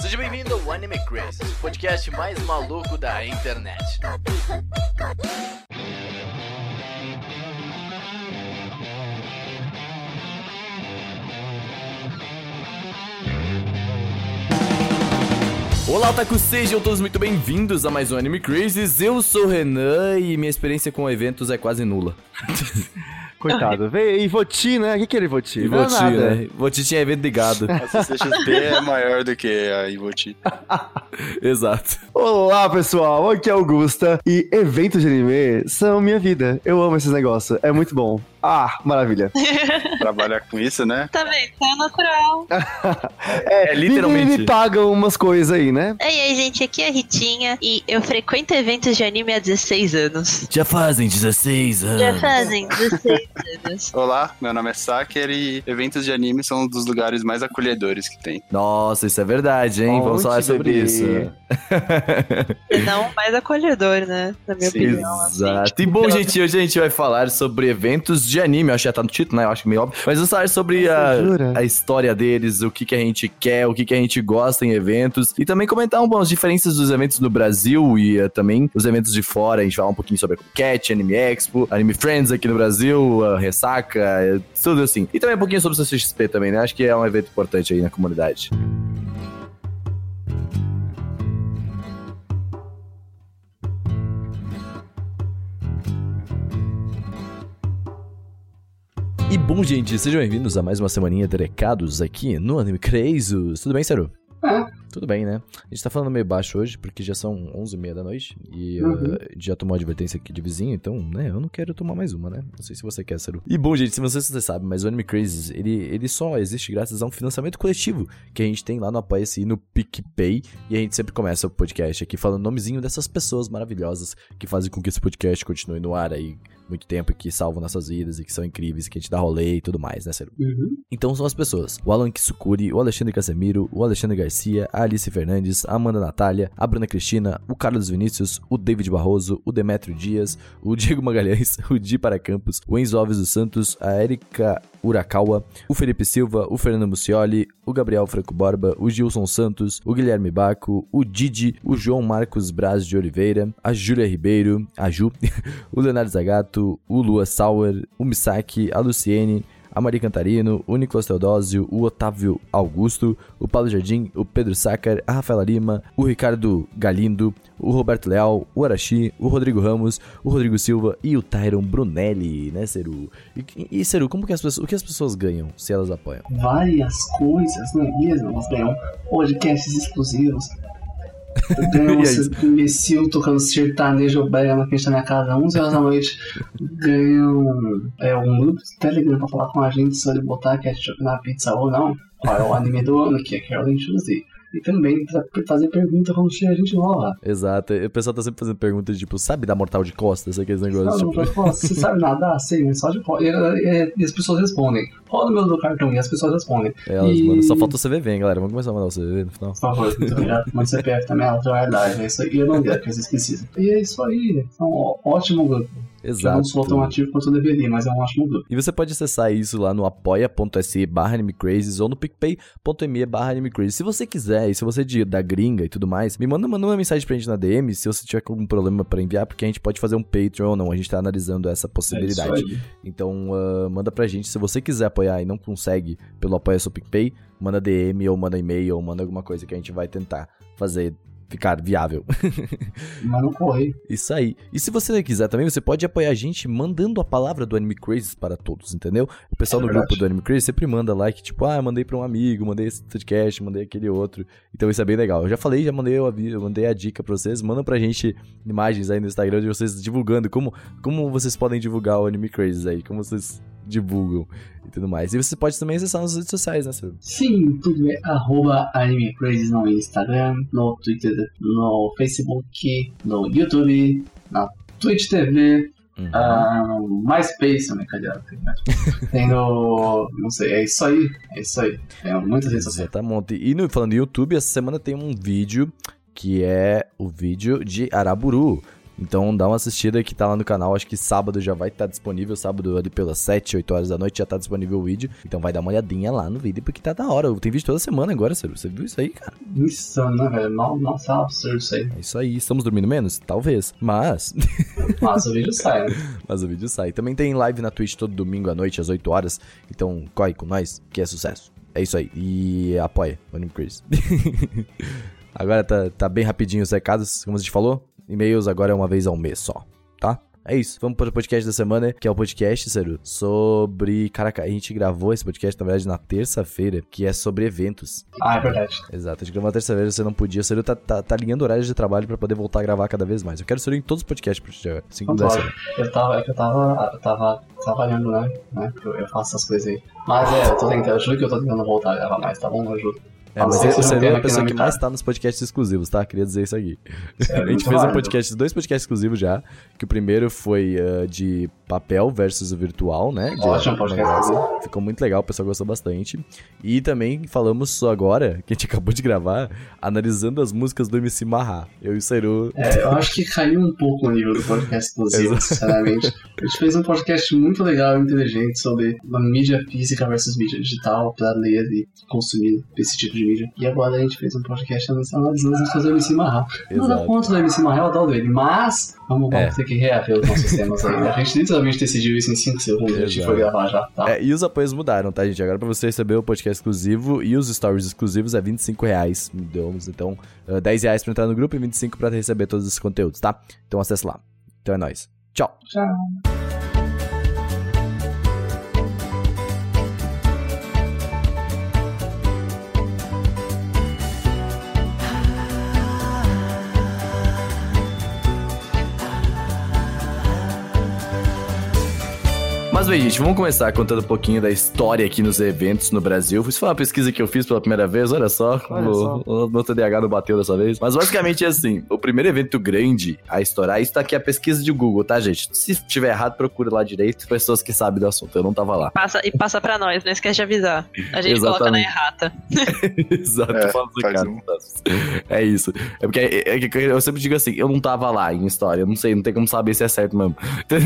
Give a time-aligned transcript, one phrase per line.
[0.00, 4.00] Seja bem-vindo ao Anime Crazy, o podcast mais maluco da internet.
[15.86, 19.00] Olá, Otaku, sejam todos muito bem-vindos a mais um Anime Crazes.
[19.00, 22.16] Eu sou o Renan e minha experiência com eventos é quase nula.
[23.42, 23.90] Coitado.
[23.90, 24.94] Veio Ivoti, né?
[24.94, 25.60] O que, que era Ivoti?
[25.60, 26.30] Ivoti, Não é nada.
[26.36, 26.42] né?
[26.44, 27.66] Ivoti tinha evento ligado.
[27.68, 30.36] A CCXP é maior do que a Ivoti.
[31.42, 31.98] Exato.
[32.14, 33.30] Olá, pessoal.
[33.30, 34.20] Aqui é Augusta.
[34.24, 36.60] E eventos de anime são minha vida.
[36.64, 37.58] Eu amo esses negócios.
[37.64, 38.20] É muito bom.
[38.42, 39.30] Ah, maravilha.
[39.98, 41.08] Trabalhar com isso, né?
[41.12, 41.52] Tá vendo?
[41.72, 42.46] É natural.
[43.46, 44.26] É, literalmente.
[44.32, 45.96] Me, me pagam umas coisas aí, né?
[46.00, 49.94] E aí, gente, aqui é a Ritinha e eu frequento eventos de anime há 16
[49.94, 50.46] anos.
[50.50, 52.00] Já fazem 16 anos.
[52.00, 53.20] Já fazem 16
[53.64, 53.94] anos.
[53.94, 58.08] Olá, meu nome é Saker e eventos de anime são um dos lugares mais acolhedores
[58.08, 58.42] que tem.
[58.50, 60.00] Nossa, isso é verdade, hein?
[60.00, 61.04] Vamos Onde, falar sobre isso.
[62.70, 64.34] E não o mais acolhedor, né?
[64.46, 65.20] Na minha Sim, opinião.
[65.22, 65.64] assim, Exato.
[65.70, 68.70] tipo, E bom, gente, hoje a gente vai falar sobre eventos de anime.
[68.70, 69.44] Eu acho que já tá no título, né?
[69.46, 69.98] Eu acho meio óbvio.
[70.06, 71.14] Mas vamos falar sobre a,
[71.54, 74.64] a história deles, o que, que a gente quer, o que, que a gente gosta
[74.64, 75.34] em eventos.
[75.38, 78.84] E também comentar um, bom, as diferenças dos eventos no Brasil e eh, também os
[78.84, 79.60] eventos de fora.
[79.60, 83.24] A gente falar um pouquinho sobre a Cat, Anime Expo, Anime Friends aqui no Brasil,
[83.24, 85.08] a Ressaca, eh, tudo assim.
[85.12, 86.58] E também um pouquinho sobre o CXP também, né?
[86.58, 88.50] Acho que é um evento importante aí na comunidade.
[99.32, 103.62] E bom, gente, sejam bem-vindos a mais uma semaninha de recados aqui no Anime Crazos.
[103.62, 104.10] Tudo bem, Saru?
[104.92, 105.40] Tudo bem, né?
[105.56, 109.18] A gente tá falando meio baixo hoje, porque já são 11h30 da noite e uh,
[109.38, 112.42] já tomou advertência aqui de vizinho, então, né, eu não quero tomar mais uma, né?
[112.42, 113.42] Não sei se você quer, Saru.
[113.46, 116.70] E bom, gente, se você, você sabe, mas o Anime Crazes, ele, ele só existe
[116.70, 120.42] graças a um financiamento coletivo que a gente tem lá no Apoia-se e no PicPay,
[120.68, 124.46] e a gente sempre começa o podcast aqui falando o nomezinho dessas pessoas maravilhosas que
[124.46, 126.36] fazem com que esse podcast continue no ar aí
[126.72, 129.56] muito tempo, que salvam nossas vidas e que são incríveis, que a gente dá rolê
[129.56, 130.32] e tudo mais, né, Saru?
[130.90, 135.10] Então são as pessoas: o Alan Kisukuri, o Alexandre Casemiro, o Alexandre Garcia, a Alice
[135.10, 139.94] Fernandes, a Amanda Natália, a Bruna Cristina, o Carlos Vinícius, o David Barroso, o Demetrio
[139.94, 144.60] Dias, o Diego Magalhães, o Di Para Campos, o Enzo Alves dos Santos, a Erika
[144.82, 149.94] Urakawa, o Felipe Silva, o Fernando Mucioli, o Gabriel Franco Borba, o Gilson Santos, o
[149.94, 155.12] Guilherme Baco, o Didi, o João Marcos Braz de Oliveira, a Júlia Ribeiro, a Ju,
[155.72, 161.06] o Leonardo Zagato, o Lua Sauer, o Misaki, a Luciene, a Maria Cantarino, o Nicolas
[161.06, 166.68] Teodósio, o Otávio Augusto, o Paulo Jardim, o Pedro Sácar, a Rafaela Lima, o Ricardo
[166.76, 171.62] Galindo, o Roberto Leal, o Arashi, o Rodrigo Ramos, o Rodrigo Silva e o Tyron
[171.62, 173.10] Brunelli, né, Ceru?
[173.34, 176.22] E, e Ceru, como que as pessoas, o que as pessoas ganham se elas apoiam?
[176.38, 178.28] várias coisas, não é mesmo?
[178.30, 178.74] Elas ganham
[179.08, 180.44] podcasts exclusivos.
[181.72, 185.58] Ganham E é esse imbecil tocando sertanejo brega na frente da minha casa às 11
[185.58, 186.18] horas da noite.
[186.60, 191.54] Ganham é, um grupo Telegram pra falar com a gente sobre botar ketchup na pizza
[191.54, 191.96] ou não.
[192.18, 194.24] Qual é o anime do ano, que é Carolyn Tuesday.
[194.54, 197.16] E também pra fazer pergunta quando chega gente nova.
[197.24, 201.00] Exato, o pessoal tá sempre fazendo perguntas tipo, sabe dar mortal de costas, aqueles negócios,
[201.00, 201.42] Sabe, tipo...
[201.42, 202.38] Você sabe nadar?
[202.40, 203.18] Sei, mas só de pó.
[203.20, 203.30] E,
[204.04, 204.84] as pessoas respondem.
[205.08, 206.72] Rola o meu do cartão e as pessoas respondem.
[206.86, 208.40] Elas, E- mano, só falta o CVV, hein, galera?
[208.40, 209.52] Vamos começar a mandar o CVV no final.
[209.52, 210.44] Por favor, muito obrigado.
[210.52, 212.02] Manda CPF também, ela tem verdade.
[212.02, 212.30] É isso aí.
[212.32, 213.48] E eu não dei, que vocês precisam.
[213.56, 214.44] E é isso aí.
[214.60, 215.70] É um ótimo grupo.
[216.02, 216.88] Eu não sou tão Exato.
[216.88, 218.46] ativo quanto eu deveria, mas é um ótimo grupo.
[218.50, 223.74] E você pode acessar isso lá no apoia.se barra animecrazes ou no picpay.me barra animecrazes.
[223.74, 226.46] Se você quiser, e se você é de, da gringa e tudo mais, me manda,
[226.48, 229.44] manda uma mensagem pra gente na DM se você tiver algum problema pra enviar, porque
[229.44, 230.72] a gente pode fazer um Patreon ou não.
[230.72, 232.42] A gente tá analisando essa É possibilidade.
[232.44, 232.58] aí.
[232.84, 234.28] Então, ah, manda pra gente.
[234.28, 238.38] Se você quiser apoiar e não consegue pelo apoia ou PicPay, manda DM ou manda
[238.38, 240.94] e-mail ou manda alguma coisa que a gente vai tentar fazer
[241.32, 242.04] ficar viável.
[243.02, 243.74] Mas não corre.
[243.88, 244.36] Isso aí.
[244.52, 247.74] E se você quiser também, você pode apoiar a gente mandando a palavra do Anime
[247.74, 249.08] Crazes para todos, entendeu?
[249.30, 249.86] O pessoal É no verdade.
[249.88, 252.82] grupo do Anime Crazes sempre manda like, tipo, ah, mandei pra um amigo, mandei esse
[252.84, 254.26] podcast, mandei aquele outro.
[254.54, 255.22] Então isso é bem legal.
[255.22, 257.40] Eu já falei, já mandei, eu mandei a dica pra vocês.
[257.40, 258.14] Mandam pra gente
[258.44, 260.52] imagens aí no Instagram de vocês divulgando como,
[260.82, 264.26] como vocês podem divulgar o Anime Crazes aí, como vocês divulgam
[264.66, 265.12] e tudo mais.
[265.12, 266.72] E você pode também acessar nas redes sociais, né?
[267.00, 274.48] Sim, tudo é arroba Anime Crazes no Instagram, no Twitter, no Facebook, no YouTube, na
[274.78, 276.08] Twitch TV, Uhum.
[276.08, 278.60] no MySpace, tem mais.
[279.12, 280.08] Tem no.
[280.18, 281.10] Não sei, é isso aí.
[281.36, 281.78] É isso aí.
[282.02, 282.88] Tem muitas redes sociais.
[282.90, 283.34] Exatamente.
[283.34, 285.70] E no, falando do YouTube, essa semana tem um vídeo
[286.14, 288.62] que é o vídeo de Araburu.
[288.98, 290.74] Então dá uma assistida que tá lá no canal.
[290.74, 292.36] Acho que sábado já vai estar tá disponível.
[292.36, 295.10] Sábado ali pelas 7, 8 horas da noite já tá disponível o vídeo.
[295.24, 297.34] Então vai dar uma olhadinha lá no vídeo porque tá da hora.
[297.36, 298.56] Tem vídeo toda semana agora, Ciro.
[298.56, 299.32] Você viu isso aí, cara?
[299.56, 300.50] Insano, né, velho?
[300.50, 301.90] Nossa, é absurdo isso aí.
[301.96, 302.36] É isso aí.
[302.36, 303.18] Estamos dormindo menos?
[303.18, 303.74] Talvez.
[303.80, 304.34] Mas.
[305.00, 305.94] Mas o vídeo sai, né?
[306.28, 306.92] Mas o vídeo sai.
[306.92, 309.40] Também tem live na Twitch todo domingo à noite, às 8 horas.
[309.70, 311.52] Então corre com nós, que é sucesso.
[311.74, 312.10] É isso aí.
[312.14, 313.82] E apoia o Anime Crazy.
[315.34, 317.88] agora tá, tá bem rapidinho os recados, como a gente falou.
[318.12, 319.64] E-mails agora é uma vez ao mês só,
[319.98, 320.18] tá?
[320.44, 324.10] É isso, vamos para o podcast da semana, que é o podcast, sério, sobre.
[324.10, 328.04] Caraca, a gente gravou esse podcast, na verdade, na terça-feira, que é sobre eventos.
[328.20, 328.82] Ah, é verdade.
[328.92, 330.42] Exato, a gente gravou na terça-feira, você não podia.
[330.42, 333.06] O Sério tá, tá, tá alinhando horários de trabalho pra poder voltar a gravar cada
[333.06, 333.40] vez mais.
[333.40, 335.54] Eu quero ser em todos os podcasts pra assim Não pode.
[335.78, 338.30] Eu tava, é que eu tava, eu tava trabalhando, né?
[338.52, 338.72] né?
[338.84, 339.82] Eu, eu faço essas coisas aí.
[340.06, 342.38] Mas é, eu tô tentando, eu juro que eu tô tentando voltar a gravar mais,
[342.38, 342.64] tá bom?
[342.74, 343.11] Eu juro.
[343.34, 346.04] É, mas esse seria é a pessoa que mais tá nos podcasts exclusivos, tá?
[346.04, 346.78] Queria dizer isso aqui.
[347.30, 349.42] É, a gente fez um podcast, dois podcasts exclusivos já.
[349.78, 353.34] Que o primeiro foi uh, de papel versus o virtual, né?
[353.34, 354.30] De Ótimo podcast.
[354.62, 356.22] Ficou muito legal, o pessoal gostou bastante.
[356.62, 359.50] E também falamos agora, que a gente acabou de gravar,
[359.80, 361.66] analisando as músicas do MC Marra.
[361.80, 362.52] Eu e o.
[362.54, 366.12] É, eu acho que caiu um pouco o nível do podcast exclusivo, sinceramente.
[366.40, 370.60] A gente fez um podcast muito legal e inteligente sobre a mídia física versus mídia
[370.60, 373.50] digital pra ler e consumir esse tipo de mídia.
[373.58, 376.46] E agora a gente fez um podcast analisando as músicas do MC Marra.
[376.70, 379.50] Não dá conta do MC Marra, eu adoro ele, mas vamos, vamos é.
[379.50, 381.08] ter que reaver os nossos temas aí.
[381.08, 383.82] A gente literalmente decidiu isso em 5 segundos, a gente foi gravar já.
[383.94, 384.10] Tá?
[384.10, 385.42] É, e os apoios mudaram, tá, gente?
[385.42, 389.30] Agora pra você receber o podcast exclusivo e os stories exclusivos é 25 reais.
[389.88, 390.16] Então,
[390.48, 393.40] uh, 10 reais pra entrar no grupo e 25 pra receber todos esses conteúdos, tá?
[393.66, 394.20] Então acesse lá.
[394.62, 395.08] Então é nóis.
[395.34, 395.58] Tchau.
[395.64, 396.31] Tchau.
[412.72, 416.42] Mas bem, gente, vamos começar contando um pouquinho da história aqui nos eventos no Brasil.
[416.48, 418.58] Isso foi uma pesquisa que eu fiz pela primeira vez, olha só.
[418.70, 419.22] Olha o, só.
[419.26, 420.80] o meu TDAH não bateu dessa vez.
[420.80, 424.64] Mas basicamente é assim: o primeiro evento grande a estourar, isso tá aqui a pesquisa
[424.64, 425.50] de Google, tá, gente?
[425.52, 427.28] Se tiver errado, procura lá direito.
[427.28, 428.36] Pessoas que sabem do assunto.
[428.36, 428.90] Eu não tava lá.
[428.90, 430.88] Passa, e passa pra nós, não esquece de avisar.
[431.12, 431.42] A gente Exatamente.
[431.42, 432.32] coloca na errata.
[433.10, 434.40] Exato, é, faz um.
[435.28, 435.74] é isso.
[436.00, 438.80] É porque é, é, eu sempre digo assim: eu não tava lá em história.
[438.80, 440.34] Eu não sei, não tem como saber se é certo mesmo.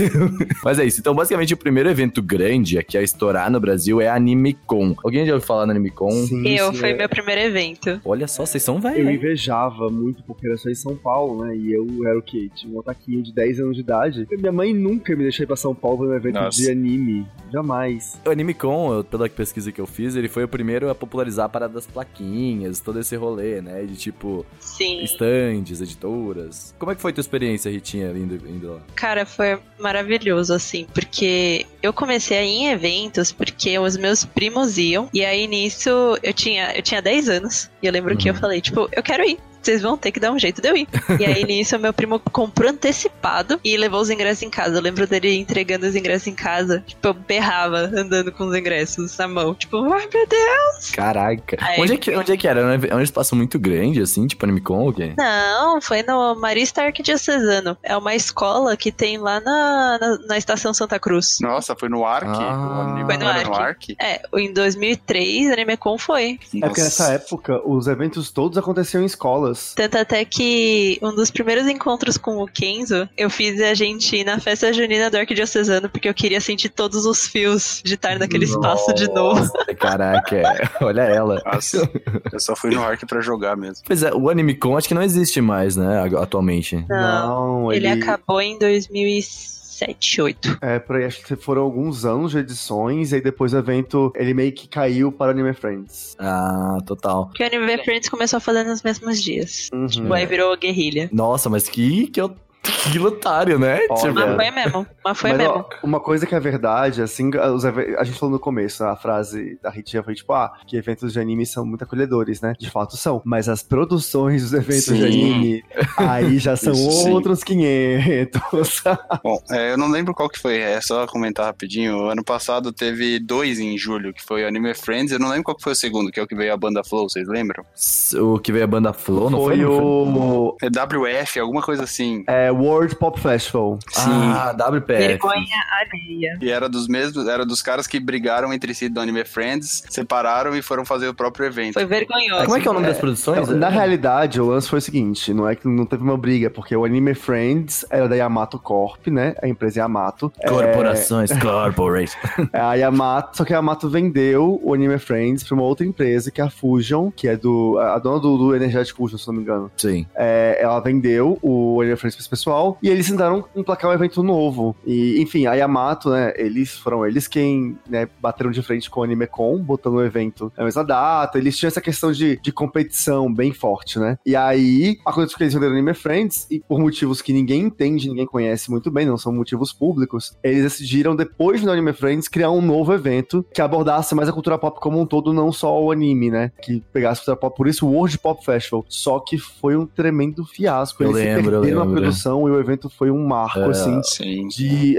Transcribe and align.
Mas 0.65 0.81
é 0.81 0.85
isso. 0.85 0.99
Então, 0.99 1.15
basicamente, 1.15 1.55
o 1.55 1.57
primeiro 1.57 1.76
primeiro 1.77 1.91
evento 1.91 2.23
grande 2.23 2.79
aqui 2.79 2.97
a 2.97 3.03
estourar 3.03 3.51
no 3.51 3.61
Brasil 3.61 4.01
é 4.01 4.09
a 4.09 4.15
AnimeCon. 4.15 4.95
Alguém 5.05 5.27
já 5.27 5.35
ouviu 5.35 5.47
falar 5.47 5.67
na 5.67 5.75
AnimeCon? 5.75 6.11
Sim, 6.11 6.49
eu, 6.49 6.73
sim, 6.73 6.79
foi 6.79 6.93
é... 6.93 6.95
meu 6.95 7.07
primeiro 7.07 7.43
evento. 7.43 8.01
Olha 8.03 8.27
só, 8.27 8.47
vocês 8.47 8.63
são 8.63 8.81
velhos. 8.81 9.07
Eu 9.07 9.11
invejava 9.11 9.91
muito 9.91 10.23
porque 10.23 10.47
era 10.47 10.57
só 10.57 10.71
em 10.71 10.75
São 10.75 10.97
Paulo, 10.97 11.45
né? 11.45 11.55
E 11.55 11.75
eu 11.75 11.87
era 12.07 12.19
o 12.19 12.23
quê? 12.23 12.49
Tinha 12.55 12.75
um 12.75 12.81
ataquinho 12.81 13.23
de 13.23 13.31
10 13.31 13.61
anos 13.61 13.75
de 13.75 13.83
idade. 13.83 14.27
E 14.31 14.37
minha 14.39 14.53
mãe 14.53 14.73
nunca 14.73 15.15
me 15.15 15.23
deixou 15.23 15.45
ir 15.45 15.47
pra 15.47 15.55
São 15.55 15.75
Paulo 15.75 15.99
pra 15.99 16.07
um 16.07 16.15
evento 16.15 16.37
Nossa. 16.37 16.57
de 16.57 16.71
anime. 16.71 17.27
Jamais. 17.53 18.19
O 18.25 18.31
AnimeCon, 18.31 19.03
pela 19.03 19.29
pesquisa 19.29 19.71
que 19.71 19.81
eu 19.81 19.87
fiz, 19.87 20.17
ele 20.17 20.29
foi 20.29 20.45
o 20.45 20.49
primeiro 20.49 20.89
a 20.89 20.95
popularizar 20.95 21.45
a 21.45 21.49
parada 21.51 21.75
das 21.75 21.87
plaquinhas, 21.87 22.81
todo 22.81 22.99
esse 22.99 23.15
rolê, 23.17 23.61
né? 23.61 23.85
De 23.85 23.97
tipo, 23.97 24.47
Sim. 24.61 25.03
estandes, 25.03 25.83
editoras. 25.83 26.75
Como 26.79 26.91
é 26.91 26.95
que 26.95 27.03
foi 27.03 27.11
a 27.11 27.15
tua 27.15 27.21
experiência, 27.21 27.71
Ritinha, 27.71 28.09
indo, 28.13 28.37
indo 28.49 28.73
lá? 28.73 28.81
Cara, 28.95 29.27
foi 29.27 29.59
maravilhoso, 29.79 30.55
assim, 30.55 30.87
porque 30.95 31.66
eu 31.83 31.93
comecei 31.93 32.39
a 32.39 32.43
ir 32.43 32.49
em 32.49 32.69
eventos 32.69 33.33
porque 33.33 33.79
os 33.79 33.97
meus 33.97 34.25
primos 34.25 34.79
iam. 34.79 35.09
E 35.13 35.25
aí 35.25 35.47
nisso 35.47 35.91
eu 36.23 36.33
tinha, 36.33 36.73
eu 36.77 36.83
tinha 36.83 37.01
10 37.01 37.29
anos. 37.29 37.71
E 37.83 37.87
eu 37.87 37.93
lembro 37.93 38.13
uhum. 38.13 38.19
que 38.19 38.29
eu 38.29 38.35
uhum. 38.35 38.41
falei, 38.41 38.61
tipo, 38.61 38.89
eu 38.93 39.03
quero 39.03 39.25
ir 39.25 39.39
vocês 39.67 39.83
vão 39.83 39.97
ter 39.97 40.13
que 40.13 40.21
dar 40.21 40.31
um 40.31 40.39
jeito 40.39 40.63
de 40.63 40.69
eu 40.69 40.77
ir. 40.77 40.89
e 41.19 41.25
aí, 41.25 41.43
nisso, 41.45 41.77
meu 41.79 41.93
primo 41.93 42.21
comprou 42.21 42.71
antecipado 42.71 43.61
e 43.65 43.77
levou 43.77 44.01
os 44.01 44.11
ingressos 44.11 44.43
em 44.45 44.51
casa. 44.51 44.77
Eu 44.77 44.83
lembro 44.83 45.07
dele 45.07 45.37
entregando 45.37 45.87
os 45.87 45.97
ingressos 45.97 46.29
em 46.29 46.35
casa. 46.35 46.85
Tipo, 46.87 47.09
eu 47.09 47.15
berrava 47.15 47.79
andando 47.79 48.31
com 48.31 48.45
os 48.45 48.55
ingressos 48.55 49.17
na 49.19 49.27
mão. 49.27 49.55
Tipo, 49.55 49.79
ai 49.93 50.09
meu 50.13 50.27
Deus! 50.27 50.91
Caraca. 50.93 51.57
Aí, 51.61 51.81
onde, 51.81 51.95
é 51.95 51.97
que, 51.97 52.15
onde 52.15 52.33
é 52.33 52.37
que 52.37 52.47
era? 52.47 52.61
Era 52.61 52.97
um 52.97 53.03
espaço 53.03 53.35
muito 53.35 53.59
grande, 53.59 54.01
assim, 54.01 54.27
tipo 54.27 54.45
Animicon 54.45 54.85
ou 54.85 54.93
quê? 54.93 55.15
Não, 55.19 55.81
foi 55.81 56.03
no 56.03 56.37
Marista 56.37 56.83
Arquidiocesano. 56.83 57.77
É 57.83 57.97
uma 57.97 58.15
escola 58.15 58.77
que 58.77 58.93
tem 58.93 59.19
lá 59.19 59.41
na, 59.41 59.99
na, 60.01 60.19
na 60.29 60.39
Estação 60.39 60.73
Santa 60.73 60.99
Cruz. 60.99 61.39
Nossa, 61.41 61.75
foi 61.75 61.89
no 61.89 62.05
Arc? 62.05 62.29
Ah, 62.29 63.03
foi 63.05 63.17
no 63.17 63.27
Arc. 63.27 63.49
no 63.49 63.55
Arc. 63.55 63.85
É, 64.01 64.23
em 64.37 64.53
2003, 64.53 65.51
a 65.51 65.53
Animecon 65.55 65.99
foi. 65.99 66.39
É 66.55 66.67
porque 66.67 66.83
nessa 66.83 67.13
época, 67.13 67.61
os 67.67 67.89
eventos 67.89 68.31
todos 68.31 68.57
aconteciam 68.57 69.03
em 69.03 69.07
escolas. 69.07 69.56
Tanto 69.75 69.99
até 69.99 70.25
que 70.25 70.99
um 71.03 71.15
dos 71.15 71.31
primeiros 71.31 71.67
encontros 71.67 72.17
com 72.17 72.39
o 72.39 72.47
Kenzo, 72.47 73.09
eu 73.17 73.31
fiz 73.31 73.61
a 73.61 73.75
gente 73.75 74.17
ir 74.17 74.25
na 74.25 74.39
festa 74.39 74.73
junina 74.73 75.11
do 75.11 75.17
Arquidiocesano, 75.17 75.89
porque 75.89 76.09
eu 76.09 76.15
queria 76.15 76.41
sentir 76.41 76.69
todos 76.69 77.07
os 77.07 77.27
fios 77.27 77.83
de 77.85 77.95
estar 77.95 78.19
naquele 78.19 78.47
Nossa, 78.47 78.59
espaço 78.59 78.95
de 78.95 79.09
novo. 79.13 79.53
Caraca, 79.79 80.43
olha 80.81 81.03
ela. 81.03 81.43
Nossa, 81.45 81.91
eu 82.33 82.41
só 82.41 82.55
fui 82.57 82.71
no 82.71 82.83
Arc 82.83 83.05
pra 83.07 83.21
jogar 83.21 83.57
mesmo. 83.57 83.85
Pois 83.87 84.03
é, 84.03 84.13
o 84.13 84.29
AnimeCon 84.29 84.77
acho 84.77 84.89
que 84.89 84.95
não 84.95 85.03
existe 85.03 85.41
mais, 85.41 85.77
né, 85.77 86.03
atualmente. 86.19 86.85
Não, 86.89 87.63
não 87.63 87.73
ele... 87.73 87.87
ele 87.87 88.03
acabou 88.03 88.41
em 88.41 88.59
2006. 88.59 89.56
7, 89.77 90.23
8. 90.23 90.59
É, 90.63 90.79
por 90.79 90.97
aí 90.97 91.05
acho 91.05 91.23
que 91.23 91.37
foram 91.37 91.63
alguns 91.63 92.07
anos 92.07 92.33
de 92.33 92.39
edições, 92.39 93.13
e 93.13 93.17
aí 93.17 93.21
depois 93.21 93.53
o 93.53 93.59
evento 93.59 94.11
ele 94.17 94.33
meio 94.33 94.51
que 94.53 94.67
caiu 94.67 95.13
para 95.13 95.29
o 95.29 95.31
Anime 95.31 95.53
Friends. 95.53 96.17
Ah, 96.19 96.79
total. 96.87 97.27
Porque 97.27 97.43
o 97.43 97.47
Anime 97.47 97.85
Friends 97.85 98.09
começou 98.09 98.39
a 98.39 98.41
fazer 98.41 98.65
nos 98.65 98.83
mesmos 98.83 99.23
dias. 99.23 99.69
Uhum. 99.75 99.87
Tipo, 99.87 100.13
aí 100.15 100.25
virou 100.25 100.57
guerrilha. 100.57 101.11
Nossa, 101.13 101.51
mas 101.51 101.69
que, 101.69 102.07
que 102.07 102.19
eu 102.19 102.35
que 102.71 102.99
otário, 102.99 103.59
né? 103.59 103.81
Olha, 103.91 104.13
mas 104.13 104.37
foi 104.37 104.51
mesmo. 104.51 104.87
Mas 105.05 105.19
foi 105.19 105.31
mas, 105.31 105.39
mesmo. 105.39 105.55
Ó, 105.55 105.87
uma 105.87 106.01
coisa 106.01 106.27
que 106.27 106.35
é 106.35 106.41
verdade, 106.41 107.03
assim, 107.03 107.31
a 107.99 108.05
gente 108.05 108.19
falou 108.19 108.33
no 108.33 108.39
começo, 108.39 108.85
a 108.85 108.97
frase 108.97 109.59
da 109.63 109.71
Ritinha 109.71 110.03
foi 110.03 110.15
tipo, 110.15 110.33
ah, 110.33 110.53
que 110.67 110.77
eventos 110.77 111.13
de 111.13 111.21
anime 111.21 111.47
são 111.47 111.65
muito 111.65 111.85
acolhedores, 111.85 112.41
né? 112.41 112.55
De 112.59 112.71
fato 112.71 112.97
são. 112.97 113.23
Mas 113.25 113.49
as 113.49 113.63
produções 113.63 114.43
dos 114.43 114.53
eventos 114.53 114.85
sim. 114.85 114.95
de 114.95 115.05
anime, 115.05 115.65
aí 115.97 116.39
já 116.39 116.55
são 116.57 116.73
Isso, 116.73 117.11
outros 117.11 117.41
sim. 117.41 117.47
500. 117.47 118.83
Bom, 119.23 119.43
é, 119.51 119.73
eu 119.73 119.79
não 119.79 119.89
lembro 119.89 120.15
qual 120.15 120.29
que 120.29 120.39
foi, 120.39 120.59
é 120.59 120.81
só 120.81 121.07
comentar 121.07 121.47
rapidinho. 121.47 122.09
Ano 122.09 122.25
passado 122.25 122.73
teve 122.73 123.19
dois 123.19 123.59
em 123.59 123.77
julho, 123.77 124.13
que 124.13 124.23
foi 124.23 124.45
o 124.45 124.49
Anime 124.49 124.75
Friends. 124.75 125.13
Eu 125.13 125.19
não 125.19 125.29
lembro 125.29 125.45
qual 125.45 125.57
que 125.57 125.63
foi 125.63 125.73
o 125.73 125.77
segundo, 125.77 126.11
que 126.11 126.21
é 126.21 126.23
o 126.23 126.27
que 126.27 126.35
veio 126.35 126.53
a 126.53 126.57
banda 126.57 126.83
Flow, 126.83 127.09
vocês 127.09 127.29
lembram? 127.29 127.65
O 128.21 128.39
que 128.39 128.53
veio 128.53 128.65
a 128.65 128.69
banda 128.69 128.93
Flow, 128.93 129.31
não 129.31 129.45
foi? 129.45 129.57
Foi 129.57 129.65
o... 129.65 130.57
É 130.63 130.67
WF, 130.67 131.41
alguma 131.41 131.63
coisa 131.63 131.85
assim. 131.85 132.25
É, 132.27 132.51
World 132.57 132.97
Pop 132.97 133.19
Festival. 133.21 133.79
Sim. 133.91 134.11
Ah, 134.11 134.53
WPF. 134.53 135.07
Vergonha 135.07 135.57
alheia. 135.81 136.39
E 136.41 136.51
era 136.51 136.69
dos 136.69 136.89
mesmos, 136.89 137.27
era 137.29 137.45
dos 137.45 137.63
caras 137.63 137.87
que 137.87 137.99
brigaram 138.01 138.53
entre 138.53 138.75
si 138.75 138.89
do 138.89 139.01
Anime 139.01 139.25
Friends, 139.25 139.85
separaram 139.89 140.55
e 140.57 140.63
foram 140.63 140.85
fazer 140.85 141.09
o 141.09 141.15
próprio 141.15 141.47
evento. 141.47 141.75
Foi 141.75 141.87
vergonhoso. 141.87 142.45
Como 142.45 142.57
é 142.57 142.61
que 142.61 142.69
é 142.69 142.71
o 142.71 142.75
nome 142.75 142.87
das 142.87 142.99
produções? 142.99 143.39
Então, 143.49 143.57
na 143.57 143.69
realidade, 143.69 144.41
o 144.41 144.47
lance 144.47 144.69
foi 144.69 144.79
o 144.79 144.83
seguinte: 144.83 145.33
não 145.33 145.49
é 145.49 145.55
que 145.55 145.67
não 145.69 145.85
teve 145.87 146.03
uma 146.03 146.17
briga, 146.17 146.51
porque 146.51 146.75
o 146.77 146.85
Anime 146.85 147.15
Friends 147.15 147.85
era 147.91 148.09
da 148.09 148.15
Yamato 148.17 148.59
Corp, 148.59 149.07
né? 149.09 149.35
A 149.43 149.49
empresa 149.49 149.81
Yamato. 149.81 150.33
Corporações, 150.49 151.31
É, 151.37 151.39
corporate. 151.39 152.17
a 152.53 152.75
Yamato, 152.75 153.37
só 153.37 153.45
que 153.45 153.53
a 153.53 153.57
Yamato 153.57 153.89
vendeu 153.89 154.61
o 154.63 154.73
Anime 154.75 154.99
Friends 154.99 155.43
pra 155.45 155.55
uma 155.55 155.65
outra 155.65 155.85
empresa, 155.87 156.31
que 156.31 156.41
é 156.41 156.45
a 156.45 156.51
Fusion, 156.51 157.11
que 157.11 157.29
é 157.29 157.37
do. 157.37 157.79
A 157.79 157.99
dona 157.99 158.21
do, 158.21 158.37
do 158.39 158.55
Energetic 158.57 158.97
Fusion, 158.97 159.19
se 159.19 159.27
não 159.27 159.35
me 159.35 159.43
engano. 159.43 159.71
Sim. 159.77 160.07
É, 160.15 160.59
ela 160.61 160.81
vendeu 160.81 161.39
o 161.43 161.81
Anime 161.81 161.97
Friends 161.97 162.17
pra 162.17 162.23
esse 162.23 162.29
pessoal 162.47 162.79
e 162.81 162.89
eles 162.89 163.09
tentaram 163.09 163.45
emplacar 163.57 163.91
um 163.91 163.95
evento 163.95 164.23
novo. 164.23 164.77
E, 164.87 165.21
enfim, 165.21 165.47
a 165.47 165.55
Yamato, 165.55 166.11
né? 166.11 166.33
Eles 166.37 166.77
foram 166.77 167.05
eles 167.05 167.27
quem 167.27 167.77
né, 167.89 168.09
bateram 168.21 168.51
de 168.51 168.63
frente 168.63 168.89
com 168.89 169.01
o 169.01 169.03
AnimeCon, 169.03 169.59
botando 169.59 169.95
o 169.95 170.05
evento 170.05 170.53
na 170.57 170.65
mesma 170.65 170.85
data. 170.85 171.39
Eles 171.39 171.57
tinham 171.57 171.69
essa 171.69 171.81
questão 171.81 172.13
de, 172.13 172.39
de 172.41 172.53
competição 172.53 173.33
bem 173.33 173.53
forte, 173.53 173.99
né? 173.99 174.19
E 174.25 174.37
aí, 174.37 174.99
aconteceu 175.05 175.37
que 175.37 175.45
eles 175.45 175.55
venderam 175.55 175.73
Anime 175.75 175.95
Friends 175.95 176.47
e 176.51 176.61
por 176.61 176.79
motivos 176.79 177.21
que 177.21 177.33
ninguém 177.33 177.63
entende, 177.63 178.09
ninguém 178.09 178.27
conhece 178.27 178.71
muito 178.71 178.91
bem, 178.91 179.05
não 179.05 179.19
são 179.19 179.33
motivos 179.33 179.73
públicos, 179.73 180.37
eles 180.43 180.63
decidiram, 180.63 181.17
depois 181.17 181.63
do 181.63 181.71
Anime 181.71 181.93
Friends, 181.93 182.29
criar 182.29 182.51
um 182.51 182.63
novo 182.63 182.93
evento 182.93 183.45
que 183.53 183.61
abordasse 183.61 184.15
mais 184.15 184.29
a 184.29 184.33
cultura 184.33 184.59
pop 184.59 184.79
como 184.81 185.01
um 185.01 185.07
todo, 185.07 185.33
não 185.33 185.53
só 185.53 185.83
o 185.83 185.91
anime, 185.91 186.31
né? 186.31 186.53
Que 186.63 186.83
pegasse 186.93 187.23
a 187.23 187.25
cultura 187.25 187.37
pop, 187.37 187.57
por 187.57 187.67
isso 187.67 187.87
o 187.87 187.93
World 187.93 188.19
Pop 188.19 188.45
Festival. 188.45 188.85
Só 188.89 189.19
que 189.19 189.39
foi 189.39 189.77
um 189.77 189.87
tremendo 189.87 190.45
fiasco. 190.45 191.03
Eu 191.03 191.11
eles 191.11 191.23
se 191.23 191.27
lembro, 191.27 191.57
eu 191.57 191.61
perderam 191.61 191.81
na 191.81 191.85
lembro. 191.87 192.07
E 192.49 192.51
o 192.51 192.59
evento 192.61 192.89
foi 192.91 193.11
um 193.11 193.25
marco, 193.27 193.59
É. 193.61 193.71
assim. 193.71 194.03
Sim. 194.03 194.49
De, 194.49 194.97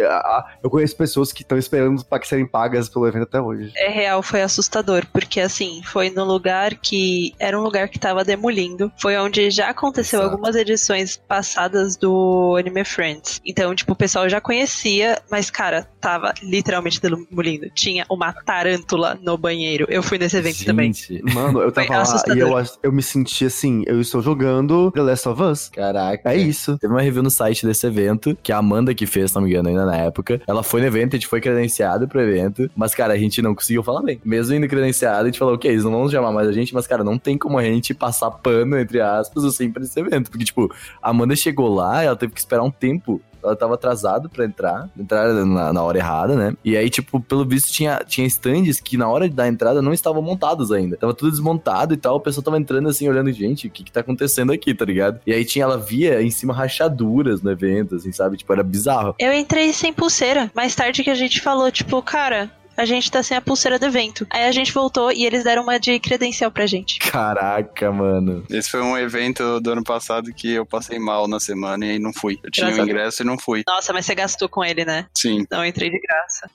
eu 0.64 0.70
conheço 0.70 0.96
pessoas 0.96 1.32
que 1.32 1.42
estão 1.42 1.58
esperando 1.58 2.04
para 2.06 2.20
que 2.20 2.28
serem 2.28 2.46
pagas 2.46 2.90
pelo 2.90 3.08
evento 3.08 3.24
até 3.24 3.42
hoje. 3.42 3.72
É 3.76 3.90
real, 3.90 4.22
foi 4.22 4.42
assustador, 4.42 5.06
porque 5.12 5.40
assim, 5.40 5.82
foi 5.84 6.10
no 6.10 6.24
lugar 6.24 6.76
que 6.76 7.34
era 7.40 7.60
um 7.60 7.64
lugar 7.64 7.90
que 7.90 8.00
tava 8.00 8.24
demolindo. 8.24 8.92
Foi 9.00 9.18
onde 9.18 9.50
já 9.52 9.70
aconteceu 9.70 10.20
Exato. 10.20 10.34
algumas 10.36 10.56
edições 10.56 11.18
passadas 11.28 11.96
do 11.98 12.56
Anime 12.58 12.84
Friends. 12.86 13.42
Então, 13.46 13.74
tipo, 13.76 13.94
o 13.94 13.96
pessoal 13.96 14.28
já 14.30 14.40
conhecia, 14.42 15.22
mas, 15.30 15.50
cara, 15.50 15.88
tava 16.00 16.34
literalmente 16.42 17.02
demolindo. 17.02 17.70
Tinha 17.74 18.06
uma 18.10 18.32
tarântula 18.34 19.18
no 19.22 19.38
banheiro. 19.38 19.86
Eu 19.90 20.02
fui 20.04 20.18
nesse 20.18 20.38
evento 20.38 20.64
também. 20.66 20.94
Gente, 20.94 21.22
Mano, 21.34 21.62
eu 21.62 21.72
tava 21.72 21.98
lá 21.98 22.24
e 22.36 22.40
eu, 22.40 22.50
eu 22.84 22.92
me 22.92 23.02
senti 23.04 23.46
assim, 23.46 23.84
eu 23.86 24.00
estou 24.02 24.22
jogando 24.22 24.92
The 24.92 25.02
Last 25.02 25.30
of 25.30 25.42
Us. 25.42 25.70
Caraca. 25.70 26.32
É 26.34 26.38
isso. 26.38 26.78
Teve 26.78 26.94
uma 26.94 27.02
review 27.18 27.24
no 27.24 27.32
site 27.32 27.66
desse 27.66 27.86
evento, 27.86 28.38
que 28.42 28.52
a 28.52 28.58
Amanda 28.58 28.94
que 28.94 29.06
fez, 29.06 29.32
se 29.32 29.36
não 29.36 29.44
me 29.44 29.50
engano, 29.50 29.70
ainda 29.70 29.86
na 29.86 29.96
época. 29.98 30.42
Ela 30.48 30.64
foi 30.64 30.82
no 30.82 30.88
evento, 30.88 31.16
a 31.16 31.18
gente 31.18 31.28
foi 31.28 31.42
credenciado 31.42 32.08
pro 32.08 32.22
evento, 32.22 32.70
mas, 32.76 32.94
cara, 32.94 33.14
a 33.14 33.18
gente 33.18 33.42
não 33.42 33.56
conseguiu 33.56 33.84
falar 33.84 34.02
bem. 34.02 34.22
Mesmo 34.24 34.56
indo 34.56 34.68
credenciado, 34.68 35.24
a 35.24 35.26
gente 35.26 35.40
falou, 35.40 35.56
ok, 35.56 35.70
eles 35.70 35.84
não 35.84 35.92
vão 35.92 36.10
chamar 36.10 36.32
mais 36.32 36.48
a 36.48 36.52
gente, 36.52 36.74
mas, 36.74 36.88
cara, 36.88 37.04
não 37.04 37.18
tem 37.18 37.38
como 37.38 37.58
a 37.58 37.64
gente 37.64 37.94
passar 37.94 38.32
pano, 38.32 38.78
entre 38.78 39.02
aspas, 39.02 39.44
assim, 39.44 39.72
pra 39.72 39.84
esse 39.84 40.00
evento. 40.00 40.30
Porque, 40.30 40.46
tipo, 40.46 40.72
a 41.02 41.10
Amanda 41.10 41.36
chegou 41.36 41.74
lá, 41.74 42.04
ela 42.04 42.16
teve 42.16 42.34
que 42.34 42.40
esperar 42.40 42.64
um 42.64 42.72
tempo 42.72 43.22
ela 43.44 43.56
tava 43.56 43.76
atrasado 43.76 44.30
pra 44.30 44.46
entrar, 44.46 44.90
entrar 44.98 45.34
na, 45.46 45.74
na 45.74 45.84
hora 45.84 45.98
errada, 45.98 46.36
né? 46.36 46.54
E 46.64 46.76
aí, 46.76 46.90
tipo, 46.90 47.20
pelo 47.20 47.46
visto, 47.46 47.72
tinha, 47.72 48.02
tinha 48.06 48.28
stands 48.28 48.80
que 48.80 48.98
na 48.98 49.08
hora 49.08 49.28
da 49.30 49.48
entrada 49.48 49.82
não 49.82 49.94
estavam 49.94 50.22
montados 50.22 50.72
ainda. 50.72 50.98
Tava 50.98 51.14
tudo 51.14 51.32
desmontado 51.32 51.94
e 51.94 51.98
tal, 51.98 52.16
o 52.16 52.20
pessoal 52.20 52.44
tava 52.44 52.58
entrando 52.58 52.90
assim, 52.90 53.08
olhando, 53.10 53.32
gente, 53.32 53.68
o 53.68 53.72
que 53.72 53.84
que 53.84 53.92
tá 53.92 54.02
acontecendo 54.02 54.52
aqui, 54.52 54.74
tá 54.74 54.86
ligado? 54.86 55.20
E 55.26 55.34
aí 55.34 55.46
tinha, 55.46 55.64
ela 55.64 55.78
via 55.78 56.22
em 56.22 56.32
cima 56.32 56.54
rachaduras 56.54 57.42
no 57.42 57.52
evento, 57.52 57.96
assim, 57.96 58.12
sabe? 58.12 58.38
Tipo, 58.38 58.54
era 58.54 58.64
bizarro. 58.64 59.16
Eu 59.20 59.34
entrei 59.34 59.74
sem 59.74 59.94
pulseira. 59.94 60.52
Mais 60.54 60.76
tarde 60.76 61.04
que 61.04 61.10
a 61.10 61.16
gente 61.16 61.42
falou, 61.42 61.72
tipo, 61.72 62.02
cara, 62.02 62.52
a 62.78 62.86
gente 62.86 63.10
tá 63.12 63.24
sem 63.24 63.36
a 63.36 63.42
pulseira 63.42 63.80
do 63.80 63.86
evento. 63.86 64.28
Aí 64.30 64.44
a 64.44 64.52
gente 64.52 64.72
voltou 64.72 65.12
e 65.12 65.26
eles 65.26 65.44
deram 65.44 65.64
uma 65.64 65.80
de 65.80 66.00
credencial 66.00 66.52
pra 66.52 66.68
gente. 66.68 67.00
Caraca, 67.00 67.92
mano. 67.92 68.46
Esse 68.50 68.70
foi 68.70 68.82
um 68.82 68.96
evento 68.98 69.60
do 69.60 69.72
ano 69.72 69.84
passado 69.84 70.32
que 70.34 70.54
eu 70.54 70.66
passei 70.66 71.00
mal 71.00 71.28
na 71.28 71.40
semana 71.40 71.86
e 71.86 71.92
aí 71.92 72.00
não 72.00 72.14
fui. 72.14 72.40
Eu 72.44 72.52
tinha 72.52 72.68
o 72.68 72.74
Deus. 72.74 72.88
ingresso 72.88 73.24
e 73.24 73.26
não 73.26 73.38
fui. 73.38 73.64
Nossa, 73.68 73.92
mas 73.92 74.06
você 74.06 74.14
gastou 74.14 74.48
com 74.48 74.64
ele, 74.64 74.86
né? 74.86 75.08
Sim. 75.18 75.46
Não, 75.50 75.60
eu 75.60 75.66
entrei 75.66 75.90
de 75.90 76.00
graça. 76.00 76.50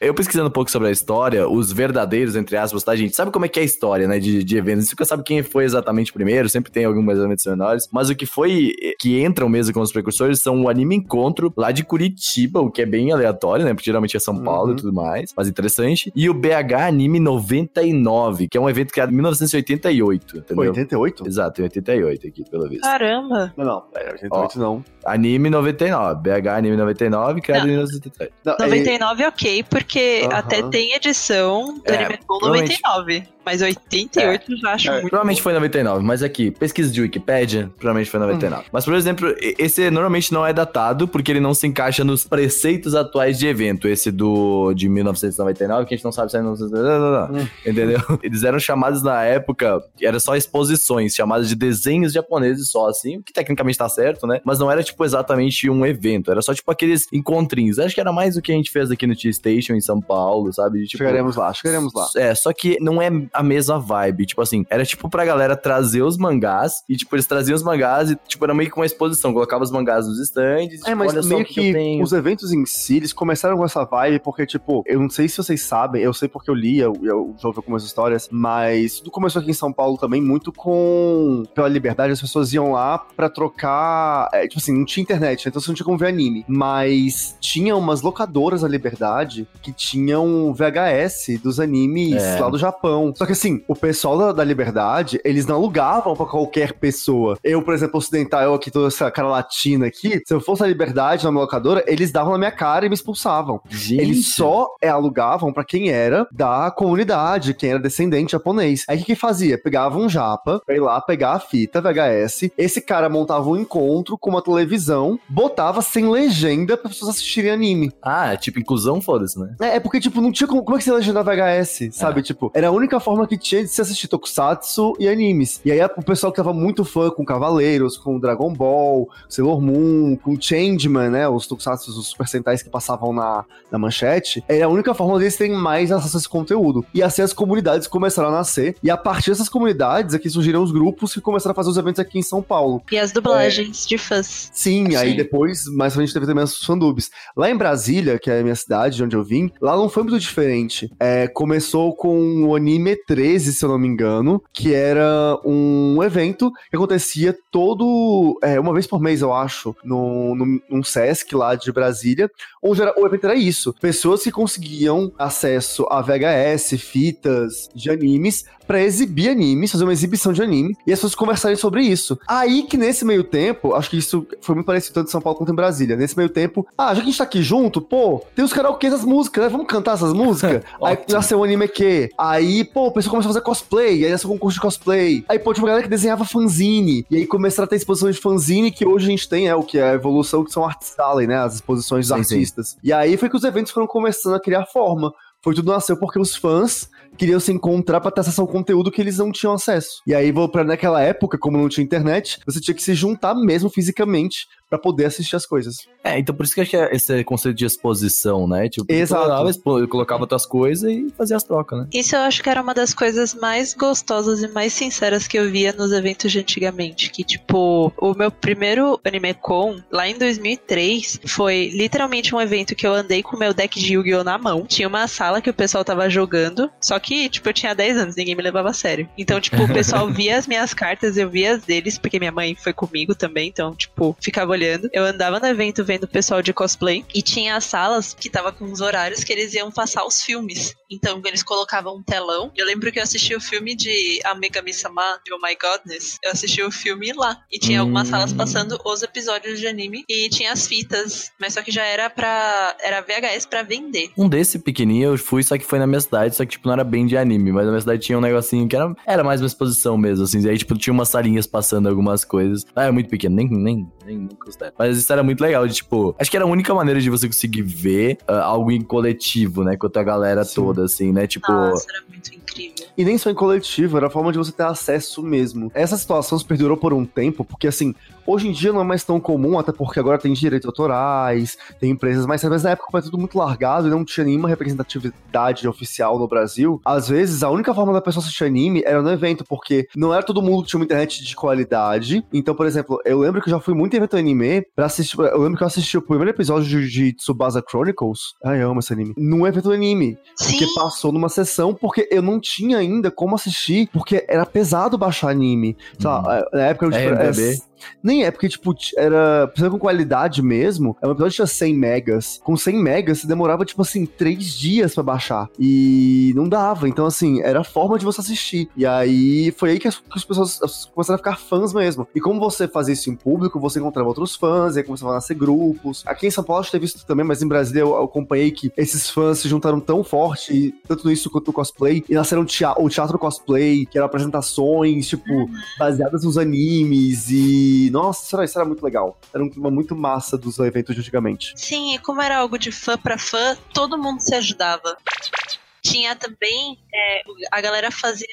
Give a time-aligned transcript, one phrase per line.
[0.00, 3.16] Eu pesquisando um pouco sobre a história, os verdadeiros, entre aspas, tá, gente?
[3.16, 4.86] Sabe como é que é a história, né, de, de eventos?
[4.86, 7.88] Você nunca sabe quem foi exatamente primeiro, sempre tem alguns eventos menores.
[7.92, 11.52] Mas o que foi, eh, que entram mesmo como os precursores, são o Anime Encontro,
[11.56, 13.74] lá de Curitiba, o que é bem aleatório, né?
[13.74, 14.72] Porque geralmente é São Paulo Uhum.
[14.74, 16.12] e tudo mais, mas interessante.
[16.14, 20.68] E o BH Anime 99, que é um evento criado em 1988, entendeu?
[20.70, 21.26] 88?
[21.26, 22.82] Exato, em 88 aqui, pelo visto.
[22.82, 23.52] Caramba!
[23.56, 24.84] Não, não, é, 88 não.
[25.04, 27.66] Anime 99, BH Anime 99, criado Não.
[27.66, 28.34] em 1988.
[28.44, 29.87] não é- 99 ok, porque
[30.24, 30.36] Aham.
[30.38, 33.28] até tem edição do É, Anime com provavelmente- 99.
[33.48, 34.92] Mas 88 eu já acho É.
[34.92, 35.08] muito.
[35.08, 38.64] Provavelmente foi 99, mas aqui, pesquisa de Wikipedia, provavelmente foi 99.
[38.70, 42.94] Mas, por exemplo, esse normalmente não é datado porque ele não se encaixa nos preceitos
[42.94, 43.88] atuais de evento.
[43.88, 47.40] Esse do de 1999, que a gente não sabe se é 1999.
[47.40, 47.48] Hum.
[47.64, 48.00] Entendeu?
[48.22, 53.22] Eles eram chamados na época, era só exposições, chamadas de desenhos japoneses só, assim, o
[53.22, 54.40] que tecnicamente tá certo, né?
[54.44, 56.30] Mas não era, tipo, exatamente um evento.
[56.30, 57.78] Era só, tipo, aqueles encontrinhos.
[57.78, 60.52] Acho que era mais o que a gente fez aqui no T-Station, em São Paulo,
[60.52, 60.80] sabe?
[60.80, 62.08] De, Tipo, Chegaremos lá, chegaremos lá.
[62.16, 64.26] é, só que não é a mesma vibe.
[64.26, 66.82] Tipo assim, era tipo pra galera trazer os mangás.
[66.88, 69.32] E, tipo, eles traziam os mangás e, tipo, era meio que uma exposição.
[69.32, 70.80] Colocava os mangás nos stands.
[70.80, 74.18] É, tipo, mas meio que, que os eventos em si, eles começaram com essa vibe,
[74.20, 77.34] porque, tipo, eu não sei se vocês sabem, eu sei porque eu li, eu, eu
[77.38, 81.44] já ouvi algumas histórias, mas tudo começou aqui em São Paulo também muito com.
[81.54, 84.28] Pela liberdade, as pessoas iam lá pra trocar.
[84.32, 85.50] é, tipo assim, não tinha internet, né?
[85.50, 86.44] então você não tinha como ver anime.
[86.48, 92.40] Mas tinha umas locadoras da liberdade que tinham VHS dos animes É.
[92.40, 93.12] lá do Japão.
[93.16, 97.38] Só que assim, o pessoal da, da liberdade, eles não alugavam pra qualquer pessoa.
[97.44, 100.66] Eu, por exemplo, ocidental, eu aqui, toda essa cara latina aqui, se eu fosse a
[100.66, 103.60] liberdade na minha locadora, eles davam na minha cara e me expulsavam.
[103.68, 104.00] Gente.
[104.00, 108.84] Eles só é, alugavam pra quem era da comunidade, quem era descendente japonês.
[108.88, 109.58] Aí o que que fazia?
[109.58, 114.30] Pegava um japa, ir lá pegar a fita VHS, esse cara montava um encontro com
[114.30, 117.92] uma televisão, botava sem legenda pra pessoas assistirem anime.
[118.02, 119.56] Ah, tipo, inclusão, foda-se, né?
[119.60, 120.62] É, é porque, tipo, não tinha como.
[120.62, 121.90] Como é que você legenda VHS?
[121.92, 122.22] Sabe?
[122.22, 125.62] Tipo, era a única forma que tinha de se assistir tokusatsu e animes.
[125.64, 130.14] E aí o pessoal que tava muito fã com Cavaleiros, com Dragon Ball, Sailor Moon,
[130.16, 131.26] com Changeman, né?
[131.26, 134.44] Os tokusatsu, os super sentais que passavam na, na manchete.
[134.46, 136.84] Era a única forma deles terem mais acesso a esse conteúdo.
[136.92, 138.76] E assim as comunidades começaram a nascer.
[138.82, 142.00] E a partir dessas comunidades aqui surgiram os grupos que começaram a fazer os eventos
[142.00, 142.82] aqui em São Paulo.
[142.92, 144.50] E as dublagens de fãs.
[144.52, 147.10] Sim, aí depois, mais pra frente, teve também as fandubs.
[147.34, 149.50] Lá em Brasília, que é a minha cidade, de onde eu vim.
[149.62, 150.92] Lá não foi muito diferente.
[151.00, 156.50] É, começou com o Anime 13, se eu não me engano, que era um evento
[156.70, 158.38] que acontecia todo.
[158.42, 162.30] É, uma vez por mês, eu acho, no, no, num Sesc lá de Brasília,
[162.62, 163.74] onde era, o evento era isso.
[163.80, 170.30] Pessoas que conseguiam acesso a VHS, fitas de animes, para exibir animes, fazer uma exibição
[170.30, 172.18] de anime, e as pessoas conversarem sobre isso.
[172.28, 175.38] Aí que nesse meio tempo, acho que isso foi muito parecido tanto em São Paulo
[175.38, 175.96] quanto em Brasília.
[175.96, 178.92] Nesse meio tempo, ah, já que a gente tá aqui junto, pô, tem os karaokês
[178.92, 179.48] das músicas, né?
[179.48, 180.62] Vamos cantar essas músicas?
[180.84, 182.10] aí nasceu o anime que.
[182.18, 185.24] Aí, pô, o pessoal começou a fazer cosplay, aí nasceu um concurso de cosplay.
[185.26, 187.06] Aí, pô, tinha uma galera que desenhava fanzine.
[187.10, 189.62] E aí começaram a ter exposições de fanzine que hoje a gente tem, é o
[189.62, 191.38] que é a evolução, que são arts alley, né?
[191.38, 192.68] As exposições dos sim, artistas.
[192.68, 192.76] Sim.
[192.84, 195.10] E aí foi que os eventos foram começando a criar forma.
[195.40, 199.00] Foi tudo nasceu porque os fãs queriam se encontrar para ter acesso ao conteúdo que
[199.00, 200.00] eles não tinham acesso.
[200.06, 203.70] E aí, para naquela época, como não tinha internet, você tinha que se juntar mesmo
[203.70, 205.76] fisicamente para poder assistir as coisas.
[206.04, 208.68] É, então por isso que acho que é esse conceito de exposição, né?
[208.68, 209.48] Tipo, Exato.
[209.78, 211.86] Eu colocava outras coisas e fazia as trocas, né?
[211.92, 215.50] Isso eu acho que era uma das coisas mais gostosas e mais sinceras que eu
[215.50, 217.10] via nos eventos de antigamente.
[217.10, 222.86] Que, tipo, o meu primeiro Anime Con, lá em 2003, foi literalmente um evento que
[222.86, 224.24] eu andei com o meu deck de Yu-Gi-Oh!
[224.24, 224.64] na mão.
[224.66, 228.16] Tinha uma sala que o pessoal tava jogando, só que, tipo, eu tinha 10 anos,
[228.16, 229.08] ninguém me levava a sério.
[229.16, 232.54] Então, tipo, o pessoal via as minhas cartas, eu via as deles, porque minha mãe
[232.54, 234.90] foi comigo também, então, tipo, ficava olhando.
[234.92, 238.52] Eu andava no evento vendo o pessoal de cosplay e tinha as salas que tava
[238.52, 240.74] com os horários que eles iam passar os filmes.
[240.90, 242.50] Então eles colocavam um telão.
[242.56, 246.18] Eu lembro que eu assisti o filme de Amegami Sama, de Oh My Godness.
[246.24, 247.42] Eu assisti o filme lá.
[247.52, 248.36] E tinha algumas salas hum.
[248.36, 250.04] passando os episódios de anime.
[250.08, 251.30] E tinha as fitas.
[251.38, 252.76] Mas só que já era pra.
[252.82, 254.10] Era VHS pra vender.
[254.16, 256.34] Um desse pequenininho eu fui, só que foi na minha cidade.
[256.34, 257.52] Só que, tipo, não era bem de anime.
[257.52, 260.40] Mas na minha cidade tinha um negocinho que era, era mais uma exposição mesmo, assim.
[260.40, 262.64] E aí, tipo, tinha umas salinhas passando algumas coisas.
[262.74, 264.28] Ah, é muito pequeno, nem, nem, nem, nem
[264.78, 265.66] Mas isso era muito legal.
[265.66, 268.80] De, tipo, acho que era a única maneira de você conseguir ver uh, algo em
[268.80, 269.76] coletivo, né?
[269.76, 270.54] Com a galera Sim.
[270.54, 271.26] toda assim, né?
[271.26, 271.50] Tipo.
[271.50, 272.86] Nossa, era muito incrível.
[272.96, 275.70] E nem só em coletivo, era a forma de você ter acesso mesmo.
[275.74, 277.94] Essa situação se perdurou por um tempo, porque assim,
[278.28, 281.92] Hoje em dia não é mais tão comum, até porque agora tem direitos autorais, tem
[281.92, 286.18] empresas mais mas na época foi tudo muito largado e não tinha nenhuma representatividade oficial
[286.18, 286.78] no Brasil.
[286.84, 290.22] Às vezes, a única forma da pessoa assistir anime era no evento, porque não era
[290.22, 292.22] todo mundo que tinha uma internet de qualidade.
[292.30, 295.18] Então, por exemplo, eu lembro que eu já fui muito em evento anime pra assistir.
[295.18, 298.34] Eu lembro que eu assisti o primeiro episódio de, de Tsubasa Chronicles.
[298.44, 299.14] Ai, eu amo esse anime.
[299.16, 300.18] Num evento anime.
[300.36, 300.58] Sim.
[300.68, 305.30] Que passou numa sessão, porque eu não tinha ainda como assistir, porque era pesado baixar
[305.30, 305.76] anime.
[305.98, 306.58] Sei lá, uhum.
[306.58, 307.56] na época eu, tipo, é,
[308.02, 309.46] nem é, porque, tipo, era.
[309.48, 310.96] Precisa com qualidade mesmo.
[311.02, 312.40] É um episódio tinha 100 megas.
[312.42, 315.48] Com 100 megas, você demorava, tipo assim, 3 dias pra baixar.
[315.58, 316.88] E não dava.
[316.88, 318.68] Então, assim, era a forma de você assistir.
[318.76, 320.58] E aí foi aí que as, que as pessoas
[320.94, 322.06] começaram a ficar fãs mesmo.
[322.14, 325.14] E como você fazia isso em público, você encontrava outros fãs, e aí começava a
[325.16, 326.02] nascer grupos.
[326.06, 328.50] Aqui em São Paulo acho que teve isso também, mas em Brasília eu, eu acompanhei
[328.50, 330.52] que esses fãs se juntaram tão forte,
[330.86, 335.50] tanto nisso quanto no cosplay, e nasceram teatro, o teatro cosplay, que eram apresentações, tipo,
[335.78, 339.18] baseadas nos animes e nossa, isso isso era muito legal.
[339.32, 341.52] Era um clima muito massa dos eventos de antigamente.
[341.56, 344.96] Sim, e como era algo de fã para fã, todo mundo se ajudava.
[345.90, 348.26] Tinha também, é, a galera fazia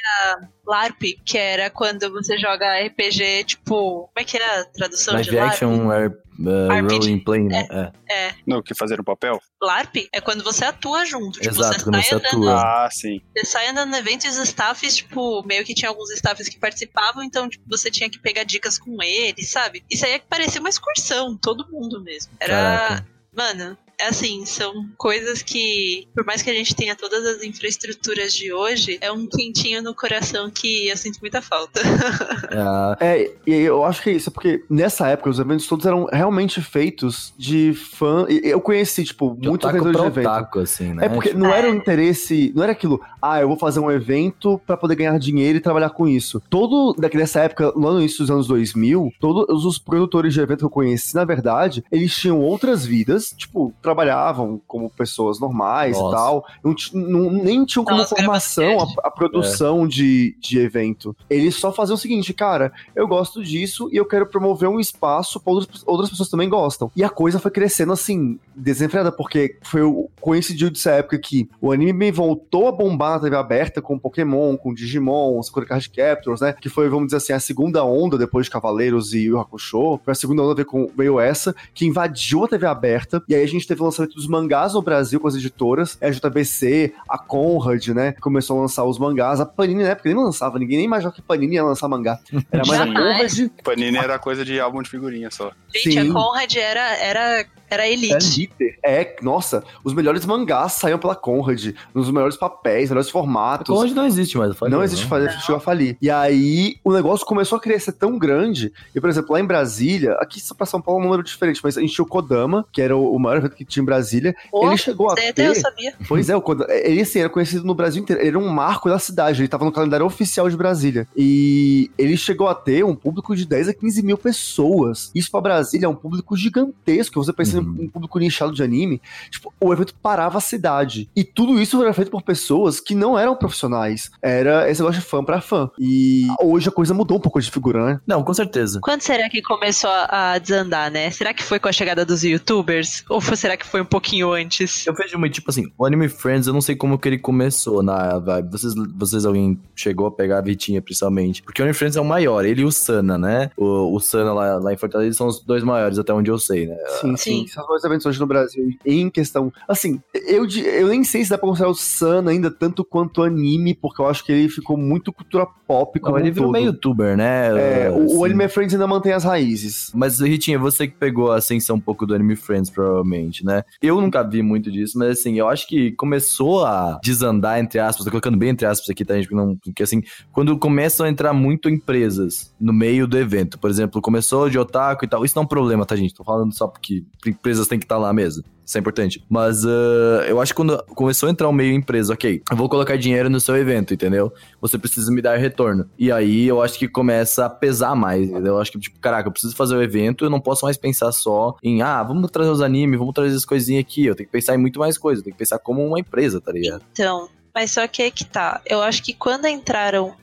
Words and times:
LARP, 0.66 1.20
que 1.26 1.38
era 1.38 1.70
quando 1.70 2.12
você 2.12 2.38
joga 2.38 2.80
RPG, 2.86 3.44
tipo, 3.46 4.08
como 4.08 4.12
é 4.18 4.24
que 4.24 4.38
é 4.38 4.60
a 4.60 4.66
tradução 4.66 5.14
Live 5.14 5.30
de 5.30 5.36
LARP? 5.36 5.52
action 5.52 5.88
uh, 5.88 6.88
rolling 6.90 7.20
play, 7.20 7.44
né? 7.44 7.68
É. 7.70 8.14
é. 8.14 8.28
é. 8.28 8.36
No 8.46 8.62
que 8.62 8.74
fazer 8.74 9.00
o 9.00 9.04
papel? 9.04 9.40
LARP 9.62 10.08
é 10.12 10.20
quando 10.22 10.44
você 10.44 10.66
atua 10.66 11.06
junto. 11.06 11.40
Tipo, 11.40 11.56
Exato, 11.56 11.80
você 11.80 11.84
quando 11.84 12.04
você 12.04 12.16
andando, 12.16 12.50
atua. 12.50 12.86
Ah, 12.86 12.90
sim. 12.92 13.22
Você 13.36 13.46
sai 13.46 13.68
andando 13.68 13.92
no 13.92 13.98
evento 13.98 14.26
e 14.26 14.30
os 14.30 14.38
staffs, 14.38 14.98
tipo, 14.98 15.44
meio 15.46 15.64
que 15.64 15.74
tinha 15.74 15.90
alguns 15.90 16.12
staffs 16.12 16.50
que 16.50 16.60
participavam, 16.60 17.24
então 17.24 17.48
tipo, 17.48 17.64
você 17.68 17.90
tinha 17.90 18.10
que 18.10 18.20
pegar 18.20 18.44
dicas 18.44 18.78
com 18.78 19.02
eles, 19.02 19.50
sabe? 19.50 19.84
Isso 19.90 20.06
aí 20.06 20.14
é 20.14 20.20
que 20.20 20.28
parecia 20.28 20.60
uma 20.60 20.70
excursão, 20.70 21.38
todo 21.38 21.70
mundo 21.72 22.02
mesmo. 22.04 22.32
Era. 22.40 22.56
Caraca. 22.56 23.16
Mano, 23.36 23.78
assim, 24.02 24.46
são 24.46 24.86
coisas 24.98 25.42
que, 25.42 26.08
por 26.14 26.26
mais 26.26 26.42
que 26.42 26.50
a 26.50 26.54
gente 26.54 26.76
tenha 26.76 26.96
todas 26.96 27.26
as 27.26 27.44
infraestruturas 27.44 28.34
de 28.34 28.52
hoje, 28.52 28.98
é 29.02 29.12
um 29.12 29.28
quentinho 29.28 29.82
no 29.82 29.94
coração 29.94 30.50
que 30.50 30.88
eu 30.88 30.98
sinto 30.98 31.20
muita 31.22 31.42
falta. 31.42 31.82
é, 33.00 33.24
é 33.24 33.36
e 33.46 33.54
eu 33.54 33.84
acho 33.84 34.02
que 34.02 34.10
é 34.10 34.14
isso, 34.14 34.32
porque 34.32 34.64
nessa 34.70 35.08
época 35.08 35.30
os 35.30 35.40
eventos 35.40 35.68
todos 35.68 35.86
eram 35.86 36.06
realmente 36.12 36.62
feitos 36.62 37.34
de 37.38 37.74
fã. 37.74 38.26
Eu 38.30 38.62
conheci, 38.62 39.04
tipo, 39.04 39.38
muitos 39.42 39.72
vendedores 39.72 40.02
de 40.02 40.08
evento. 40.08 40.28
Otaku, 40.28 40.60
assim, 40.60 40.94
né? 40.94 41.06
É 41.06 41.10
porque 41.10 41.34
não 41.34 41.54
era 41.54 41.68
o 41.68 41.72
um 41.72 41.76
interesse, 41.76 42.52
não 42.56 42.64
era 42.64 42.72
aquilo, 42.72 43.02
ah, 43.22 43.40
eu 43.40 43.48
vou 43.48 43.58
fazer 43.58 43.80
um 43.80 43.92
evento 43.92 44.60
para 44.66 44.78
poder 44.78 44.96
ganhar 44.96 45.18
dinheiro 45.18 45.58
e 45.58 45.62
trabalhar 45.62 45.90
com 45.90 46.08
isso. 46.08 46.42
Todo, 46.50 46.94
dessa 46.94 47.42
época, 47.42 47.72
lá 47.76 47.92
no 47.92 48.00
início 48.00 48.20
dos 48.20 48.32
anos 48.32 48.48
2000, 48.48 49.12
todos 49.20 49.66
os 49.66 49.78
produtores 49.78 50.34
de 50.34 50.40
evento 50.40 50.60
que 50.60 50.66
eu 50.66 50.70
conheci, 50.70 51.16
na 51.16 51.26
verdade, 51.26 51.84
eles 51.92 52.16
tinham 52.16 52.40
outras 52.40 52.86
vidas, 52.86 53.30
tipo, 53.30 53.74
trabalhavam 53.86 54.60
como 54.68 54.90
pessoas 54.90 55.40
normais 55.40 55.98
Nossa. 55.98 56.08
e 56.10 56.18
tal. 56.18 56.46
Não, 56.64 56.76
não, 56.94 57.32
nem 57.32 57.64
tinham 57.66 57.86
como 57.86 57.98
Nossa, 57.98 58.16
formação 58.16 58.82
a, 58.82 59.08
a, 59.08 59.12
produção 59.12 59.86
é. 59.86 59.88
de, 59.88 60.36
de 60.40 60.60
evento. 60.60 61.16
Eles 61.30 61.56
só 61.56 61.72
faziam 61.72 61.96
o 61.96 61.98
seguinte, 61.98 62.34
cara, 62.34 62.74
eu 62.96 63.08
gosto 63.08 63.44
disso 63.44 63.90
e 63.92 63.98
eu 63.98 64.06
quero 64.06 64.26
promover 64.26 64.68
um 64.68 64.80
espaço 64.80 65.40
para 65.40 65.54
outras, 65.54 65.84
outras 65.86 66.10
pessoas 66.10 66.30
também 66.30 66.50
gostam. 66.50 66.92
E 66.96 67.04
a 67.04 67.10
coisa 67.10 67.40
foi 67.40 67.52
crescendo 67.52 67.94
assim, 67.94 68.40
desenfreada, 68.56 69.12
porque 69.12 69.58
foi 69.62 69.84
o, 69.84 70.10
coincidiu 70.20 70.70
dessa 70.70 70.92
época 70.92 71.20
que 71.20 71.48
o 71.62 71.72
anime 71.72 72.12
voltou 72.12 72.68
a 72.68 72.72
bombar 72.72 73.12
na 73.12 73.20
TV 73.20 73.36
aberta 73.36 73.82
com 73.82 74.00
Pokémon, 74.00 74.58
com 74.58 74.74
Digimon, 74.74 75.42
Sakura 75.44 75.66
Card 75.66 75.90
Captors, 75.90 76.42
né? 76.42 76.54
Que 76.60 76.70
foi, 76.70 76.90
vamos 76.90 77.08
dizer 77.08 77.18
assim, 77.18 77.34
a 77.34 77.40
segunda 77.40 77.84
onda 77.86 78.18
depois 78.18 78.46
de 78.46 78.52
Cavaleiros 78.52 79.14
e 79.14 79.26
Yu 79.26 79.40
Hakusho. 79.40 80.00
Foi 80.04 80.12
a 80.12 80.16
segunda 80.16 80.42
onda 80.42 80.56
veio, 80.56 80.66
com, 80.66 80.90
veio 80.96 81.20
essa, 81.20 81.56
que 81.74 81.86
invadiu 81.86 82.44
a 82.44 82.48
TV 82.48 82.66
aberta. 82.66 83.24
E 83.28 83.36
aí 83.36 83.44
a 83.44 83.48
gente 83.48 83.68
teve 83.68 83.75
o 83.82 83.86
lançamento 83.86 84.16
dos 84.16 84.28
mangás 84.28 84.74
no 84.74 84.82
Brasil 84.82 85.20
com 85.20 85.28
as 85.28 85.36
editoras, 85.36 85.98
a 86.02 86.10
JBC, 86.10 86.94
a 87.10 87.18
Conrad, 87.18 87.88
né? 87.90 88.14
Começou 88.14 88.58
a 88.58 88.62
lançar 88.62 88.84
os 88.86 88.98
mangás. 88.98 89.40
A 89.40 89.46
Panini 89.46 89.84
na 89.84 89.90
época 89.90 90.10
nem 90.10 90.18
lançava, 90.18 90.60
ninguém 90.60 90.78
nem 90.78 90.86
imaginava 90.86 91.16
que 91.16 91.22
Panini 91.22 91.56
ia 91.56 91.64
lançar 91.64 91.88
mangá. 91.88 92.20
Era 92.52 92.66
mais 92.66 92.82
a 92.82 92.86
Conrad. 92.86 93.50
Panini 93.64 93.98
era 93.98 94.20
coisa 94.20 94.46
de 94.46 94.60
álbum 94.60 94.82
de 94.82 94.90
figurinha 94.90 95.30
só. 95.32 95.52
Gente, 95.74 95.92
Sim. 95.92 96.10
a 96.10 96.14
Conrad 96.14 96.56
era, 96.56 96.98
era 96.98 97.46
Era 97.70 97.88
Elite. 97.88 98.50
Elite. 98.60 98.80
É, 98.84 99.16
nossa, 99.22 99.64
os 99.84 99.94
melhores 99.94 100.26
mangás 100.26 100.74
saíam 100.74 101.00
pela 101.00 101.16
Conrad, 101.16 101.74
nos 101.94 102.12
melhores 102.12 102.38
papéis, 102.38 102.90
melhores 102.90 103.10
formatos. 103.10 103.70
A 103.70 103.78
Conrad 103.78 103.94
não 103.94 104.06
existe 104.06 104.38
mais, 104.38 104.56
falei, 104.56 104.74
Não 104.74 104.84
existe, 104.84 105.08
né? 105.10 105.30
chegou 105.42 105.58
a 105.58 105.60
falir. 105.60 105.98
E 106.02 106.10
aí, 106.10 106.78
o 106.84 106.94
negócio 106.94 107.26
começou 107.26 107.58
a 107.58 107.62
crescer 107.62 107.94
tão 107.94 108.18
grande, 108.18 108.72
e 108.94 109.02
por 109.02 109.10
exemplo, 109.10 109.34
lá 109.34 109.40
em 109.40 109.46
Brasília, 109.46 110.14
aqui 110.14 110.42
pra 110.56 110.66
São 110.66 110.82
Paulo 110.82 111.00
é 111.00 111.04
um 111.04 111.06
número 111.06 111.24
diferente, 111.24 111.60
mas 111.64 111.78
a 111.78 111.82
gente 111.82 111.94
tinha 111.94 112.04
o 112.04 112.08
Kodama, 112.08 112.66
que 112.72 112.82
era 112.82 112.96
o 112.96 113.18
maior 113.18 113.38
evento 113.38 113.56
que 113.56 113.66
tinha 113.66 113.82
em 113.82 113.86
Brasília, 113.86 114.36
oh, 114.52 114.68
ele 114.68 114.78
chegou 114.78 115.10
a 115.10 115.16
ter... 115.16 115.34
Eu 115.38 115.56
sabia. 115.56 115.94
Pois 116.08 116.30
é, 116.30 116.36
o 116.36 116.42
Kodama, 116.42 116.72
ele 116.72 117.02
assim, 117.02 117.20
era 117.20 117.30
conhecido 117.30 117.66
no 117.66 117.74
Brasil 117.74 118.02
inteiro, 118.02 118.22
ele 118.22 118.30
era 118.30 118.40
um 118.40 118.48
marco 118.48 118.90
da 118.90 119.00
cidade, 119.00 119.42
ele 119.42 119.48
tava 119.48 119.66
no 119.66 119.72
calendário 119.72 120.06
oficial 120.06 120.50
de 120.50 120.58
Brasília. 120.58 121.08
E 121.16 121.90
ele 121.98 122.18
chegou 122.18 122.48
a 122.48 122.56
ter 122.56 122.84
um 122.84 122.96
público 122.96 123.36
de 123.36 123.46
10 123.46 123.70
a 123.70 123.74
15 123.74 124.04
mil 124.04 124.18
pessoas. 124.18 125.12
Isso 125.16 125.32
pra 125.32 125.42
Brasília 125.42 125.86
é 125.86 125.90
um 125.90 125.96
público 125.96 126.36
gigantesco, 126.36 127.24
você 127.24 127.34
pensa 127.34 127.55
uhum. 127.60 127.76
em 127.80 127.86
um 127.86 127.90
público 127.90 128.20
nichado 128.20 128.54
de 128.54 128.64
anime, 128.64 129.02
tipo, 129.30 129.54
o 129.60 129.74
evento 129.74 129.94
parava 130.02 130.38
a 130.38 130.42
cidade. 130.42 131.10
E 131.16 131.24
tudo 131.24 131.60
isso 131.60 131.82
era 131.82 131.94
feito 131.94 132.12
por 132.12 132.22
pessoas 132.22 132.80
que 132.80 132.96
não 132.96 133.18
eram 133.18 133.36
profissionais. 133.36 134.12
Era 134.22 134.70
esse 134.70 134.82
negócio 134.82 135.02
de 135.02 135.08
fã 135.08 135.24
pra 135.24 135.42
fã. 135.42 135.70
E 135.80 136.28
hoje 136.42 136.70
a 136.70 136.72
coisa 136.72 136.94
mudou 136.94 137.18
um 137.18 137.22
pouco 137.22 137.40
de 137.40 137.50
figura, 137.50 137.86
né? 137.86 138.02
Não, 138.06 138.24
com 138.24 138.34
certeza. 138.34 138.80
Quando 138.82 139.02
será 139.02 139.30
que 139.30 139.42
começou 139.42 139.90
a 139.92 140.38
desandar, 140.38 140.92
né? 140.92 141.10
Será 141.12 141.34
que 141.34 141.44
foi 141.44 141.60
com 141.60 141.68
a 141.68 141.72
chegada 141.72 142.06
dos 142.06 142.24
youtubers? 142.24 143.04
Ou 143.10 143.22
será 143.22 143.58
que 143.58 143.66
foi 143.66 143.82
um 143.82 143.86
pouquinho 143.86 144.32
antes? 144.32 144.86
Eu 144.86 144.94
vejo 144.94 145.18
muito, 145.18 145.34
tipo 145.34 145.50
assim, 145.50 145.72
o 145.78 145.86
Anime 145.86 146.10
Friends, 146.10 146.48
eu 146.48 146.54
não 146.54 146.62
sei 146.62 146.76
como 146.76 146.98
que 146.98 147.08
ele 147.08 147.18
começou 147.18 147.82
na 147.82 148.20
vibe. 148.20 148.52
Vocês, 148.52 148.74
vocês 148.96 149.26
alguém 149.26 149.60
chegou 149.76 150.08
a 150.08 150.12
pegar 150.12 150.40
a 150.40 150.42
Vitinha, 150.42 150.82
principalmente? 150.82 151.42
Porque 151.44 151.62
o 151.62 151.66
Anime 151.66 151.78
Friends 151.78 151.96
é 151.96 152.02
o 152.02 152.06
maior, 152.06 152.46
ele 152.46 152.62
e 152.62 152.66
o 152.66 152.72
Sana, 152.72 153.18
né? 153.18 153.52
O, 153.58 153.96
o 153.96 154.00
Sana 154.00 154.34
lá, 154.34 154.56
lá 154.58 154.74
em 154.74 154.78
Fortaleza 154.78 155.18
são 155.18 155.28
os 155.28 155.40
dois 155.40 155.64
maiores, 155.64 155.98
até 155.98 156.14
onde 156.14 156.30
eu 156.30 156.38
sei, 156.38 156.68
né? 156.68 156.78
Sim, 157.02 157.16
sim. 157.18 157.45
Dois 157.68 157.84
eventos 157.84 158.06
hoje 158.06 158.20
no 158.20 158.28
Brasil. 158.28 158.70
Em 158.86 159.10
questão. 159.10 159.52
Assim, 159.68 160.02
eu, 160.14 160.48
eu 160.48 160.88
nem 160.88 161.04
sei 161.04 161.24
se 161.24 161.30
dá 161.30 161.38
pra 161.38 161.48
considerar 161.48 161.72
o 161.72 161.76
Sana 161.76 162.32
ainda 162.32 162.52
tanto 162.52 162.84
quanto 162.84 163.24
anime, 163.24 163.74
porque 163.74 164.02
eu 164.02 164.08
acho 164.08 164.24
que 164.24 164.32
ele 164.32 164.50
ficou 164.50 164.78
muito 164.78 165.12
cultura 165.12 165.46
pop. 165.68 166.00
Não, 166.02 166.18
ele 166.18 166.32
virou 166.32 166.52
meio 166.52 166.68
youtuber, 166.68 167.18
né? 167.18 167.86
É, 167.86 167.90
o, 167.92 168.20
o 168.20 168.26
Anime 168.26 168.48
Friends 168.48 168.74
ainda 168.74 168.88
mantém 168.88 169.14
as 169.14 169.24
raízes. 169.24 169.92
Mas, 169.94 170.20
Ritinha, 170.20 170.60
você 170.60 170.88
que 170.88 170.96
pegou 170.96 171.32
a 171.32 171.38
ascensão 171.38 171.76
um 171.76 171.80
pouco 171.80 172.06
do 172.06 172.14
Anime 172.14 172.36
Friends, 172.36 172.70
provavelmente, 172.70 173.46
né? 173.46 173.64
Eu 173.82 174.00
nunca 174.00 174.24
vi 174.24 174.42
muito 174.42 174.72
disso, 174.72 174.98
mas 174.98 175.20
assim, 175.20 175.38
eu 175.38 175.48
acho 175.48 175.68
que 175.68 175.92
começou 175.94 176.66
a 176.66 177.00
desandar, 177.04 177.60
entre 177.60 177.80
aspas, 177.80 178.06
tô 178.06 178.12
colocando 178.12 178.38
bem 178.38 178.50
entre 178.50 178.66
aspas 178.66 178.90
aqui, 178.90 179.04
tá, 179.04 179.16
gente? 179.16 179.28
Porque, 179.28 179.36
não, 179.36 179.56
porque 179.56 179.84
assim, 179.84 180.02
quando 180.32 180.58
começam 180.58 181.06
a 181.06 181.10
entrar 181.10 181.34
muito 181.34 181.70
empresas 181.70 182.54
no 182.60 182.74
meio 182.74 183.08
do 183.08 183.18
evento, 183.18 183.60
por 183.60 183.70
exemplo, 183.70 184.02
começou 184.02 184.50
de 184.50 184.58
otaku 184.58 185.06
e 185.06 185.08
tal, 185.08 185.26
isso 185.26 185.36
não 185.36 185.44
é 185.44 185.46
um 185.46 185.50
problema, 185.50 185.86
tá, 185.86 185.96
gente? 185.96 186.14
Tô 186.14 186.24
falando 186.24 186.54
só 186.54 186.68
porque 186.68 187.04
empresas 187.36 187.68
têm 187.68 187.80
que 187.80 187.86
estar 187.86 187.96
tá 187.96 188.02
lá 188.02 188.14
mesmo. 188.14 188.44
Isso 188.66 188.78
é 188.78 188.82
importante. 188.82 189.24
Mas 189.30 189.64
uh, 189.64 190.24
eu 190.28 190.42
acho 190.42 190.52
que 190.52 190.56
quando 190.56 190.84
começou 190.96 191.30
a 191.30 191.32
entrar 191.32 191.48
um 191.48 191.54
meio 191.54 191.74
empresa, 191.74 192.14
ok, 192.14 192.42
eu 192.50 192.58
vou 192.58 192.68
colocar 192.68 192.98
dinheiro 192.98 193.30
no 193.30 193.40
seu 193.40 193.56
evento, 193.56 193.94
entendeu? 193.94 194.34
Você 194.60 194.78
precisa 194.78 195.12
me 195.12 195.22
dar 195.22 195.38
retorno. 195.38 195.88
E 196.00 196.12
aí 196.12 196.48
eu 196.48 196.62
acho 196.62 196.80
que 196.80 196.88
começa 196.88 197.46
a 197.46 197.50
pesar 197.50 197.96
mais, 197.96 198.28
entendeu? 198.28 198.54
Eu 198.54 198.60
acho 198.60 198.72
que, 198.72 198.80
tipo, 198.80 199.00
caraca, 199.00 199.28
eu 199.28 199.32
preciso 199.32 199.56
fazer 199.56 199.76
o 199.76 199.84
evento, 199.84 200.26
eu 200.26 200.30
não 200.30 200.42
posso 200.42 200.66
mais 200.66 200.78
pensar 200.78 201.12
só 201.12 201.56
em, 201.64 201.84
ah, 201.84 202.02
vamos 202.02 202.32
trazer 202.32 202.50
os 202.50 202.62
animes, 202.62 202.98
vamos 202.98 203.14
trazer 203.14 203.36
as 203.36 203.46
coisinhas 203.46 203.82
aqui. 203.82 204.06
Eu 204.06 204.16
tenho 204.16 204.28
que 204.28 204.34
pensar 204.34 204.56
em 204.56 204.58
muito 204.58 204.80
mais 204.80 204.98
coisas, 204.98 205.20
eu 205.20 205.26
tenho 205.26 205.36
que 205.36 205.40
pensar 205.40 205.60
como 205.60 205.86
uma 205.86 206.00
empresa, 206.00 206.42
tá 206.42 206.52
ligado? 206.52 206.82
Então, 206.92 207.30
mas 207.54 207.72
só 207.72 207.88
que 207.88 208.02
é 208.02 208.10
que 208.10 208.26
tá. 208.26 208.62
Eu 208.66 208.82
acho 208.82 209.04
que 209.04 209.14
quando 209.14 209.48
entraram 209.48 210.14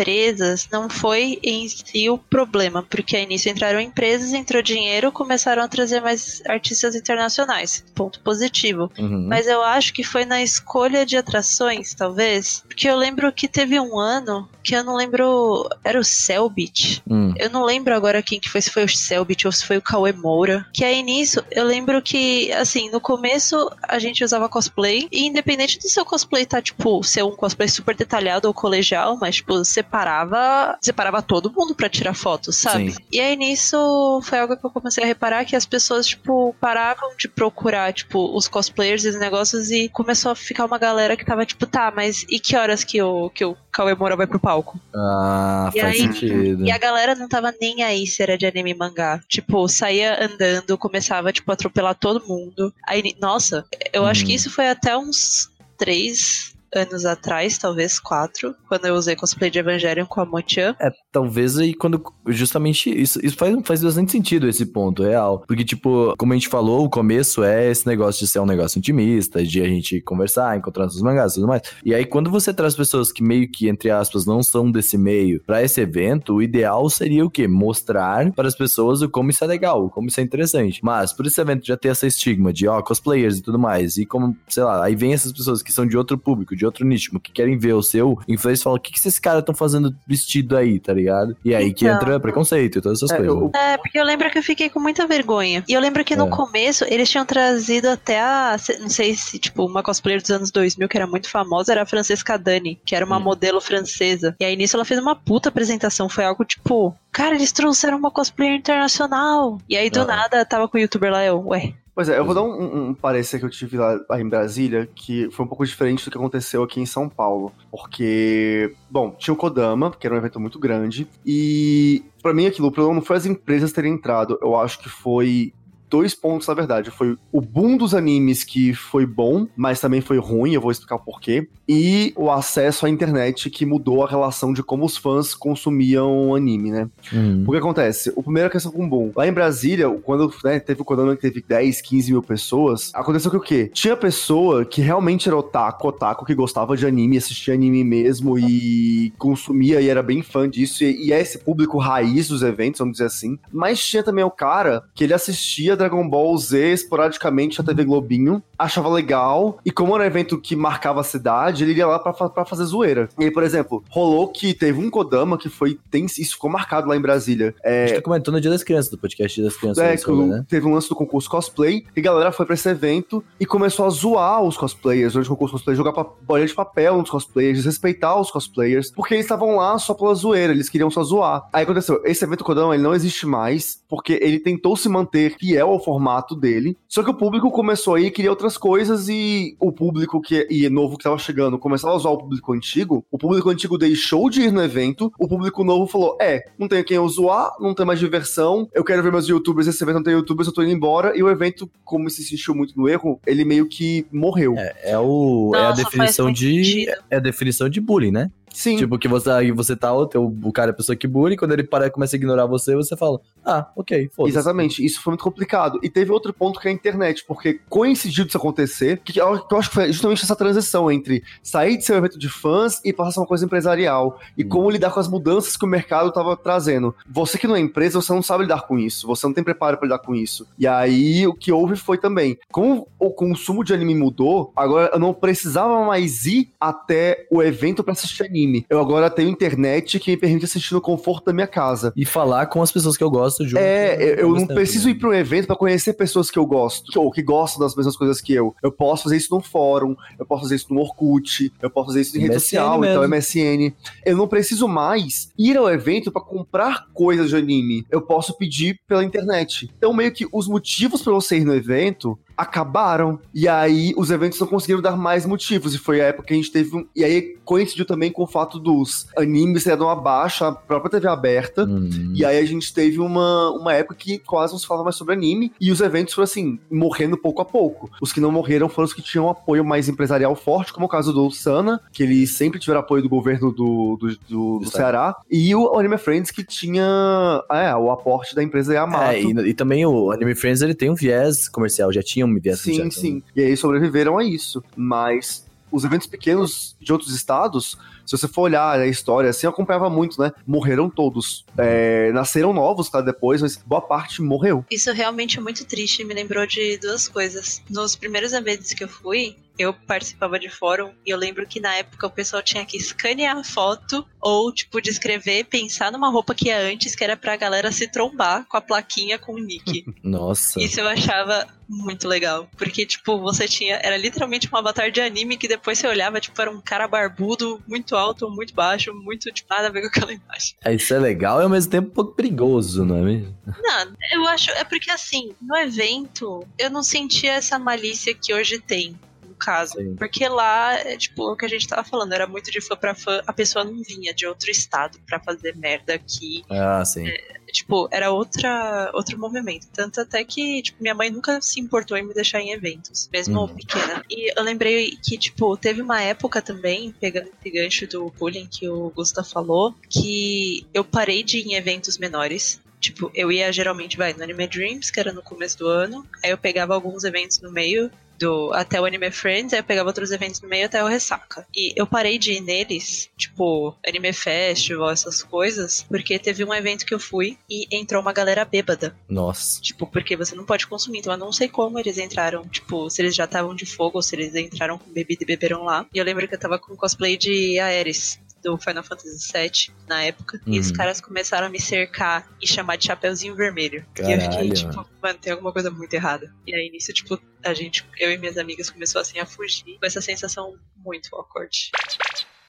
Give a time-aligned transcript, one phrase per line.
[0.00, 5.62] empresas não foi em si o problema, porque aí nisso entraram empresas, entrou dinheiro, começaram
[5.62, 7.84] a trazer mais artistas internacionais.
[7.94, 8.90] Ponto positivo.
[8.98, 9.26] Uhum.
[9.28, 12.64] Mas eu acho que foi na escolha de atrações, talvez.
[12.66, 15.68] Porque eu lembro que teve um ano que eu não lembro.
[15.84, 17.02] Era o Selbit.
[17.08, 17.34] Hum.
[17.36, 19.82] Eu não lembro agora quem que foi, se foi o Selbit ou se foi o
[19.82, 20.66] Cauê Moura.
[20.72, 25.08] Que aí nisso, eu lembro que, assim, no começo a gente usava cosplay.
[25.10, 29.36] E independente do seu cosplay tá, tipo, ser um cosplay super detalhado ou colegial, mas,
[29.36, 30.78] tipo, separava.
[30.80, 32.92] Separava todo mundo pra tirar fotos, sabe?
[32.92, 32.98] Sim.
[33.10, 37.10] E aí nisso foi algo que eu comecei a reparar que as pessoas, tipo, paravam
[37.18, 41.24] de procurar, tipo, os cosplayers e os negócios e começou a ficar uma galera que
[41.24, 44.38] tava, tipo, tá, mas e que horas que o, que o Cauê Moura vai pro
[44.38, 44.78] palco.
[44.94, 46.64] Ah, e faz aí, sentido.
[46.64, 49.20] E a galera não tava nem aí se era de anime e mangá.
[49.28, 52.72] Tipo, saía andando, começava, tipo, a atropelar todo mundo.
[52.86, 54.06] Aí, nossa, eu hum.
[54.06, 54.36] acho que uhum.
[54.36, 60.06] isso foi até uns três anos atrás, talvez quatro, quando eu usei cosplay de Evangelion
[60.06, 60.74] com a Mochan.
[60.80, 65.44] É, talvez aí quando justamente isso, isso faz, faz bastante sentido esse ponto, real.
[65.46, 68.78] Porque, tipo, como a gente falou, o começo é esse negócio de ser um negócio
[68.78, 71.62] intimista, de a gente conversar, encontrar os mangás e tudo mais.
[71.84, 75.42] E aí, quando você traz pessoas que meio que, entre aspas, não são desse meio
[75.44, 77.48] para esse evento, o ideal seria o quê?
[77.48, 80.80] Mostrar para as pessoas o como isso é legal, como isso é interessante.
[80.82, 84.06] Mas, por esse evento já ter essa estigma de, ó, cosplayers e tudo mais, e
[84.06, 87.18] como, sei lá, aí vem essas pessoas que são de outro público, de outro nicho,
[87.18, 89.94] que querem ver o seu influencer e falam: o que, que esses caras estão fazendo
[90.06, 91.34] vestido aí, tá ligado?
[91.42, 93.34] E aí então, que entra preconceito e todas essas é, coisas.
[93.34, 93.50] Eu...
[93.54, 95.64] É, porque eu lembro que eu fiquei com muita vergonha.
[95.66, 96.30] E eu lembro que no é.
[96.30, 98.56] começo eles tinham trazido até a.
[98.78, 101.86] Não sei se, tipo, uma cosplayer dos anos 2000 que era muito famosa era a
[101.86, 103.22] Francesca Dani, que era uma hum.
[103.22, 104.36] modelo francesa.
[104.38, 106.08] E aí nisso ela fez uma puta apresentação.
[106.08, 106.94] Foi algo tipo.
[107.10, 109.58] Cara, eles trouxeram uma cosplayer internacional.
[109.68, 110.06] E aí do ah.
[110.06, 112.94] nada tava com o youtuber lá, eu, ué, Pois é, eu vou dar um, um,
[112.94, 116.16] parecer que eu tive lá, lá, em Brasília, que foi um pouco diferente do que
[116.16, 117.52] aconteceu aqui em São Paulo.
[117.70, 122.68] Porque, bom, tinha o Kodama, que era um evento muito grande, e para mim aquilo,
[122.68, 125.52] o problema não foi as empresas terem entrado, eu acho que foi
[125.90, 126.90] dois pontos, na verdade.
[126.90, 130.94] Foi o boom dos animes, que foi bom, mas também foi ruim, eu vou explicar
[130.94, 131.48] o porquê.
[131.68, 136.70] E o acesso à internet, que mudou a relação de como os fãs consumiam anime,
[136.70, 136.88] né?
[137.12, 137.44] Uhum.
[137.46, 138.12] O que acontece?
[138.16, 139.12] O primeiro é a questão com o boom.
[139.14, 143.30] Lá em Brasília, quando né, teve o Kodama que teve 10, 15 mil pessoas, aconteceu
[143.30, 143.70] que o quê?
[143.72, 149.12] Tinha pessoa que realmente era otaku, otaku, que gostava de anime, assistia anime mesmo e
[149.18, 150.84] consumia e era bem fã disso.
[150.84, 153.38] E, e é esse público raiz dos eventos, vamos dizer assim.
[153.52, 158.42] Mas tinha também o cara que ele assistia Dragon Ball Z esporadicamente na TV Globinho,
[158.58, 162.12] achava legal, e como era um evento que marcava a cidade, ele ia lá pra,
[162.12, 163.08] pra fazer zoeira.
[163.18, 165.78] E aí, por exemplo, rolou que teve um Kodama que foi.
[165.90, 167.54] Tem, isso ficou marcado lá em Brasília.
[167.64, 169.82] É, a gente comentou no Dia das Crianças, do podcast Dia das Crianças.
[169.82, 170.44] É, que né?
[170.48, 173.86] teve um lance do concurso cosplay, e a galera foi pra esse evento e começou
[173.86, 178.20] a zoar os cosplayers durante o concurso cosplay, jogar bolinha de papel nos cosplayers, desrespeitar
[178.20, 181.48] os cosplayers, porque eles estavam lá só pela zoeira, eles queriam só zoar.
[181.52, 185.69] Aí aconteceu, esse evento Kodama, ele não existe mais, porque ele tentou se manter fiel
[185.70, 186.76] fiel ao formato dele.
[186.88, 190.68] Só que o público começou aí e queria outras coisas e o público que e
[190.68, 193.04] novo que tava chegando começava a usar o público antigo.
[193.10, 195.12] O público antigo deixou de ir no evento.
[195.18, 198.68] O público novo falou: É, não tenho quem eu zoar, não tem mais diversão.
[198.74, 199.66] Eu quero ver meus youtubers.
[199.66, 201.16] Esse evento não tem youtubers, eu tô indo embora.
[201.16, 204.54] E o evento, como se sentiu muito no erro, ele meio que morreu.
[204.56, 206.88] É, é, o, é a definição de.
[207.10, 208.30] É a definição de bullying, né?
[208.52, 208.76] Sim.
[208.76, 211.36] Tipo, que você, aí você tá, o, teu, o cara é a pessoa que bullying,
[211.36, 214.36] quando ele para começa a ignorar você, você fala, ah, ok, foda-se.
[214.36, 215.78] Exatamente, isso foi muito complicado.
[215.82, 219.54] E teve outro ponto que é a internet, porque coincidiu disso acontecer, que eu, que
[219.54, 222.80] eu acho que foi justamente essa transição entre sair de ser um evento de fãs
[222.84, 224.20] e passar a ser uma coisa empresarial.
[224.36, 224.48] E hum.
[224.48, 226.94] como lidar com as mudanças que o mercado tava trazendo.
[227.08, 229.76] Você que não é empresa, você não sabe lidar com isso, você não tem preparo
[229.76, 230.46] para lidar com isso.
[230.58, 234.98] E aí, o que houve foi também, como o consumo de anime mudou, agora eu
[234.98, 238.66] não precisava mais ir até o evento para assistir anime anime.
[238.68, 241.92] Eu agora tenho internet que me permite assistir no conforto da minha casa.
[241.96, 243.60] E falar com as pessoas que eu gosto junto.
[243.60, 247.10] É, eu, não preciso ir para um evento para conhecer pessoas que eu gosto, ou
[247.10, 248.54] que gostam das mesmas coisas que eu.
[248.62, 252.00] Eu posso fazer isso no fórum, eu posso fazer isso no Orkut, eu posso fazer
[252.00, 253.04] isso em MSN rede social, mesmo.
[253.04, 253.72] então MSN.
[254.04, 257.86] Eu não preciso mais ir ao evento para comprar coisas de anime.
[257.90, 259.70] Eu posso pedir pela internet.
[259.76, 263.18] Então, meio que os motivos para você ir no evento acabaram.
[263.34, 265.74] E aí os eventos não conseguiram dar mais motivos.
[265.74, 266.86] E foi a época que a gente teve um.
[266.96, 271.64] E aí coincidiu também com o fato dos animes sendo abaixo, a própria TV aberta.
[271.64, 272.12] Hum.
[272.14, 275.14] E aí a gente teve uma, uma época que quase não se falava mais sobre
[275.14, 275.52] anime.
[275.60, 277.90] E os eventos foram assim, morrendo pouco a pouco.
[278.00, 281.12] Os que não morreram foram os que tinham apoio mais empresarial forte, como o caso
[281.12, 285.14] do Sana, que eles sempre tiveram apoio do governo do, do, do, do Ceará.
[285.30, 289.12] E o Anime Friends, que tinha é, o aporte da empresa Yamato.
[289.12, 292.56] É, e, e também o Anime Friends ele tem um viés comercial, já tinha me
[292.56, 293.14] Sim, sim.
[293.14, 293.22] Né?
[293.36, 294.62] E aí sobreviveram a isso.
[294.76, 299.88] Mas os eventos pequenos de outros estados, se você for olhar a história, assim, acompanhava
[299.88, 300.32] muito, né?
[300.46, 301.44] Morreram todos.
[301.56, 304.64] É, nasceram novos, claro, depois, mas boa parte morreu.
[304.70, 307.62] Isso realmente é muito triste, me lembrou de duas coisas.
[307.70, 311.74] Nos primeiros eventos que eu fui, eu participava de fórum e eu lembro que na
[311.74, 316.48] época o pessoal tinha que escanear a foto ou, tipo, descrever, pensar numa roupa que
[316.48, 319.84] ia antes, que era pra galera se trombar com a plaquinha com o nick.
[320.02, 320.58] Nossa.
[320.58, 322.48] Isso eu achava muito legal.
[322.56, 323.78] Porque, tipo, você tinha.
[323.82, 327.62] Era literalmente uma avatar de anime que depois você olhava, tipo, era um cara barbudo,
[327.68, 330.56] muito alto, muito baixo, muito, tipo, nada a ver com aquela imagem.
[330.64, 333.38] É, isso é legal e ao mesmo tempo um pouco perigoso, não é mesmo?
[333.46, 334.50] Não, eu acho.
[334.52, 338.98] É porque assim, no evento, eu não sentia essa malícia que hoje tem
[339.40, 339.78] caso.
[339.78, 339.96] Sim.
[339.96, 342.94] Porque lá, é, tipo, o que a gente tava falando, era muito de fã pra
[342.94, 346.44] fã, a pessoa não vinha de outro estado pra fazer merda aqui.
[346.50, 347.08] Ah, sim.
[347.08, 349.66] É, tipo, era outra, outro movimento.
[349.72, 353.44] Tanto até que, tipo, minha mãe nunca se importou em me deixar em eventos, mesmo
[353.44, 353.54] hum.
[353.54, 354.04] pequena.
[354.10, 358.68] E eu lembrei que, tipo, teve uma época também, pegando esse gancho do bullying que
[358.68, 362.60] o Gusta falou, que eu parei de ir em eventos menores.
[362.78, 366.06] Tipo, eu ia geralmente, vai, no Anime Dreams, que era no começo do ano.
[366.24, 369.88] Aí eu pegava alguns eventos no meio do até o Anime Friends, aí eu pegava
[369.88, 371.46] outros eventos no meio até o Ressaca.
[371.56, 376.84] E eu parei de ir neles, tipo, Anime Festival, essas coisas, porque teve um evento
[376.84, 378.94] que eu fui e entrou uma galera bêbada.
[379.08, 379.60] Nossa.
[379.60, 383.00] Tipo, porque você não pode consumir, então eu não sei como eles entraram, tipo, se
[383.00, 385.86] eles já estavam de fogo ou se eles entraram com bebida e beberam lá.
[385.92, 390.02] E eu lembro que eu tava com cosplay de Aeris do Final Fantasy VII na
[390.02, 390.40] época.
[390.46, 390.54] Uhum.
[390.54, 390.76] E os uhum.
[390.76, 393.84] caras começaram a me cercar e chamar de Chapeuzinho Vermelho.
[393.94, 396.34] Caralho, e eu fiquei, tipo, mano, tem alguma coisa muito errada.
[396.46, 399.86] E aí nisso, tipo, a gente, eu e minhas amigas começou assim a fugir com
[399.86, 401.70] essa sensação muito awkward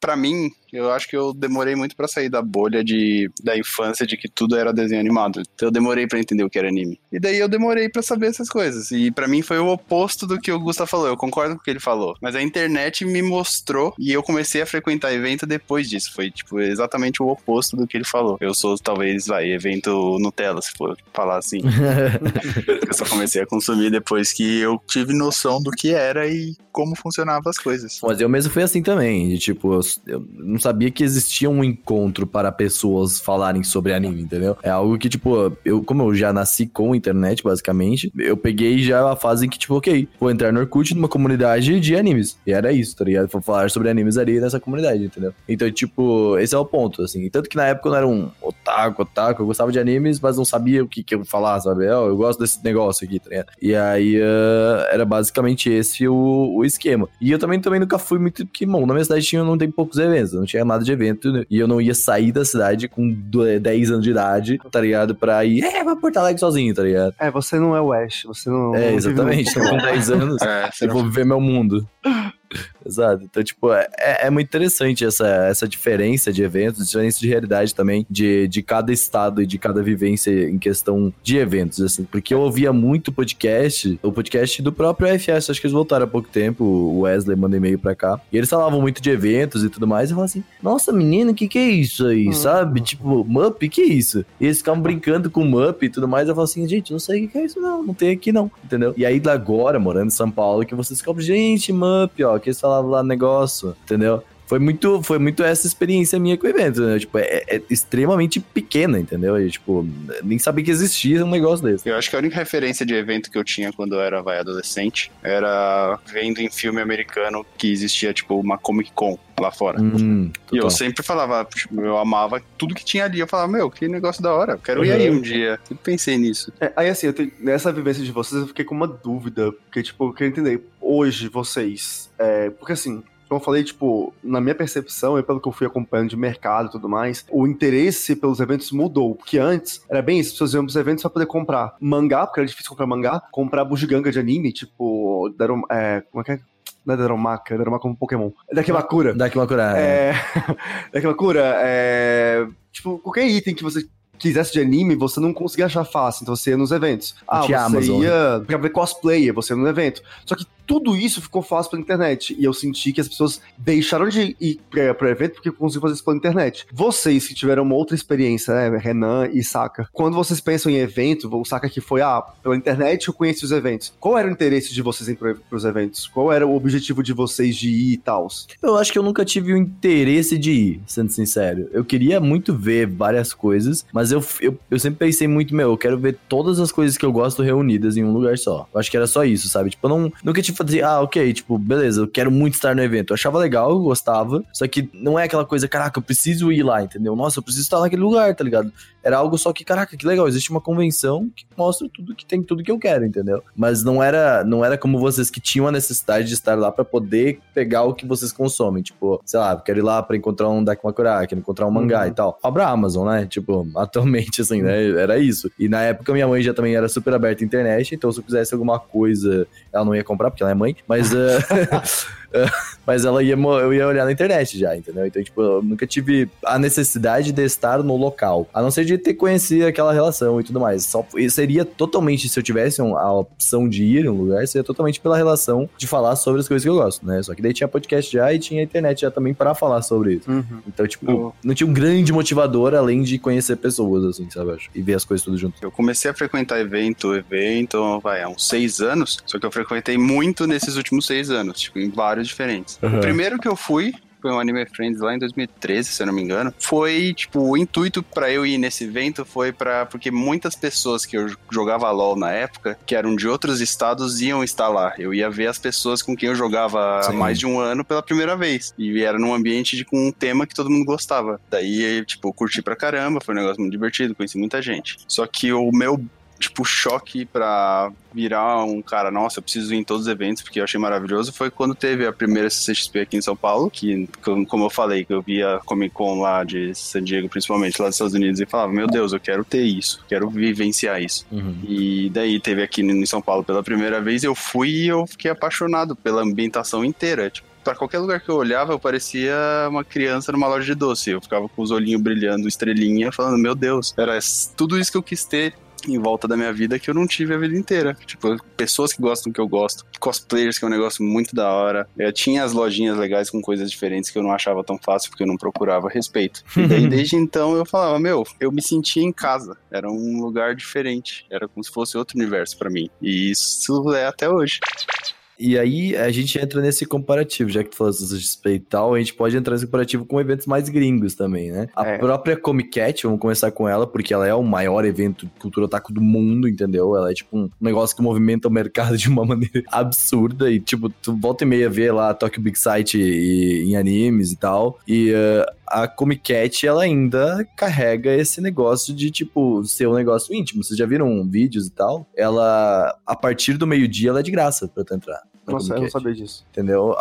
[0.02, 4.06] para mim, eu acho que eu demorei muito para sair da bolha de, da infância
[4.06, 5.42] de que tudo era desenho animado.
[5.54, 7.00] Então eu demorei para entender o que era anime.
[7.12, 8.90] E daí eu demorei para saber essas coisas.
[8.92, 11.08] E para mim foi o oposto do que o Gustavo falou.
[11.08, 12.16] Eu concordo com o que ele falou.
[12.20, 16.12] Mas a internet me mostrou e eu comecei a frequentar evento depois disso.
[16.14, 18.38] Foi, tipo, exatamente o oposto do que ele falou.
[18.42, 21.60] Eu sou, talvez, vai, evento Nutella, se for falar assim.
[22.88, 26.96] eu só comecei a consumir depois que eu tive noção do que era e como
[26.96, 28.00] funcionavam as coisas.
[28.02, 29.30] Mas eu mesmo fui assim também.
[29.30, 34.22] De, tipo, eu eu não sabia que existia um encontro para pessoas falarem sobre anime,
[34.22, 34.58] entendeu?
[34.62, 39.12] É algo que, tipo, eu, como eu já nasci com internet, basicamente, eu peguei já
[39.12, 42.38] a fase em que, tipo, ok, vou entrar no Orkut numa comunidade de animes.
[42.46, 43.28] E era isso, tá ligado?
[43.30, 45.34] Vou falar sobre animes ali nessa comunidade, entendeu?
[45.48, 47.30] Então, tipo, esse é o ponto, assim.
[47.30, 50.38] Tanto que na época eu não era um otaku, otaku, eu gostava de animes, mas
[50.38, 51.86] não sabia o que, que eu falar, sabe?
[51.90, 53.48] Oh, eu gosto desse negócio aqui, tá ligado?
[53.62, 57.08] E aí uh, era basicamente esse o, o esquema.
[57.20, 59.70] E eu também, também nunca fui muito, porque, bom, na minha cidade tinha, não tem
[59.82, 61.44] poucos eventos, não tinha nada de evento, né?
[61.50, 63.12] e eu não ia sair da cidade com
[63.60, 65.16] 10 anos de idade, tá ligado?
[65.16, 67.16] Pra ir, é, pra Porto Alegre sozinho, tá ligado?
[67.20, 68.76] É, você não é o Ash, você não...
[68.76, 71.88] É, exatamente, tô com 10 anos, é, eu vou viver meu mundo.
[72.86, 73.24] Exato.
[73.24, 78.06] Então, tipo, é, é muito interessante essa, essa diferença de eventos, diferença de realidade também,
[78.10, 82.04] de, de cada estado e de cada vivência em questão de eventos, assim.
[82.04, 86.08] Porque eu ouvia muito podcast, o podcast do próprio FS, acho que eles voltaram há
[86.08, 89.70] pouco tempo, o Wesley manda e-mail pra cá, e eles falavam muito de eventos e
[89.70, 92.34] tudo mais, e eu falava assim, nossa, menina, o que que é isso aí, hum.
[92.34, 92.82] sabe?
[92.82, 94.26] Tipo, MUP, que é isso?
[94.40, 97.26] E eles ficavam brincando com MUP e tudo mais, eu falava assim, gente, não sei
[97.26, 98.94] o que é isso não, não tem aqui não, entendeu?
[98.98, 102.60] E aí, agora, morando em São Paulo, que vocês descobrem, gente, MUP, ó, que eles
[102.60, 104.24] falavam lá negócio, entendeu?
[104.52, 107.00] Foi muito, foi muito essa experiência minha com o evento, né?
[107.00, 109.40] Tipo, é, é extremamente pequena, entendeu?
[109.40, 109.88] E, tipo,
[110.22, 111.88] nem sabia que existia um negócio desse.
[111.88, 114.40] Eu acho que a única referência de evento que eu tinha quando eu era vai,
[114.40, 119.82] adolescente era vendo em filme americano que existia, tipo, uma Comic Con lá fora.
[119.82, 123.22] Hum, e eu sempre falava, tipo, eu amava tudo que tinha ali.
[123.22, 124.86] Eu falava, meu, que negócio da hora, quero uhum.
[124.86, 125.62] ir aí um dia.
[125.70, 126.52] Eu pensei nisso.
[126.60, 129.82] É, aí assim, eu tenho, nessa vivência de vocês, eu fiquei com uma dúvida, porque,
[129.82, 134.54] tipo, eu queria entender, hoje, vocês, é, porque assim, como eu falei, tipo, na minha
[134.54, 138.42] percepção e pelo que eu fui acompanhando de mercado e tudo mais, o interesse pelos
[138.42, 139.16] eventos mudou.
[139.16, 142.42] Porque antes era bem isso, as pessoas iam pros eventos pra poder comprar mangá, porque
[142.42, 146.40] era difícil comprar mangá, comprar bugiganga de anime, tipo, deram, é, como é que é?
[146.86, 148.32] Não é Darumaka, é Darumaka como Pokémon.
[148.50, 149.14] É Dakimakura.
[149.14, 150.10] Dakimakura, é.
[150.10, 150.14] é...
[150.92, 152.46] Dakimakura, é...
[152.74, 153.88] Tipo, qualquer item que você
[154.20, 157.16] quisesse de anime, você não conseguia achar fácil, então você ia nos eventos.
[157.26, 158.04] Ah, você Amazon.
[158.04, 160.04] ia pra ver cosplayer, você ia no evento.
[160.26, 162.34] Só que tudo isso ficou fácil pela internet.
[162.40, 165.96] E eu senti que as pessoas deixaram de ir pra, pro evento porque conseguiam fazer
[165.96, 166.66] isso pela internet.
[166.72, 171.30] Vocês que tiveram uma outra experiência, né, Renan e Saka, quando vocês pensam em evento,
[171.30, 173.94] o Saka que foi, ah, pela internet eu conheci os eventos.
[174.00, 176.08] Qual era o interesse de vocês em ir pros eventos?
[176.08, 178.30] Qual era o objetivo de vocês de ir e tal?
[178.64, 181.68] Eu acho que eu nunca tive o interesse de ir, sendo sincero.
[181.74, 185.78] Eu queria muito ver várias coisas, mas eu, eu, eu sempre pensei muito, meu, eu
[185.78, 188.70] quero ver todas as coisas que eu gosto reunidas em um lugar só.
[188.74, 189.72] Eu acho que era só isso, sabe?
[189.72, 192.82] Tipo, eu não, nunca tive fazer, ah, ok, tipo, beleza, eu quero muito estar no
[192.82, 193.12] evento.
[193.12, 196.64] Eu achava legal, eu gostava, só que não é aquela coisa, caraca, eu preciso ir
[196.64, 197.16] lá, entendeu?
[197.16, 198.72] Nossa, eu preciso estar naquele lugar, tá ligado?
[199.04, 202.42] Era algo só que, caraca, que legal, existe uma convenção que mostra tudo que tem
[202.42, 203.44] tudo que eu quero, entendeu?
[203.56, 206.86] Mas não era, não era como vocês que tinham a necessidade de estar lá para
[206.86, 210.64] poder pegar o que vocês consomem, tipo, sei lá, quero ir lá para encontrar um
[210.64, 212.08] Dakimakura, quero encontrar um mangá uhum.
[212.08, 212.40] e tal.
[212.44, 213.26] Abra a Amazon, né?
[213.26, 214.90] Tipo, atualmente assim, né?
[214.92, 215.52] Era isso.
[215.58, 218.24] E na época minha mãe já também era super aberta à internet, então se eu
[218.24, 221.16] quisesse alguma coisa, ela não ia comprar porque ela é mãe, mas uh,
[222.86, 225.06] mas ela ia, eu ia olhar na internet já, entendeu?
[225.06, 228.48] Então, tipo, eu nunca tive a necessidade de estar no local.
[228.54, 230.86] A não ser de ter conhecido aquela relação e tudo mais.
[230.86, 235.00] Só seria totalmente, se eu tivesse a opção de ir em um lugar, seria totalmente
[235.00, 237.22] pela relação de falar sobre as coisas que eu gosto, né?
[237.22, 240.30] Só que daí tinha podcast já e tinha internet já também para falar sobre isso.
[240.30, 240.60] Uhum.
[240.68, 241.36] Então, tipo, eu...
[241.44, 244.58] não tinha um grande motivador além de conhecer pessoas, assim, sabe?
[244.74, 245.56] E ver as coisas tudo junto.
[245.62, 249.98] Eu comecei a frequentar evento, evento, vai, há uns seis anos, só que eu frequentei
[249.98, 252.80] muito nesses últimos seis anos, tipo, em vários diferentes.
[252.82, 252.98] Uhum.
[252.98, 256.14] O primeiro que eu fui foi um Anime Friends lá em 2013, se eu não
[256.14, 256.54] me engano.
[256.60, 261.18] Foi, tipo, o intuito para eu ir nesse evento foi para porque muitas pessoas que
[261.18, 264.94] eu jogava LoL na época, que eram de outros estados, iam estar lá.
[265.00, 267.10] Eu ia ver as pessoas com quem eu jogava Sim.
[267.10, 268.74] há mais de um ano pela primeira vez.
[268.78, 271.42] E era num ambiente de, com um tema que todo mundo gostava.
[271.50, 274.98] Daí, tipo, curti pra caramba, foi um negócio muito divertido, conheci muita gente.
[275.08, 276.00] Só que o meu
[276.42, 280.60] tipo, choque pra virar um cara, nossa, eu preciso ir em todos os eventos, porque
[280.60, 284.66] eu achei maravilhoso, foi quando teve a primeira CCXP aqui em São Paulo, que, como
[284.66, 288.14] eu falei, que eu via Comic Con lá de San Diego, principalmente lá dos Estados
[288.14, 291.26] Unidos, e falava, meu Deus, eu quero ter isso, quero vivenciar isso.
[291.32, 291.60] Uhum.
[291.64, 295.32] E daí teve aqui em São Paulo pela primeira vez, eu fui e eu fiquei
[295.32, 299.36] apaixonado pela ambientação inteira, tipo, para qualquer lugar que eu olhava, eu parecia
[299.70, 301.12] uma criança numa loja de doce.
[301.12, 304.18] Eu ficava com os olhinhos brilhando, estrelinha, falando, meu Deus, era
[304.58, 305.54] tudo isso que eu quis ter
[305.88, 307.98] em volta da minha vida que eu não tive a vida inteira.
[308.06, 311.52] Tipo, pessoas que gostam do que eu gosto, cosplayers, que é um negócio muito da
[311.52, 311.88] hora.
[311.98, 315.24] Eu tinha as lojinhas legais com coisas diferentes que eu não achava tão fácil porque
[315.24, 316.44] eu não procurava respeito.
[316.56, 319.58] E daí, desde então, eu falava, meu, eu me sentia em casa.
[319.72, 321.26] Era um lugar diferente.
[321.30, 322.90] Era como se fosse outro universo para mim.
[323.02, 324.60] E isso é até hoje.
[325.42, 328.94] E aí a gente entra nesse comparativo, já que tu falou de XP e tal,
[328.94, 331.68] a gente pode entrar nesse comparativo com eventos mais gringos também, né?
[331.76, 331.98] A é.
[331.98, 335.66] própria Comic Cat, vamos começar com ela, porque ela é o maior evento de cultura
[335.66, 336.96] otaku do mundo, entendeu?
[336.96, 340.90] Ela é tipo um negócio que movimenta o mercado de uma maneira absurda e tipo,
[340.90, 345.12] tu volta e meia vê lá Tokyo Big Sight e, em animes e tal, e
[345.12, 350.64] uh, a Comic Cat, ela ainda carrega esse negócio de, tipo, ser um negócio íntimo.
[350.64, 352.06] Vocês já viram vídeos e tal?
[352.16, 355.22] Ela, a partir do meio-dia, ela é de graça pra tu entrar.
[355.48, 356.46] Nossa, eu não sabia disso.
[356.52, 356.96] Entendeu?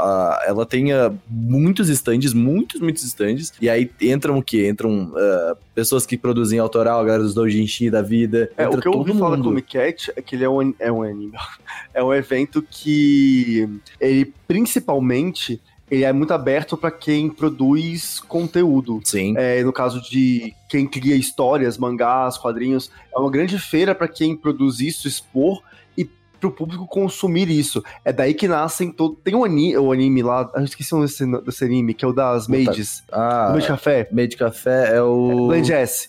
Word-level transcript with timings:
Ela 0.47 0.65
tem 0.65 0.93
uh, 0.93 1.17
muitos 1.29 1.89
stands, 1.89 2.33
muitos, 2.33 2.81
muitos 2.81 3.03
stands. 3.05 3.53
E 3.61 3.69
aí 3.69 3.91
entram 4.01 4.39
o 4.39 4.43
quê? 4.43 4.69
Entram 4.69 5.13
uh, 5.13 5.57
pessoas 5.75 6.07
que 6.07 6.17
produzem 6.17 6.59
autoral, 6.59 7.05
galera 7.05 7.23
dos 7.23 7.35
doujinshi 7.35 7.91
da 7.91 8.03
vida. 8.03 8.51
É, 8.57 8.69
o 8.69 8.79
que 8.79 8.89
eu 8.89 8.93
ouvi 8.93 9.13
falar 9.13 9.39
com 9.39 9.51
o 9.51 9.63
Cat 9.63 10.13
é 10.17 10.23
que 10.23 10.37
ele 10.37 10.45
é 10.45 10.49
um, 10.49 10.75
é 10.79 10.91
um 10.91 11.03
anime. 11.03 11.33
É 11.93 12.05
um 12.05 12.15
evento 12.15 12.63
que 12.63 13.69
ele 14.01 14.33
principalmente 14.47 15.61
ele 15.91 16.05
é 16.05 16.13
muito 16.13 16.33
aberto 16.33 16.77
para 16.77 16.91
quem 16.91 17.29
produz 17.29 18.21
conteúdo. 18.21 19.01
Sim. 19.05 19.35
É, 19.37 19.63
no 19.65 19.73
caso 19.73 20.01
de 20.01 20.55
quem 20.69 20.87
cria 20.87 21.17
histórias, 21.17 21.77
mangás, 21.77 22.39
quadrinhos, 22.39 22.93
é 23.13 23.19
uma 23.19 23.31
grande 23.31 23.59
feira 23.59 23.93
para 23.93 24.07
quem 24.07 24.37
produz 24.37 24.79
isso, 24.79 25.09
expor 25.09 25.61
pro 26.41 26.51
público 26.51 26.87
consumir 26.87 27.49
isso. 27.49 27.83
É 28.05 28.13
daí 28.13 28.35
que 28.35 28.49
nascem 28.49 28.91
todo. 28.91 29.17
Tem 29.17 29.35
um 29.35 29.45
anime, 29.45 29.77
o 29.77 29.93
anime 29.93 30.23
lá, 30.23 30.51
eu 30.55 30.65
esqueci 30.65 30.95
o 30.95 30.99
nome 30.99 31.09
desse, 31.45 31.65
anime, 31.65 31.95
que 31.95 32.05
é 32.05 32.09
o 32.09 32.13
das 32.13 32.49
Maids. 32.49 33.05
Ah, 33.13 33.49
do 33.49 33.55
Made 33.55 33.67
Café. 33.67 34.09
Made 34.11 34.37
Café 34.37 34.97
é 34.97 35.03
o. 35.03 35.47
Blend 35.49 35.73
S. 35.73 36.09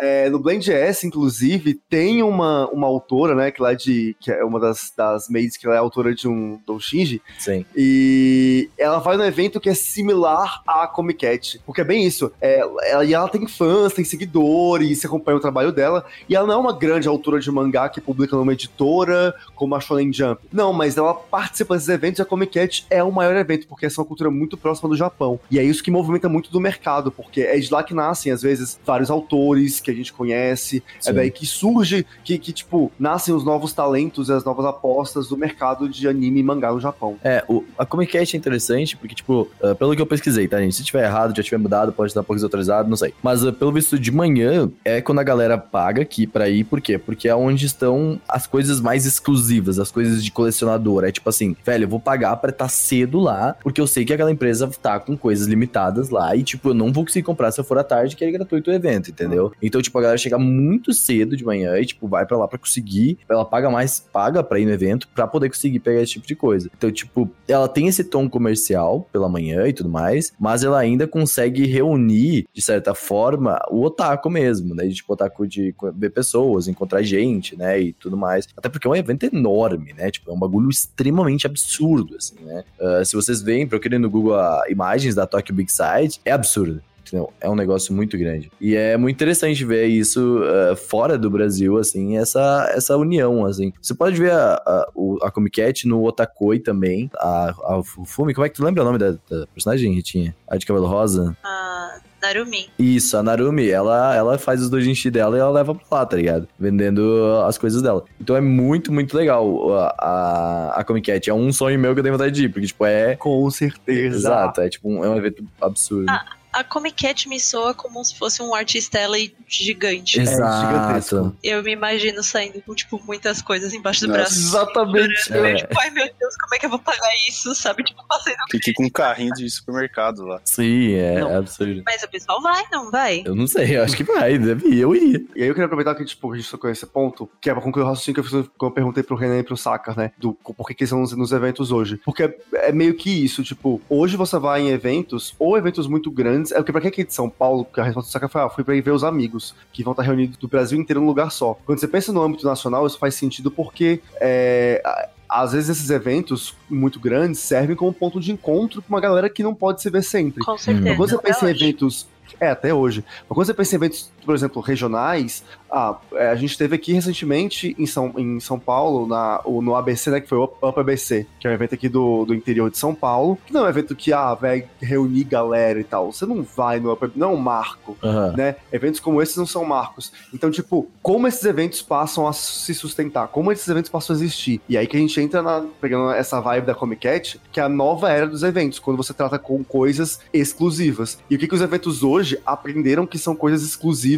É, 0.00 0.28
no 0.28 0.38
Blend 0.38 0.70
S, 0.70 1.06
inclusive, 1.06 1.80
tem 1.88 2.22
uma, 2.22 2.68
uma 2.70 2.86
autora, 2.86 3.34
né, 3.34 3.50
que 3.50 3.62
lá 3.62 3.74
de. 3.74 4.16
que 4.20 4.30
é 4.30 4.44
uma 4.44 4.60
das, 4.60 4.92
das 4.96 5.28
maids, 5.28 5.56
que 5.56 5.66
ela 5.66 5.76
é 5.76 5.78
autora 5.78 6.14
de 6.14 6.28
um 6.28 6.60
Shinji. 6.78 7.22
Sim. 7.38 7.64
E 7.74 8.68
ela 8.78 8.98
vai 8.98 9.16
num 9.16 9.24
evento 9.24 9.60
que 9.60 9.68
é 9.68 9.74
similar 9.74 10.62
à 10.66 10.86
Comic 10.86 11.20
Cat. 11.26 11.60
Porque 11.64 11.80
é 11.80 11.84
bem 11.84 12.06
isso. 12.06 12.32
É, 12.40 12.60
ela, 12.60 13.04
e 13.04 13.14
ela 13.14 13.28
tem 13.28 13.46
fãs, 13.46 13.92
tem 13.92 14.04
seguidores, 14.04 15.00
se 15.00 15.06
acompanha 15.06 15.38
o 15.38 15.40
trabalho 15.40 15.72
dela. 15.72 16.04
E 16.28 16.34
ela 16.34 16.46
não 16.46 16.54
é 16.54 16.56
uma 16.56 16.72
grande 16.72 17.08
autora 17.08 17.40
de 17.40 17.50
mangá 17.50 17.88
que 17.88 18.00
publica 18.00 18.36
numa 18.36 18.52
editora, 18.52 19.34
como 19.54 19.69
a 19.74 19.80
Shonen 19.80 20.12
Jump. 20.12 20.42
Não, 20.52 20.72
mas 20.72 20.96
ela 20.96 21.14
participa 21.14 21.74
desses 21.74 21.88
eventos 21.88 22.18
e 22.18 22.22
a 22.22 22.24
Comic 22.24 22.52
Cat 22.52 22.86
é 22.90 23.02
o 23.02 23.12
maior 23.12 23.36
evento, 23.36 23.66
porque 23.66 23.86
essa 23.86 24.00
é 24.00 24.02
uma 24.02 24.06
cultura 24.06 24.30
muito 24.30 24.56
próxima 24.56 24.88
do 24.88 24.96
Japão. 24.96 25.38
E 25.50 25.58
é 25.58 25.62
isso 25.62 25.82
que 25.82 25.90
movimenta 25.90 26.28
muito 26.28 26.50
do 26.50 26.60
mercado, 26.60 27.10
porque 27.10 27.42
é 27.42 27.58
de 27.58 27.72
lá 27.72 27.82
que 27.82 27.94
nascem, 27.94 28.32
às 28.32 28.42
vezes, 28.42 28.78
vários 28.84 29.10
autores 29.10 29.80
que 29.80 29.90
a 29.90 29.94
gente 29.94 30.12
conhece. 30.12 30.82
É 30.98 31.02
Sim. 31.02 31.10
É 31.10 31.12
daí 31.12 31.30
que 31.30 31.46
surge, 31.46 32.06
que, 32.24 32.38
que, 32.38 32.52
tipo, 32.52 32.90
nascem 32.98 33.34
os 33.34 33.44
novos 33.44 33.72
talentos 33.72 34.28
e 34.28 34.32
as 34.32 34.44
novas 34.44 34.64
apostas 34.66 35.28
do 35.28 35.36
mercado 35.36 35.88
de 35.88 36.08
anime 36.08 36.40
e 36.40 36.42
mangá 36.42 36.72
no 36.72 36.80
Japão. 36.80 37.16
É, 37.22 37.44
o, 37.48 37.64
a 37.78 37.84
Comic 37.84 38.12
Cat 38.12 38.34
é 38.34 38.38
interessante, 38.38 38.96
porque, 38.96 39.14
tipo, 39.14 39.48
uh, 39.62 39.74
pelo 39.74 39.94
que 39.94 40.02
eu 40.02 40.06
pesquisei, 40.06 40.48
tá, 40.48 40.60
gente? 40.60 40.74
Se 40.74 40.84
tiver 40.84 41.04
errado, 41.04 41.36
já 41.36 41.42
tiver 41.42 41.58
mudado, 41.58 41.92
pode 41.92 42.10
estar 42.10 42.20
um 42.20 42.24
pouco 42.24 42.36
desatualizado, 42.36 42.88
não 42.88 42.96
sei. 42.96 43.14
Mas, 43.22 43.44
uh, 43.44 43.52
pelo 43.52 43.72
visto 43.72 43.98
de 43.98 44.10
manhã, 44.10 44.70
é 44.84 45.00
quando 45.00 45.18
a 45.18 45.24
galera 45.24 45.58
paga 45.58 46.02
aqui 46.02 46.26
pra 46.26 46.48
ir, 46.48 46.64
por 46.64 46.80
quê? 46.80 46.98
Porque 46.98 47.28
é 47.28 47.34
onde 47.34 47.66
estão 47.66 48.20
as 48.28 48.46
coisas 48.46 48.80
mais 48.80 49.06
exclusivas, 49.06 49.59
as 49.68 49.90
coisas 49.90 50.24
de 50.24 50.30
colecionador. 50.30 51.04
É 51.04 51.12
tipo 51.12 51.28
assim, 51.28 51.56
velho, 51.64 51.84
eu 51.84 51.88
vou 51.88 52.00
pagar 52.00 52.36
pra 52.36 52.50
estar 52.50 52.64
tá 52.64 52.68
cedo 52.68 53.18
lá, 53.18 53.56
porque 53.62 53.80
eu 53.80 53.86
sei 53.86 54.04
que 54.04 54.12
aquela 54.12 54.30
empresa 54.30 54.70
tá 54.80 54.98
com 54.98 55.16
coisas 55.16 55.46
limitadas 55.46 56.10
lá 56.10 56.34
e, 56.34 56.42
tipo, 56.42 56.70
eu 56.70 56.74
não 56.74 56.92
vou 56.92 57.04
conseguir 57.04 57.24
comprar 57.24 57.50
se 57.50 57.60
eu 57.60 57.64
for 57.64 57.78
à 57.78 57.84
tarde, 57.84 58.16
que 58.16 58.24
é 58.24 58.30
gratuito 58.30 58.70
o 58.70 58.74
evento, 58.74 59.10
entendeu? 59.10 59.52
Então, 59.62 59.80
tipo, 59.80 59.98
a 59.98 60.02
galera 60.02 60.18
chega 60.18 60.38
muito 60.38 60.92
cedo 60.92 61.36
de 61.36 61.44
manhã 61.44 61.78
e, 61.78 61.86
tipo, 61.86 62.08
vai 62.08 62.26
para 62.26 62.36
lá 62.36 62.48
para 62.48 62.58
conseguir, 62.58 63.18
ela 63.28 63.44
paga 63.44 63.70
mais, 63.70 64.00
paga 64.12 64.42
pra 64.42 64.58
ir 64.58 64.66
no 64.66 64.72
evento 64.72 65.08
pra 65.14 65.26
poder 65.26 65.48
conseguir 65.48 65.80
pegar 65.80 66.02
esse 66.02 66.12
tipo 66.12 66.26
de 66.26 66.34
coisa. 66.34 66.70
Então, 66.76 66.90
tipo, 66.90 67.30
ela 67.46 67.68
tem 67.68 67.86
esse 67.88 68.04
tom 68.04 68.28
comercial 68.28 69.06
pela 69.12 69.28
manhã 69.28 69.66
e 69.66 69.72
tudo 69.72 69.88
mais, 69.88 70.32
mas 70.38 70.64
ela 70.64 70.78
ainda 70.78 71.06
consegue 71.06 71.66
reunir, 71.66 72.46
de 72.52 72.62
certa 72.62 72.94
forma, 72.94 73.58
o 73.70 73.82
otaku 73.82 74.30
mesmo, 74.30 74.74
né? 74.74 74.86
De, 74.86 74.94
tipo, 74.94 75.12
otaku 75.12 75.46
de 75.46 75.74
ver 75.94 76.10
pessoas, 76.10 76.68
encontrar 76.68 77.02
gente, 77.02 77.56
né? 77.56 77.80
E 77.80 77.92
tudo 77.92 78.16
mais. 78.16 78.48
Até 78.56 78.68
porque 78.68 78.86
é 78.86 78.90
um 78.90 78.96
evento 78.96 79.24
enorme, 79.24 79.49
né? 79.92 80.10
Tipo, 80.10 80.30
é 80.30 80.34
um 80.34 80.38
bagulho 80.38 80.68
extremamente 80.68 81.46
absurdo, 81.46 82.16
assim, 82.16 82.36
né? 82.40 82.64
Uh, 82.78 83.04
se 83.04 83.14
vocês 83.14 83.42
veem, 83.42 83.66
procurem 83.66 83.98
no 83.98 84.10
Google 84.10 84.38
imagens 84.68 85.14
da 85.14 85.26
Tokyo 85.26 85.54
Big 85.54 85.70
Side, 85.70 86.20
é 86.24 86.32
absurdo. 86.32 86.82
Entendeu? 87.10 87.32
É 87.40 87.50
um 87.50 87.56
negócio 87.56 87.92
muito 87.92 88.16
grande. 88.16 88.50
E 88.60 88.76
é 88.76 88.96
muito 88.96 89.16
interessante 89.16 89.64
ver 89.64 89.86
isso 89.86 90.40
uh, 90.42 90.76
fora 90.76 91.18
do 91.18 91.28
Brasil, 91.28 91.76
assim, 91.76 92.16
essa, 92.16 92.70
essa 92.72 92.96
união, 92.96 93.44
assim. 93.44 93.72
Você 93.82 93.94
pode 93.94 94.16
ver 94.16 94.32
a, 94.32 94.54
a, 94.54 94.88
a 95.22 95.30
Comic 95.30 95.60
Cat 95.60 95.88
no 95.88 96.04
Otakoi 96.04 96.60
também, 96.60 97.10
a, 97.16 97.50
a 97.50 97.82
Fumi, 97.82 98.32
como 98.32 98.46
é 98.46 98.48
que 98.48 98.54
tu 98.54 98.64
lembra 98.64 98.82
o 98.82 98.86
nome 98.86 98.98
da, 98.98 99.10
da 99.10 99.46
personagem, 99.52 99.92
Ritinha? 99.92 100.34
A 100.48 100.56
de 100.56 100.64
cabelo 100.64 100.86
rosa? 100.86 101.36
Ah... 101.44 101.98
Narumi. 102.22 102.68
Isso, 102.78 103.16
a 103.16 103.22
Narumi, 103.22 103.70
ela, 103.70 104.14
ela 104.14 104.36
faz 104.36 104.60
os 104.60 104.68
doujinshi 104.68 105.10
dela 105.10 105.38
e 105.38 105.40
ela 105.40 105.50
leva 105.50 105.74
pra 105.74 106.00
lá, 106.00 106.04
tá 106.04 106.18
ligado? 106.18 106.46
Vendendo 106.58 107.24
as 107.46 107.56
coisas 107.56 107.80
dela. 107.80 108.04
Então 108.20 108.36
é 108.36 108.42
muito, 108.42 108.92
muito 108.92 109.16
legal 109.16 109.72
a, 109.74 109.94
a, 109.98 110.80
a 110.80 110.84
Comic 110.84 111.10
Cat. 111.10 111.30
É 111.30 111.32
um 111.32 111.50
sonho 111.50 111.78
meu 111.78 111.94
que 111.94 112.00
eu 112.00 112.02
tenho 112.02 112.14
vontade 112.14 112.34
de 112.34 112.44
ir, 112.44 112.48
porque, 112.50 112.66
tipo, 112.66 112.84
é... 112.84 113.16
Com 113.16 113.50
certeza. 113.50 114.16
Exato, 114.16 114.60
é 114.60 114.68
tipo 114.68 114.90
um, 114.90 115.02
é 115.02 115.08
um 115.08 115.16
evento 115.16 115.42
absurdo. 115.62 116.10
Ah 116.10 116.39
a 116.52 116.64
Comic 116.64 117.04
Cat 117.04 117.28
me 117.28 117.38
soa 117.40 117.74
como 117.74 118.04
se 118.04 118.16
fosse 118.16 118.42
um 118.42 118.54
artista 118.54 118.98
LA 119.06 119.30
gigante. 119.46 120.20
Exato. 120.20 121.36
É 121.44 121.50
eu 121.50 121.62
me 121.62 121.72
imagino 121.72 122.22
saindo 122.22 122.60
com, 122.62 122.74
tipo, 122.74 123.00
muitas 123.04 123.42
coisas 123.42 123.72
embaixo 123.72 124.02
do 124.02 124.08
Nossa, 124.08 124.20
braço. 124.20 124.38
Exatamente. 124.38 125.32
É. 125.32 125.54
Tipo, 125.56 125.80
ai 125.80 125.90
meu 125.90 126.06
Deus, 126.18 126.36
como 126.36 126.54
é 126.54 126.58
que 126.58 126.66
eu 126.66 126.70
vou 126.70 126.78
pagar 126.78 127.10
isso, 127.28 127.54
sabe? 127.54 127.82
Tipo, 127.82 128.06
passei 128.06 128.32
no... 128.32 128.38
Fiquei 128.50 128.72
com 128.72 128.84
um 128.84 128.90
carrinho 128.90 129.32
de 129.34 129.48
supermercado 129.50 130.24
lá. 130.24 130.40
Sim, 130.44 130.94
é 130.94 131.20
não. 131.20 131.38
absurdo. 131.38 131.82
Mas 131.84 132.02
o 132.02 132.08
pessoal 132.08 132.40
vai, 132.42 132.64
não 132.72 132.90
vai? 132.90 133.22
Eu 133.24 133.34
não 133.34 133.46
sei, 133.46 133.76
eu 133.76 133.82
acho 133.82 133.96
que 133.96 134.04
vai, 134.04 134.38
deve 134.38 134.68
ir, 134.68 134.80
eu 134.80 134.94
ia. 134.94 135.24
E 135.34 135.42
aí 135.42 135.48
eu 135.48 135.54
queria 135.54 135.66
aproveitar 135.66 135.94
que, 135.94 136.04
tipo, 136.04 136.32
a 136.32 136.36
gente 136.36 136.50
tocou 136.50 136.70
esse 136.70 136.86
ponto, 136.86 137.28
que 137.40 137.50
é 137.50 137.52
pra 137.52 137.62
concluir 137.62 137.84
o 137.84 137.86
raciocínio 137.86 138.14
que 138.14 138.20
eu, 138.20 138.42
fiz, 138.42 138.48
que 138.48 138.64
eu 138.64 138.70
perguntei 138.70 139.02
pro 139.02 139.16
Renan 139.16 139.38
e 139.38 139.42
pro 139.42 139.56
Saka, 139.56 139.94
né? 139.94 140.12
Do 140.18 140.32
por 140.32 140.66
que, 140.66 140.74
que 140.74 140.82
eles 140.82 140.88
estão 140.88 141.00
nos, 141.00 141.12
nos 141.16 141.32
eventos 141.32 141.70
hoje. 141.72 142.00
Porque 142.04 142.22
é, 142.24 142.36
é, 142.54 142.72
meio 142.72 142.94
que 142.94 143.10
isso, 143.10 143.42
tipo, 143.42 143.80
hoje 143.88 144.16
você 144.16 144.38
vai 144.38 144.62
em 144.62 144.70
eventos, 144.70 145.34
ou 145.38 145.56
eventos 145.56 145.86
muito 145.86 146.10
grandes, 146.10 146.39
é 146.52 146.56
porque 146.56 146.72
pra 146.72 146.80
que 146.80 146.90
que 146.90 147.14
são 147.14 147.28
Paulo, 147.28 147.64
que 147.64 147.80
a 147.80 147.84
resposta 147.84 148.08
do 148.08 148.12
Saka 148.12 148.28
foi, 148.28 148.42
ah, 148.42 148.48
fui 148.48 148.64
pra 148.64 148.74
ir 148.74 148.80
ver 148.80 148.92
os 148.92 149.04
amigos, 149.04 149.54
que 149.72 149.82
vão 149.82 149.92
estar 149.92 150.02
reunidos 150.02 150.36
do 150.36 150.48
Brasil 150.48 150.78
inteiro 150.78 151.00
num 151.00 151.06
lugar 151.06 151.30
só. 151.30 151.58
Quando 151.64 151.78
você 151.78 151.88
pensa 151.88 152.12
no 152.12 152.22
âmbito 152.22 152.46
nacional, 152.46 152.86
isso 152.86 152.98
faz 152.98 153.14
sentido 153.14 153.50
porque 153.50 154.00
é, 154.20 154.82
às 155.28 155.52
vezes 155.52 155.70
esses 155.70 155.90
eventos 155.90 156.54
muito 156.68 156.98
grandes 156.98 157.40
servem 157.40 157.76
como 157.76 157.92
ponto 157.92 158.20
de 158.20 158.32
encontro 158.32 158.82
pra 158.82 158.94
uma 158.94 159.00
galera 159.00 159.30
que 159.30 159.42
não 159.42 159.54
pode 159.54 159.80
se 159.80 159.88
ver 159.88 160.02
sempre. 160.02 160.44
Com 160.44 160.58
certeza. 160.58 160.88
Então, 160.88 160.96
quando 160.96 161.10
você 161.10 161.18
pensa 161.18 161.46
em 161.46 161.50
eventos 161.50 162.08
é, 162.38 162.50
até 162.50 162.72
hoje. 162.72 163.04
Mas 163.28 163.36
quando 163.36 163.46
você 163.46 163.54
pensa 163.54 163.74
em 163.74 163.78
eventos, 163.78 164.12
por 164.24 164.34
exemplo, 164.34 164.60
regionais, 164.60 165.44
ah, 165.70 165.96
é, 166.14 166.28
a 166.28 166.34
gente 166.34 166.56
teve 166.58 166.74
aqui 166.74 166.92
recentemente 166.92 167.74
em 167.78 167.86
São, 167.86 168.12
em 168.16 168.40
São 168.40 168.58
Paulo, 168.58 169.06
na, 169.06 169.40
no 169.46 169.74
ABC, 169.74 170.10
né, 170.10 170.20
que 170.20 170.28
foi 170.28 170.38
o 170.38 170.44
Up 170.44 170.80
ABC, 170.80 171.26
que 171.38 171.46
é 171.46 171.50
um 171.50 171.54
evento 171.54 171.74
aqui 171.74 171.88
do, 171.88 172.24
do 172.24 172.34
interior 172.34 172.70
de 172.70 172.78
São 172.78 172.94
Paulo, 172.94 173.38
que 173.46 173.52
não 173.52 173.62
é 173.62 173.64
um 173.64 173.68
evento 173.68 173.94
que, 173.94 174.12
ah, 174.12 174.34
vai 174.34 174.66
reunir 174.80 175.24
galera 175.24 175.80
e 175.80 175.84
tal. 175.84 176.12
Você 176.12 176.26
não 176.26 176.42
vai 176.42 176.80
no 176.80 176.92
Up 176.92 177.10
não 177.14 177.30
é 177.30 177.34
um 177.34 177.36
marco, 177.36 177.96
uhum. 178.02 178.36
né? 178.36 178.56
Eventos 178.72 179.00
como 179.00 179.22
esses 179.22 179.36
não 179.36 179.46
são 179.46 179.64
marcos. 179.64 180.12
Então, 180.34 180.50
tipo, 180.50 180.88
como 181.02 181.26
esses 181.26 181.44
eventos 181.44 181.82
passam 181.82 182.26
a 182.26 182.32
se 182.32 182.74
sustentar? 182.74 183.28
Como 183.28 183.50
esses 183.52 183.66
eventos 183.68 183.90
passam 183.90 184.14
a 184.14 184.18
existir? 184.18 184.60
E 184.68 184.76
aí 184.76 184.86
que 184.86 184.96
a 184.96 185.00
gente 185.00 185.20
entra 185.20 185.42
na, 185.42 185.64
pegando 185.80 186.10
essa 186.10 186.40
vibe 186.40 186.66
da 186.66 186.74
Comic 186.74 187.00
Cat, 187.00 187.40
que 187.52 187.60
é 187.60 187.62
a 187.62 187.68
nova 187.68 188.10
era 188.10 188.26
dos 188.26 188.42
eventos, 188.42 188.78
quando 188.78 188.96
você 188.96 189.14
trata 189.14 189.38
com 189.38 189.62
coisas 189.64 190.20
exclusivas. 190.32 191.18
E 191.30 191.36
o 191.36 191.38
que, 191.38 191.46
que 191.46 191.54
os 191.54 191.60
eventos 191.60 192.02
hoje 192.02 192.38
aprenderam 192.44 193.06
que 193.06 193.18
são 193.18 193.34
coisas 193.34 193.62
exclusivas 193.62 194.09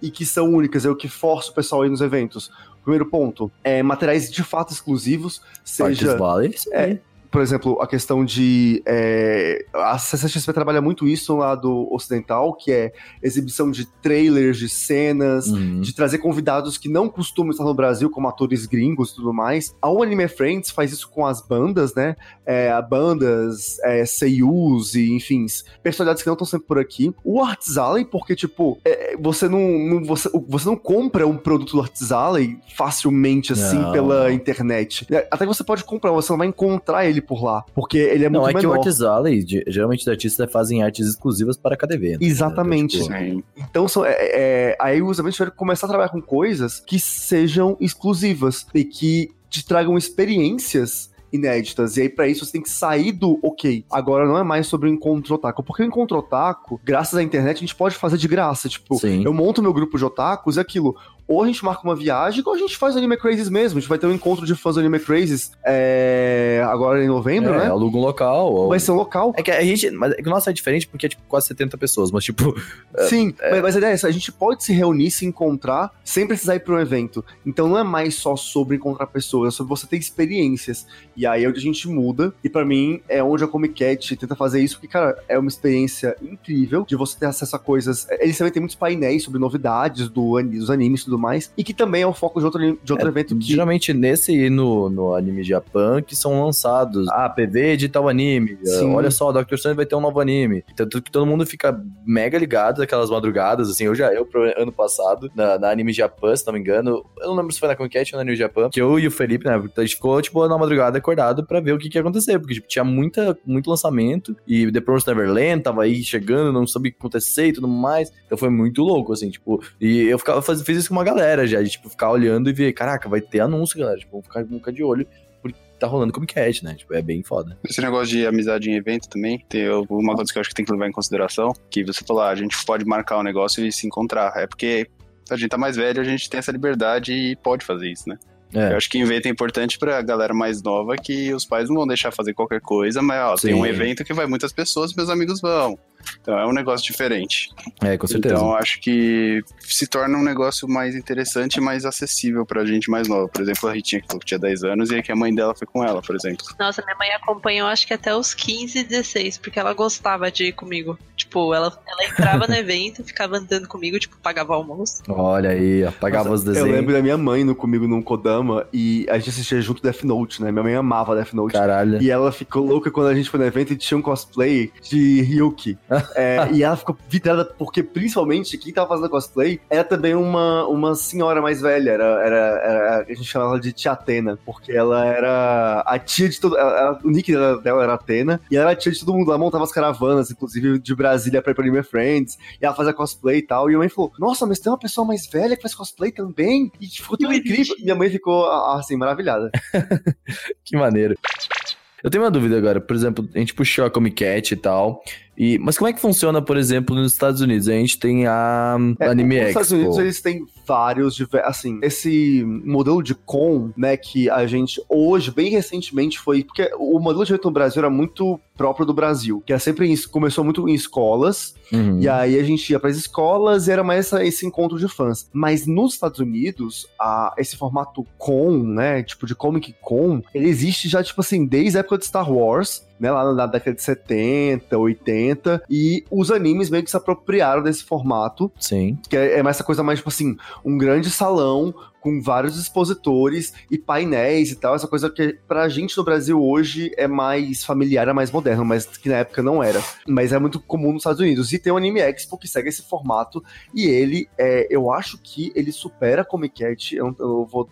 e 0.00 0.10
que 0.10 0.24
são 0.24 0.52
únicas. 0.52 0.84
É 0.84 0.90
o 0.90 0.96
que 0.96 1.08
força 1.08 1.50
o 1.50 1.54
pessoal 1.54 1.82
a 1.82 1.86
ir 1.86 1.90
nos 1.90 2.00
eventos. 2.00 2.50
Primeiro 2.82 3.06
ponto, 3.06 3.50
é 3.64 3.82
materiais 3.82 4.30
de 4.30 4.44
fato 4.44 4.72
exclusivos, 4.72 5.42
seja... 5.64 6.16
Vale, 6.16 6.54
é, 6.72 6.98
por 7.30 7.40
exemplo, 7.40 7.80
a 7.80 7.86
questão 7.86 8.24
de. 8.24 8.82
É, 8.86 9.64
a 9.74 9.98
CCXP 9.98 10.52
trabalha 10.52 10.80
muito 10.80 11.06
isso 11.06 11.32
no 11.32 11.40
lado 11.40 11.88
ocidental, 11.92 12.54
que 12.54 12.72
é 12.72 12.92
exibição 13.22 13.70
de 13.70 13.86
trailers, 14.00 14.58
de 14.58 14.68
cenas, 14.68 15.48
uhum. 15.48 15.80
de 15.80 15.94
trazer 15.94 16.18
convidados 16.18 16.78
que 16.78 16.88
não 16.88 17.08
costumam 17.08 17.50
estar 17.50 17.64
no 17.64 17.74
Brasil, 17.74 18.10
como 18.10 18.28
atores 18.28 18.66
gringos 18.66 19.10
e 19.10 19.16
tudo 19.16 19.32
mais. 19.32 19.74
A 19.82 19.88
Anime 19.88 20.28
Friends 20.28 20.70
faz 20.70 20.92
isso 20.92 21.08
com 21.08 21.26
as 21.26 21.40
bandas, 21.40 21.94
né? 21.94 22.16
É, 22.44 22.70
bandas, 22.82 23.78
é, 23.80 24.04
seiyus 24.04 24.94
e, 24.94 25.12
enfim, 25.12 25.46
personalidades 25.82 26.22
que 26.22 26.28
não 26.28 26.34
estão 26.34 26.46
sempre 26.46 26.66
por 26.66 26.78
aqui. 26.78 27.14
O 27.24 27.42
Arts 27.42 27.76
Alley, 27.76 28.04
porque, 28.04 28.34
tipo, 28.34 28.78
é, 28.84 29.16
você, 29.18 29.48
não, 29.48 29.60
não, 29.60 30.04
você, 30.04 30.30
você 30.48 30.66
não 30.66 30.76
compra 30.76 31.26
um 31.26 31.36
produto 31.36 31.72
do 31.72 31.80
Arts 31.80 32.12
Alley 32.12 32.58
facilmente, 32.74 33.52
assim, 33.52 33.78
não. 33.78 33.92
pela 33.92 34.32
internet. 34.32 35.06
Até 35.30 35.38
que 35.38 35.46
você 35.46 35.64
pode 35.64 35.84
comprar, 35.84 36.12
você 36.12 36.32
não 36.32 36.38
vai 36.38 36.46
encontrar 36.46 37.06
ele 37.06 37.15
por 37.20 37.42
lá. 37.42 37.64
Porque 37.74 37.98
ele 37.98 38.24
é 38.24 38.30
não, 38.30 38.40
muito 38.42 38.54
Não, 38.54 38.60
é 38.60 38.62
menor. 38.62 38.82
que 38.82 39.02
o 39.02 39.08
Alley, 39.08 39.44
geralmente 39.66 40.00
os 40.00 40.08
artistas 40.08 40.50
fazem 40.50 40.82
artes 40.82 41.06
exclusivas 41.06 41.56
para 41.56 41.76
cada 41.76 41.94
evento. 41.94 42.20
Né? 42.20 42.26
Exatamente. 42.26 43.08
Né? 43.08 43.28
Então, 43.28 43.36
tipo... 43.36 43.44
então 43.56 43.88
são, 43.88 44.04
é, 44.04 44.14
é, 44.18 44.76
aí 44.80 45.02
os 45.02 45.18
eventos 45.18 45.36
tiveram 45.36 45.52
que 45.52 45.58
começar 45.58 45.86
a 45.86 45.88
trabalhar 45.88 46.10
com 46.10 46.20
coisas 46.20 46.80
que 46.80 46.98
sejam 46.98 47.76
exclusivas 47.80 48.66
e 48.74 48.84
que 48.84 49.30
te 49.48 49.64
tragam 49.64 49.96
experiências 49.96 51.10
inéditas. 51.32 51.96
E 51.96 52.02
aí, 52.02 52.08
para 52.08 52.28
isso, 52.28 52.44
você 52.44 52.52
tem 52.52 52.62
que 52.62 52.70
sair 52.70 53.12
do 53.12 53.38
ok. 53.42 53.84
Agora 53.90 54.26
não 54.26 54.38
é 54.38 54.42
mais 54.42 54.66
sobre 54.66 54.88
o 54.88 54.92
encontro 54.92 55.34
otaku. 55.34 55.62
Porque 55.62 55.82
o 55.82 55.86
encontro 55.86 56.18
otaku, 56.18 56.80
graças 56.84 57.14
à 57.14 57.22
internet, 57.22 57.56
a 57.56 57.60
gente 57.60 57.74
pode 57.74 57.96
fazer 57.96 58.16
de 58.16 58.28
graça. 58.28 58.68
Tipo, 58.68 58.96
Sim. 58.96 59.24
eu 59.24 59.32
monto 59.32 59.62
meu 59.62 59.72
grupo 59.72 59.98
de 59.98 60.04
otakus 60.04 60.56
e 60.56 60.60
aquilo 60.60 60.96
ou 61.28 61.42
a 61.42 61.46
gente 61.46 61.64
marca 61.64 61.82
uma 61.82 61.96
viagem, 61.96 62.42
ou 62.44 62.54
a 62.54 62.58
gente 62.58 62.76
faz 62.76 62.96
Anime 62.96 63.16
Crazes 63.16 63.48
mesmo. 63.48 63.78
A 63.78 63.80
gente 63.80 63.88
vai 63.88 63.98
ter 63.98 64.06
um 64.06 64.12
encontro 64.12 64.46
de 64.46 64.54
fãs 64.54 64.74
do 64.74 64.80
Anime 64.80 64.98
Crazes 65.00 65.52
é, 65.64 66.64
agora 66.66 67.02
em 67.02 67.08
novembro, 67.08 67.54
é, 67.54 67.58
né? 67.58 67.66
aluga 67.66 67.96
um 67.96 68.00
local. 68.00 68.52
Ou... 68.52 68.68
Vai 68.68 68.78
ser 68.78 68.92
um 68.92 68.96
local. 68.96 69.32
É 69.36 69.42
que 69.42 69.50
a 69.50 69.62
gente. 69.62 69.90
Mas 69.90 70.12
é 70.12 70.22
nosso 70.22 70.48
é 70.48 70.52
diferente 70.52 70.86
porque 70.86 71.06
é 71.06 71.08
tipo 71.08 71.22
quase 71.28 71.48
70 71.48 71.76
pessoas, 71.76 72.10
mas 72.10 72.24
tipo. 72.24 72.54
Sim, 73.08 73.34
é... 73.40 73.60
mas 73.60 73.74
a 73.74 73.78
ideia 73.78 73.90
é 73.90 73.94
essa: 73.94 74.06
a 74.06 74.12
gente 74.12 74.30
pode 74.30 74.64
se 74.64 74.72
reunir, 74.72 75.10
se 75.10 75.26
encontrar, 75.26 75.90
sem 76.04 76.26
precisar 76.26 76.54
ir 76.56 76.60
para 76.60 76.74
um 76.74 76.78
evento. 76.78 77.24
Então 77.44 77.68
não 77.68 77.78
é 77.78 77.82
mais 77.82 78.14
só 78.14 78.36
sobre 78.36 78.76
encontrar 78.76 79.06
pessoas, 79.06 79.54
é 79.54 79.56
sobre 79.56 79.70
você 79.70 79.86
ter 79.86 79.96
experiências. 79.96 80.86
E 81.16 81.26
aí 81.26 81.44
é 81.44 81.48
onde 81.48 81.58
a 81.58 81.62
gente 81.62 81.88
muda. 81.88 82.32
E 82.44 82.48
para 82.48 82.64
mim 82.64 83.00
é 83.08 83.22
onde 83.22 83.42
a 83.42 83.48
Comic 83.48 83.74
Cat 83.74 84.16
tenta 84.16 84.36
fazer 84.36 84.60
isso, 84.62 84.76
porque, 84.76 84.88
cara, 84.88 85.20
é 85.28 85.38
uma 85.38 85.48
experiência 85.48 86.16
incrível 86.22 86.84
de 86.86 86.94
você 86.94 87.18
ter 87.18 87.26
acesso 87.26 87.56
a 87.56 87.58
coisas. 87.58 88.06
Eles 88.20 88.36
também 88.38 88.52
têm 88.52 88.60
muitos 88.60 88.76
painéis 88.76 89.24
sobre 89.24 89.40
novidades 89.40 90.08
do, 90.08 90.40
dos 90.42 90.70
animes 90.70 91.02
e 91.02 91.15
tudo 91.16 91.18
mais. 91.18 91.52
E 91.56 91.64
que 91.64 91.74
também 91.74 92.02
é 92.02 92.06
o 92.06 92.12
foco 92.12 92.38
de 92.38 92.44
outro, 92.44 92.60
de 92.60 92.92
outro 92.92 93.08
é, 93.08 93.10
evento 93.10 93.36
que. 93.36 93.46
Geralmente 93.46 93.92
nesse 93.92 94.32
e 94.32 94.50
no, 94.50 94.88
no 94.90 95.14
Anime 95.14 95.42
Japan 95.42 96.02
que 96.02 96.14
são 96.14 96.44
lançados. 96.44 97.08
Ah, 97.08 97.28
PV 97.28 97.76
de 97.76 97.88
tal 97.88 98.08
anime. 98.08 98.58
Sim. 98.62 98.94
Olha 98.94 99.10
só, 99.10 99.32
Doctor 99.32 99.58
Stone 99.58 99.74
vai 99.74 99.86
ter 99.86 99.96
um 99.96 100.00
novo 100.00 100.20
anime. 100.20 100.62
Tanto 100.76 101.00
que 101.00 101.10
todo 101.10 101.26
mundo 101.26 101.46
fica 101.46 101.80
mega 102.04 102.38
ligado 102.38 102.82
aquelas 102.82 103.10
madrugadas. 103.10 103.70
Assim, 103.70 103.84
eu 103.84 103.94
já, 103.94 104.12
eu, 104.12 104.28
ano 104.56 104.72
passado, 104.72 105.30
na, 105.34 105.58
na 105.58 105.70
Anime 105.70 105.92
Japan, 105.92 106.36
se 106.36 106.46
não 106.46 106.52
me 106.52 106.60
engano, 106.60 107.04
eu 107.18 107.28
não 107.28 107.36
lembro 107.36 107.52
se 107.52 107.58
foi 107.58 107.68
na 107.68 107.76
Conquete 107.76 108.14
ou 108.14 108.18
na 108.18 108.22
Anime 108.22 108.36
Japan, 108.36 108.68
que 108.70 108.80
eu 108.80 108.98
e 108.98 109.06
o 109.06 109.10
Felipe, 109.10 109.46
né, 109.46 109.54
a 109.54 109.80
gente 109.80 109.94
ficou, 109.94 110.20
tipo, 110.20 110.46
na 110.46 110.58
madrugada 110.58 110.98
acordado 110.98 111.44
pra 111.44 111.60
ver 111.60 111.72
o 111.72 111.78
que, 111.78 111.88
que 111.88 111.96
ia 111.96 112.02
acontecer. 112.02 112.38
Porque, 112.38 112.54
tipo, 112.54 112.68
tinha 112.68 112.84
muita, 112.84 113.36
muito 113.46 113.70
lançamento. 113.70 114.36
E 114.46 114.70
The 114.70 114.80
Promised 114.80 115.08
Neverland 115.08 115.62
tava 115.62 115.82
aí 115.82 116.02
chegando, 116.02 116.52
não 116.52 116.66
sabia 116.66 116.90
o 116.90 116.92
que 116.92 116.98
acontecer 116.98 117.46
e 117.46 117.52
tudo 117.52 117.68
mais. 117.68 118.12
Então 118.26 118.36
foi 118.36 118.50
muito 118.50 118.82
louco, 118.82 119.12
assim, 119.12 119.30
tipo. 119.30 119.62
E 119.80 120.02
eu 120.02 120.18
ficava, 120.18 120.42
faz, 120.42 120.62
fiz 120.62 120.78
isso 120.78 120.88
com 120.88 120.94
uma 120.94 121.04
galera 121.06 121.46
já, 121.46 121.62
de, 121.62 121.70
tipo, 121.70 121.88
ficar 121.88 122.10
olhando 122.10 122.50
e 122.50 122.52
ver, 122.52 122.72
caraca, 122.72 123.08
vai 123.08 123.20
ter 123.20 123.40
anúncio, 123.40 123.78
galera. 123.78 123.98
Tipo, 123.98 124.22
vamos 124.22 124.56
ficar, 124.58 124.72
de 124.72 124.82
olho 124.82 125.06
tá 125.78 125.86
rolando 125.86 126.12
Comic 126.12 126.34
Cat, 126.34 126.64
né? 126.64 126.74
Tipo, 126.74 126.94
é 126.94 127.02
bem 127.02 127.22
foda. 127.22 127.56
Esse 127.62 127.80
negócio 127.80 128.08
de 128.08 128.26
amizade 128.26 128.70
em 128.70 128.76
evento 128.76 129.08
também, 129.08 129.44
tem 129.48 129.68
uma 129.70 130.14
coisa 130.14 130.32
que 130.32 130.38
eu 130.38 130.40
acho 130.40 130.50
que 130.50 130.56
tem 130.56 130.64
que 130.64 130.72
levar 130.72 130.88
em 130.88 130.92
consideração, 130.92 131.52
que 131.70 131.84
você 131.84 132.02
falou, 132.04 132.22
ah, 132.22 132.30
a 132.30 132.34
gente 132.34 132.56
pode 132.64 132.84
marcar 132.84 133.18
um 133.18 133.22
negócio 133.22 133.64
e 133.64 133.70
se 133.70 133.86
encontrar. 133.86 134.32
É 134.36 134.46
porque 134.46 134.88
a 135.30 135.36
gente 135.36 135.50
tá 135.50 135.58
mais 135.58 135.76
velho, 135.76 136.00
a 136.00 136.04
gente 136.04 136.28
tem 136.30 136.38
essa 136.38 136.52
liberdade 136.52 137.12
e 137.12 137.36
pode 137.36 137.64
fazer 137.64 137.90
isso, 137.90 138.08
né? 138.08 138.18
É. 138.54 138.72
Eu 138.72 138.76
acho 138.76 138.88
que 138.88 138.98
evento 138.98 139.26
é 139.26 139.28
importante 139.28 139.78
pra 139.78 140.00
galera 140.02 140.34
mais 140.34 140.62
nova 140.62 140.96
que 140.96 141.32
os 141.34 141.44
pais 141.44 141.68
não 141.68 141.76
vão 141.76 141.86
deixar 141.86 142.12
fazer 142.12 142.34
qualquer 142.34 142.60
coisa, 142.60 143.02
mas 143.02 143.20
ó, 143.20 143.34
tem 143.34 143.54
um 143.54 143.66
evento 143.66 144.04
que 144.04 144.12
vai 144.12 144.26
muitas 144.26 144.52
pessoas, 144.52 144.94
meus 144.94 145.10
amigos 145.10 145.40
vão. 145.40 145.78
Então 146.20 146.38
é 146.38 146.46
um 146.46 146.52
negócio 146.52 146.86
diferente. 146.86 147.50
É, 147.82 147.96
com 147.96 148.06
certeza. 148.06 148.34
Então 148.34 148.54
acho 148.54 148.80
que 148.80 149.42
se 149.60 149.86
torna 149.86 150.16
um 150.18 150.22
negócio 150.22 150.68
mais 150.68 150.94
interessante 150.94 151.56
e 151.56 151.60
mais 151.60 151.84
acessível 151.84 152.44
pra 152.44 152.64
gente 152.64 152.90
mais 152.90 153.08
nova. 153.08 153.28
Por 153.28 153.42
exemplo, 153.42 153.68
a 153.68 153.72
Ritinha 153.72 154.02
que 154.02 154.18
tinha 154.20 154.38
10 154.38 154.64
anos 154.64 154.90
e 154.90 155.02
que 155.02 155.12
a 155.12 155.16
mãe 155.16 155.34
dela 155.34 155.54
foi 155.54 155.66
com 155.66 155.84
ela, 155.84 156.02
por 156.02 156.14
exemplo. 156.14 156.46
Nossa, 156.58 156.82
minha 156.82 156.96
mãe 156.96 157.10
acompanhou 157.12 157.68
acho 157.68 157.86
que 157.86 157.94
até 157.94 158.14
os 158.14 158.34
15, 158.34 158.84
16, 158.84 159.38
porque 159.38 159.58
ela 159.58 159.72
gostava 159.72 160.30
de 160.30 160.44
ir 160.44 160.52
comigo. 160.52 160.98
Tipo, 161.16 161.54
ela, 161.54 161.72
ela 161.86 162.04
entrava 162.04 162.46
no 162.46 162.54
evento, 162.56 163.04
ficava 163.04 163.38
andando 163.38 163.66
comigo, 163.68 163.98
tipo, 163.98 164.16
pagava 164.18 164.54
almoço. 164.54 165.02
Olha 165.08 165.50
aí, 165.50 165.90
pagava 166.00 166.32
os 166.32 166.44
desenhos. 166.44 166.68
Eu 166.68 166.74
lembro 166.74 166.92
da 166.92 167.02
minha 167.02 167.16
mãe 167.16 167.44
no 167.44 167.54
comigo 167.54 167.86
num 167.86 168.02
E 168.72 169.06
a 169.08 169.18
gente 169.18 169.30
assistia 169.30 169.60
junto 169.60 169.82
Death 169.82 170.02
Note, 170.04 170.42
né? 170.42 170.50
Minha 170.50 170.62
mãe 170.62 170.74
amava 170.74 171.14
Death 171.14 171.32
Note. 171.32 171.52
Caralho. 171.52 172.02
E 172.02 172.10
ela 172.10 172.32
ficou 172.32 172.64
louca 172.64 172.90
quando 172.90 173.08
a 173.08 173.14
gente 173.14 173.30
foi 173.30 173.40
no 173.40 173.46
evento 173.46 173.72
e 173.72 173.76
tinha 173.76 173.96
um 173.96 174.02
cosplay 174.02 174.72
de 174.82 175.22
Ryuki. 175.22 175.78
é, 176.14 176.48
e 176.52 176.62
ela 176.62 176.76
ficou 176.76 176.96
vidrada 177.08 177.44
porque, 177.44 177.82
principalmente, 177.82 178.58
quem 178.58 178.72
tava 178.72 178.88
fazendo 178.88 179.08
cosplay 179.08 179.60
era 179.70 179.84
também 179.84 180.14
uma, 180.14 180.66
uma 180.66 180.94
senhora 180.94 181.40
mais 181.40 181.60
velha. 181.60 181.90
Era, 181.90 182.04
era, 182.04 182.36
era 182.36 183.06
a 183.08 183.14
gente 183.14 183.24
chamava 183.24 183.52
ela 183.52 183.60
de 183.60 183.72
tia 183.72 183.92
Atena, 183.92 184.38
porque 184.44 184.72
ela 184.72 185.04
era 185.04 185.82
a 185.86 185.98
tia 185.98 186.28
de 186.28 186.40
todo. 186.40 186.56
Ela, 186.56 186.98
o 187.04 187.10
nick 187.10 187.30
dela, 187.32 187.60
dela, 187.60 187.82
era 187.82 187.94
Atena, 187.94 188.40
e 188.50 188.56
ela 188.56 188.66
era 188.66 188.72
a 188.72 188.76
tia 188.76 188.92
de 188.92 189.00
todo 189.00 189.14
mundo. 189.14 189.30
Ela 189.30 189.38
montava 189.38 189.64
as 189.64 189.72
caravanas, 189.72 190.30
inclusive 190.30 190.78
de 190.78 190.94
Brasília 190.94 191.42
pra 191.42 191.52
ir 191.52 191.54
pra 191.54 191.64
Anime 191.64 191.82
Friends, 191.82 192.36
e 192.60 192.64
ela 192.64 192.74
fazia 192.74 192.92
cosplay 192.92 193.38
e 193.38 193.42
tal. 193.42 193.66
E 193.66 193.68
minha 193.68 193.78
mãe 193.78 193.88
falou: 193.88 194.12
Nossa, 194.18 194.46
mas 194.46 194.58
tem 194.58 194.70
uma 194.70 194.78
pessoa 194.78 195.06
mais 195.06 195.26
velha 195.26 195.56
que 195.56 195.62
faz 195.62 195.74
cosplay 195.74 196.10
também? 196.12 196.70
E 196.80 196.86
ficou 196.86 197.16
tão 197.16 197.32
incrível. 197.32 197.74
E 197.78 197.82
minha 197.82 197.94
mãe 197.94 198.10
ficou, 198.10 198.25
assim, 198.78 198.96
maravilhada. 198.96 199.50
que 200.64 200.76
maneiro. 200.76 201.16
Eu 202.02 202.10
tenho 202.10 202.22
uma 202.22 202.30
dúvida 202.30 202.56
agora, 202.56 202.80
por 202.80 202.94
exemplo, 202.94 203.28
a 203.34 203.38
gente 203.38 203.54
puxou 203.54 203.84
a 203.84 203.90
Comic 203.90 204.24
Cat 204.24 204.52
e 204.52 204.56
tal, 204.56 205.02
e, 205.36 205.58
mas 205.58 205.76
como 205.76 205.88
é 205.88 205.92
que 205.92 206.00
funciona, 206.00 206.40
por 206.40 206.56
exemplo, 206.56 206.96
nos 206.96 207.12
Estados 207.12 207.40
Unidos? 207.40 207.68
A 207.68 207.72
gente 207.72 207.98
tem 207.98 208.26
a 208.26 208.76
é, 208.98 209.08
Anime 209.08 209.36
Expo. 209.36 209.44
Nos 209.44 209.50
Estados 209.50 209.72
Unidos 209.72 209.98
eles 209.98 210.20
têm 210.20 210.46
vários, 210.66 211.22
assim, 211.44 211.78
esse 211.82 212.42
modelo 212.44 213.02
de 213.02 213.14
com, 213.14 213.70
né, 213.76 213.96
que 213.96 214.30
a 214.30 214.46
gente 214.46 214.82
hoje, 214.88 215.30
bem 215.30 215.50
recentemente, 215.50 216.18
foi, 216.18 216.42
porque 216.42 216.70
o 216.78 216.98
modelo 216.98 217.24
de 217.24 217.32
evento 217.32 217.44
no 217.44 217.50
Brasil 217.52 217.80
era 217.80 217.90
muito 217.90 218.40
próprio 218.56 218.86
do 218.86 218.94
Brasil, 218.94 219.42
que 219.44 219.52
é 219.52 219.58
sempre 219.58 219.86
em, 219.86 219.96
começou 220.08 220.42
muito 220.42 220.66
em 220.68 220.74
escolas, 220.74 221.54
uhum. 221.70 222.00
e 222.00 222.08
aí 222.08 222.38
a 222.38 222.42
gente 222.42 222.70
ia 222.70 222.80
para 222.80 222.90
as 222.90 222.96
escolas 222.96 223.68
e 223.68 223.70
era 223.70 223.84
mais 223.84 224.06
essa, 224.06 224.24
esse 224.24 224.46
encontro 224.46 224.78
de 224.78 224.88
fãs. 224.88 225.28
Mas 225.32 225.66
nos 225.66 225.94
Estados 225.94 226.18
Unidos, 226.18 226.88
a, 226.98 227.34
esse 227.36 227.56
formato 227.56 228.06
com, 228.16 228.56
né, 228.62 229.02
tipo 229.02 229.26
de 229.26 229.34
Comic 229.34 229.74
Con, 229.82 230.22
ele 230.34 230.48
existe 230.48 230.88
já, 230.88 231.02
tipo 231.02 231.20
assim, 231.20 231.44
desde 231.44 231.76
a 231.76 231.80
época 231.80 231.98
de 231.98 232.06
Star 232.06 232.32
Wars, 232.32 232.86
né, 232.98 233.10
lá 233.10 233.32
na 233.32 233.46
década 233.46 233.76
de 233.76 233.82
70, 233.82 234.76
80, 234.76 235.25
e 235.70 236.04
os 236.10 236.30
animes 236.30 236.70
meio 236.70 236.84
que 236.84 236.90
se 236.90 236.96
apropriaram 236.96 237.62
desse 237.62 237.84
formato. 237.84 238.50
Sim. 238.58 238.98
Que 239.08 239.16
é, 239.16 239.38
é 239.38 239.42
mais 239.42 239.56
essa 239.56 239.64
coisa 239.64 239.82
mais, 239.82 239.98
tipo 239.98 240.08
assim, 240.08 240.36
um 240.64 240.76
grande 240.76 241.10
salão 241.10 241.74
com 242.06 242.22
vários 242.22 242.56
expositores 242.56 243.52
e 243.68 243.76
painéis 243.76 244.52
e 244.52 244.54
tal, 244.54 244.76
essa 244.76 244.86
coisa 244.86 245.10
que 245.10 245.36
pra 245.48 245.68
gente 245.68 245.96
no 245.96 246.04
Brasil 246.04 246.40
hoje 246.40 246.92
é 246.96 247.08
mais 247.08 247.64
familiar, 247.64 248.06
é 248.06 248.12
mais 248.12 248.30
moderno, 248.30 248.64
mas 248.64 248.86
que 248.86 249.08
na 249.08 249.16
época 249.16 249.42
não 249.42 249.60
era. 249.60 249.82
Mas 250.06 250.32
é 250.32 250.38
muito 250.38 250.60
comum 250.60 250.92
nos 250.92 251.00
Estados 251.00 251.20
Unidos. 251.20 251.52
E 251.52 251.58
tem 251.58 251.72
o 251.72 251.76
Anime 251.76 251.98
Expo 251.98 252.38
que 252.38 252.46
segue 252.46 252.68
esse 252.68 252.82
formato, 252.82 253.42
e 253.74 253.86
ele, 253.86 254.28
é, 254.38 254.68
eu 254.70 254.92
acho 254.92 255.18
que 255.18 255.50
ele 255.56 255.72
supera 255.72 256.22
a 256.22 256.24
Comic 256.24 256.62
Cat, 256.62 256.94
eu, 256.94 257.12
eu 257.18 257.44
vou 257.44 257.68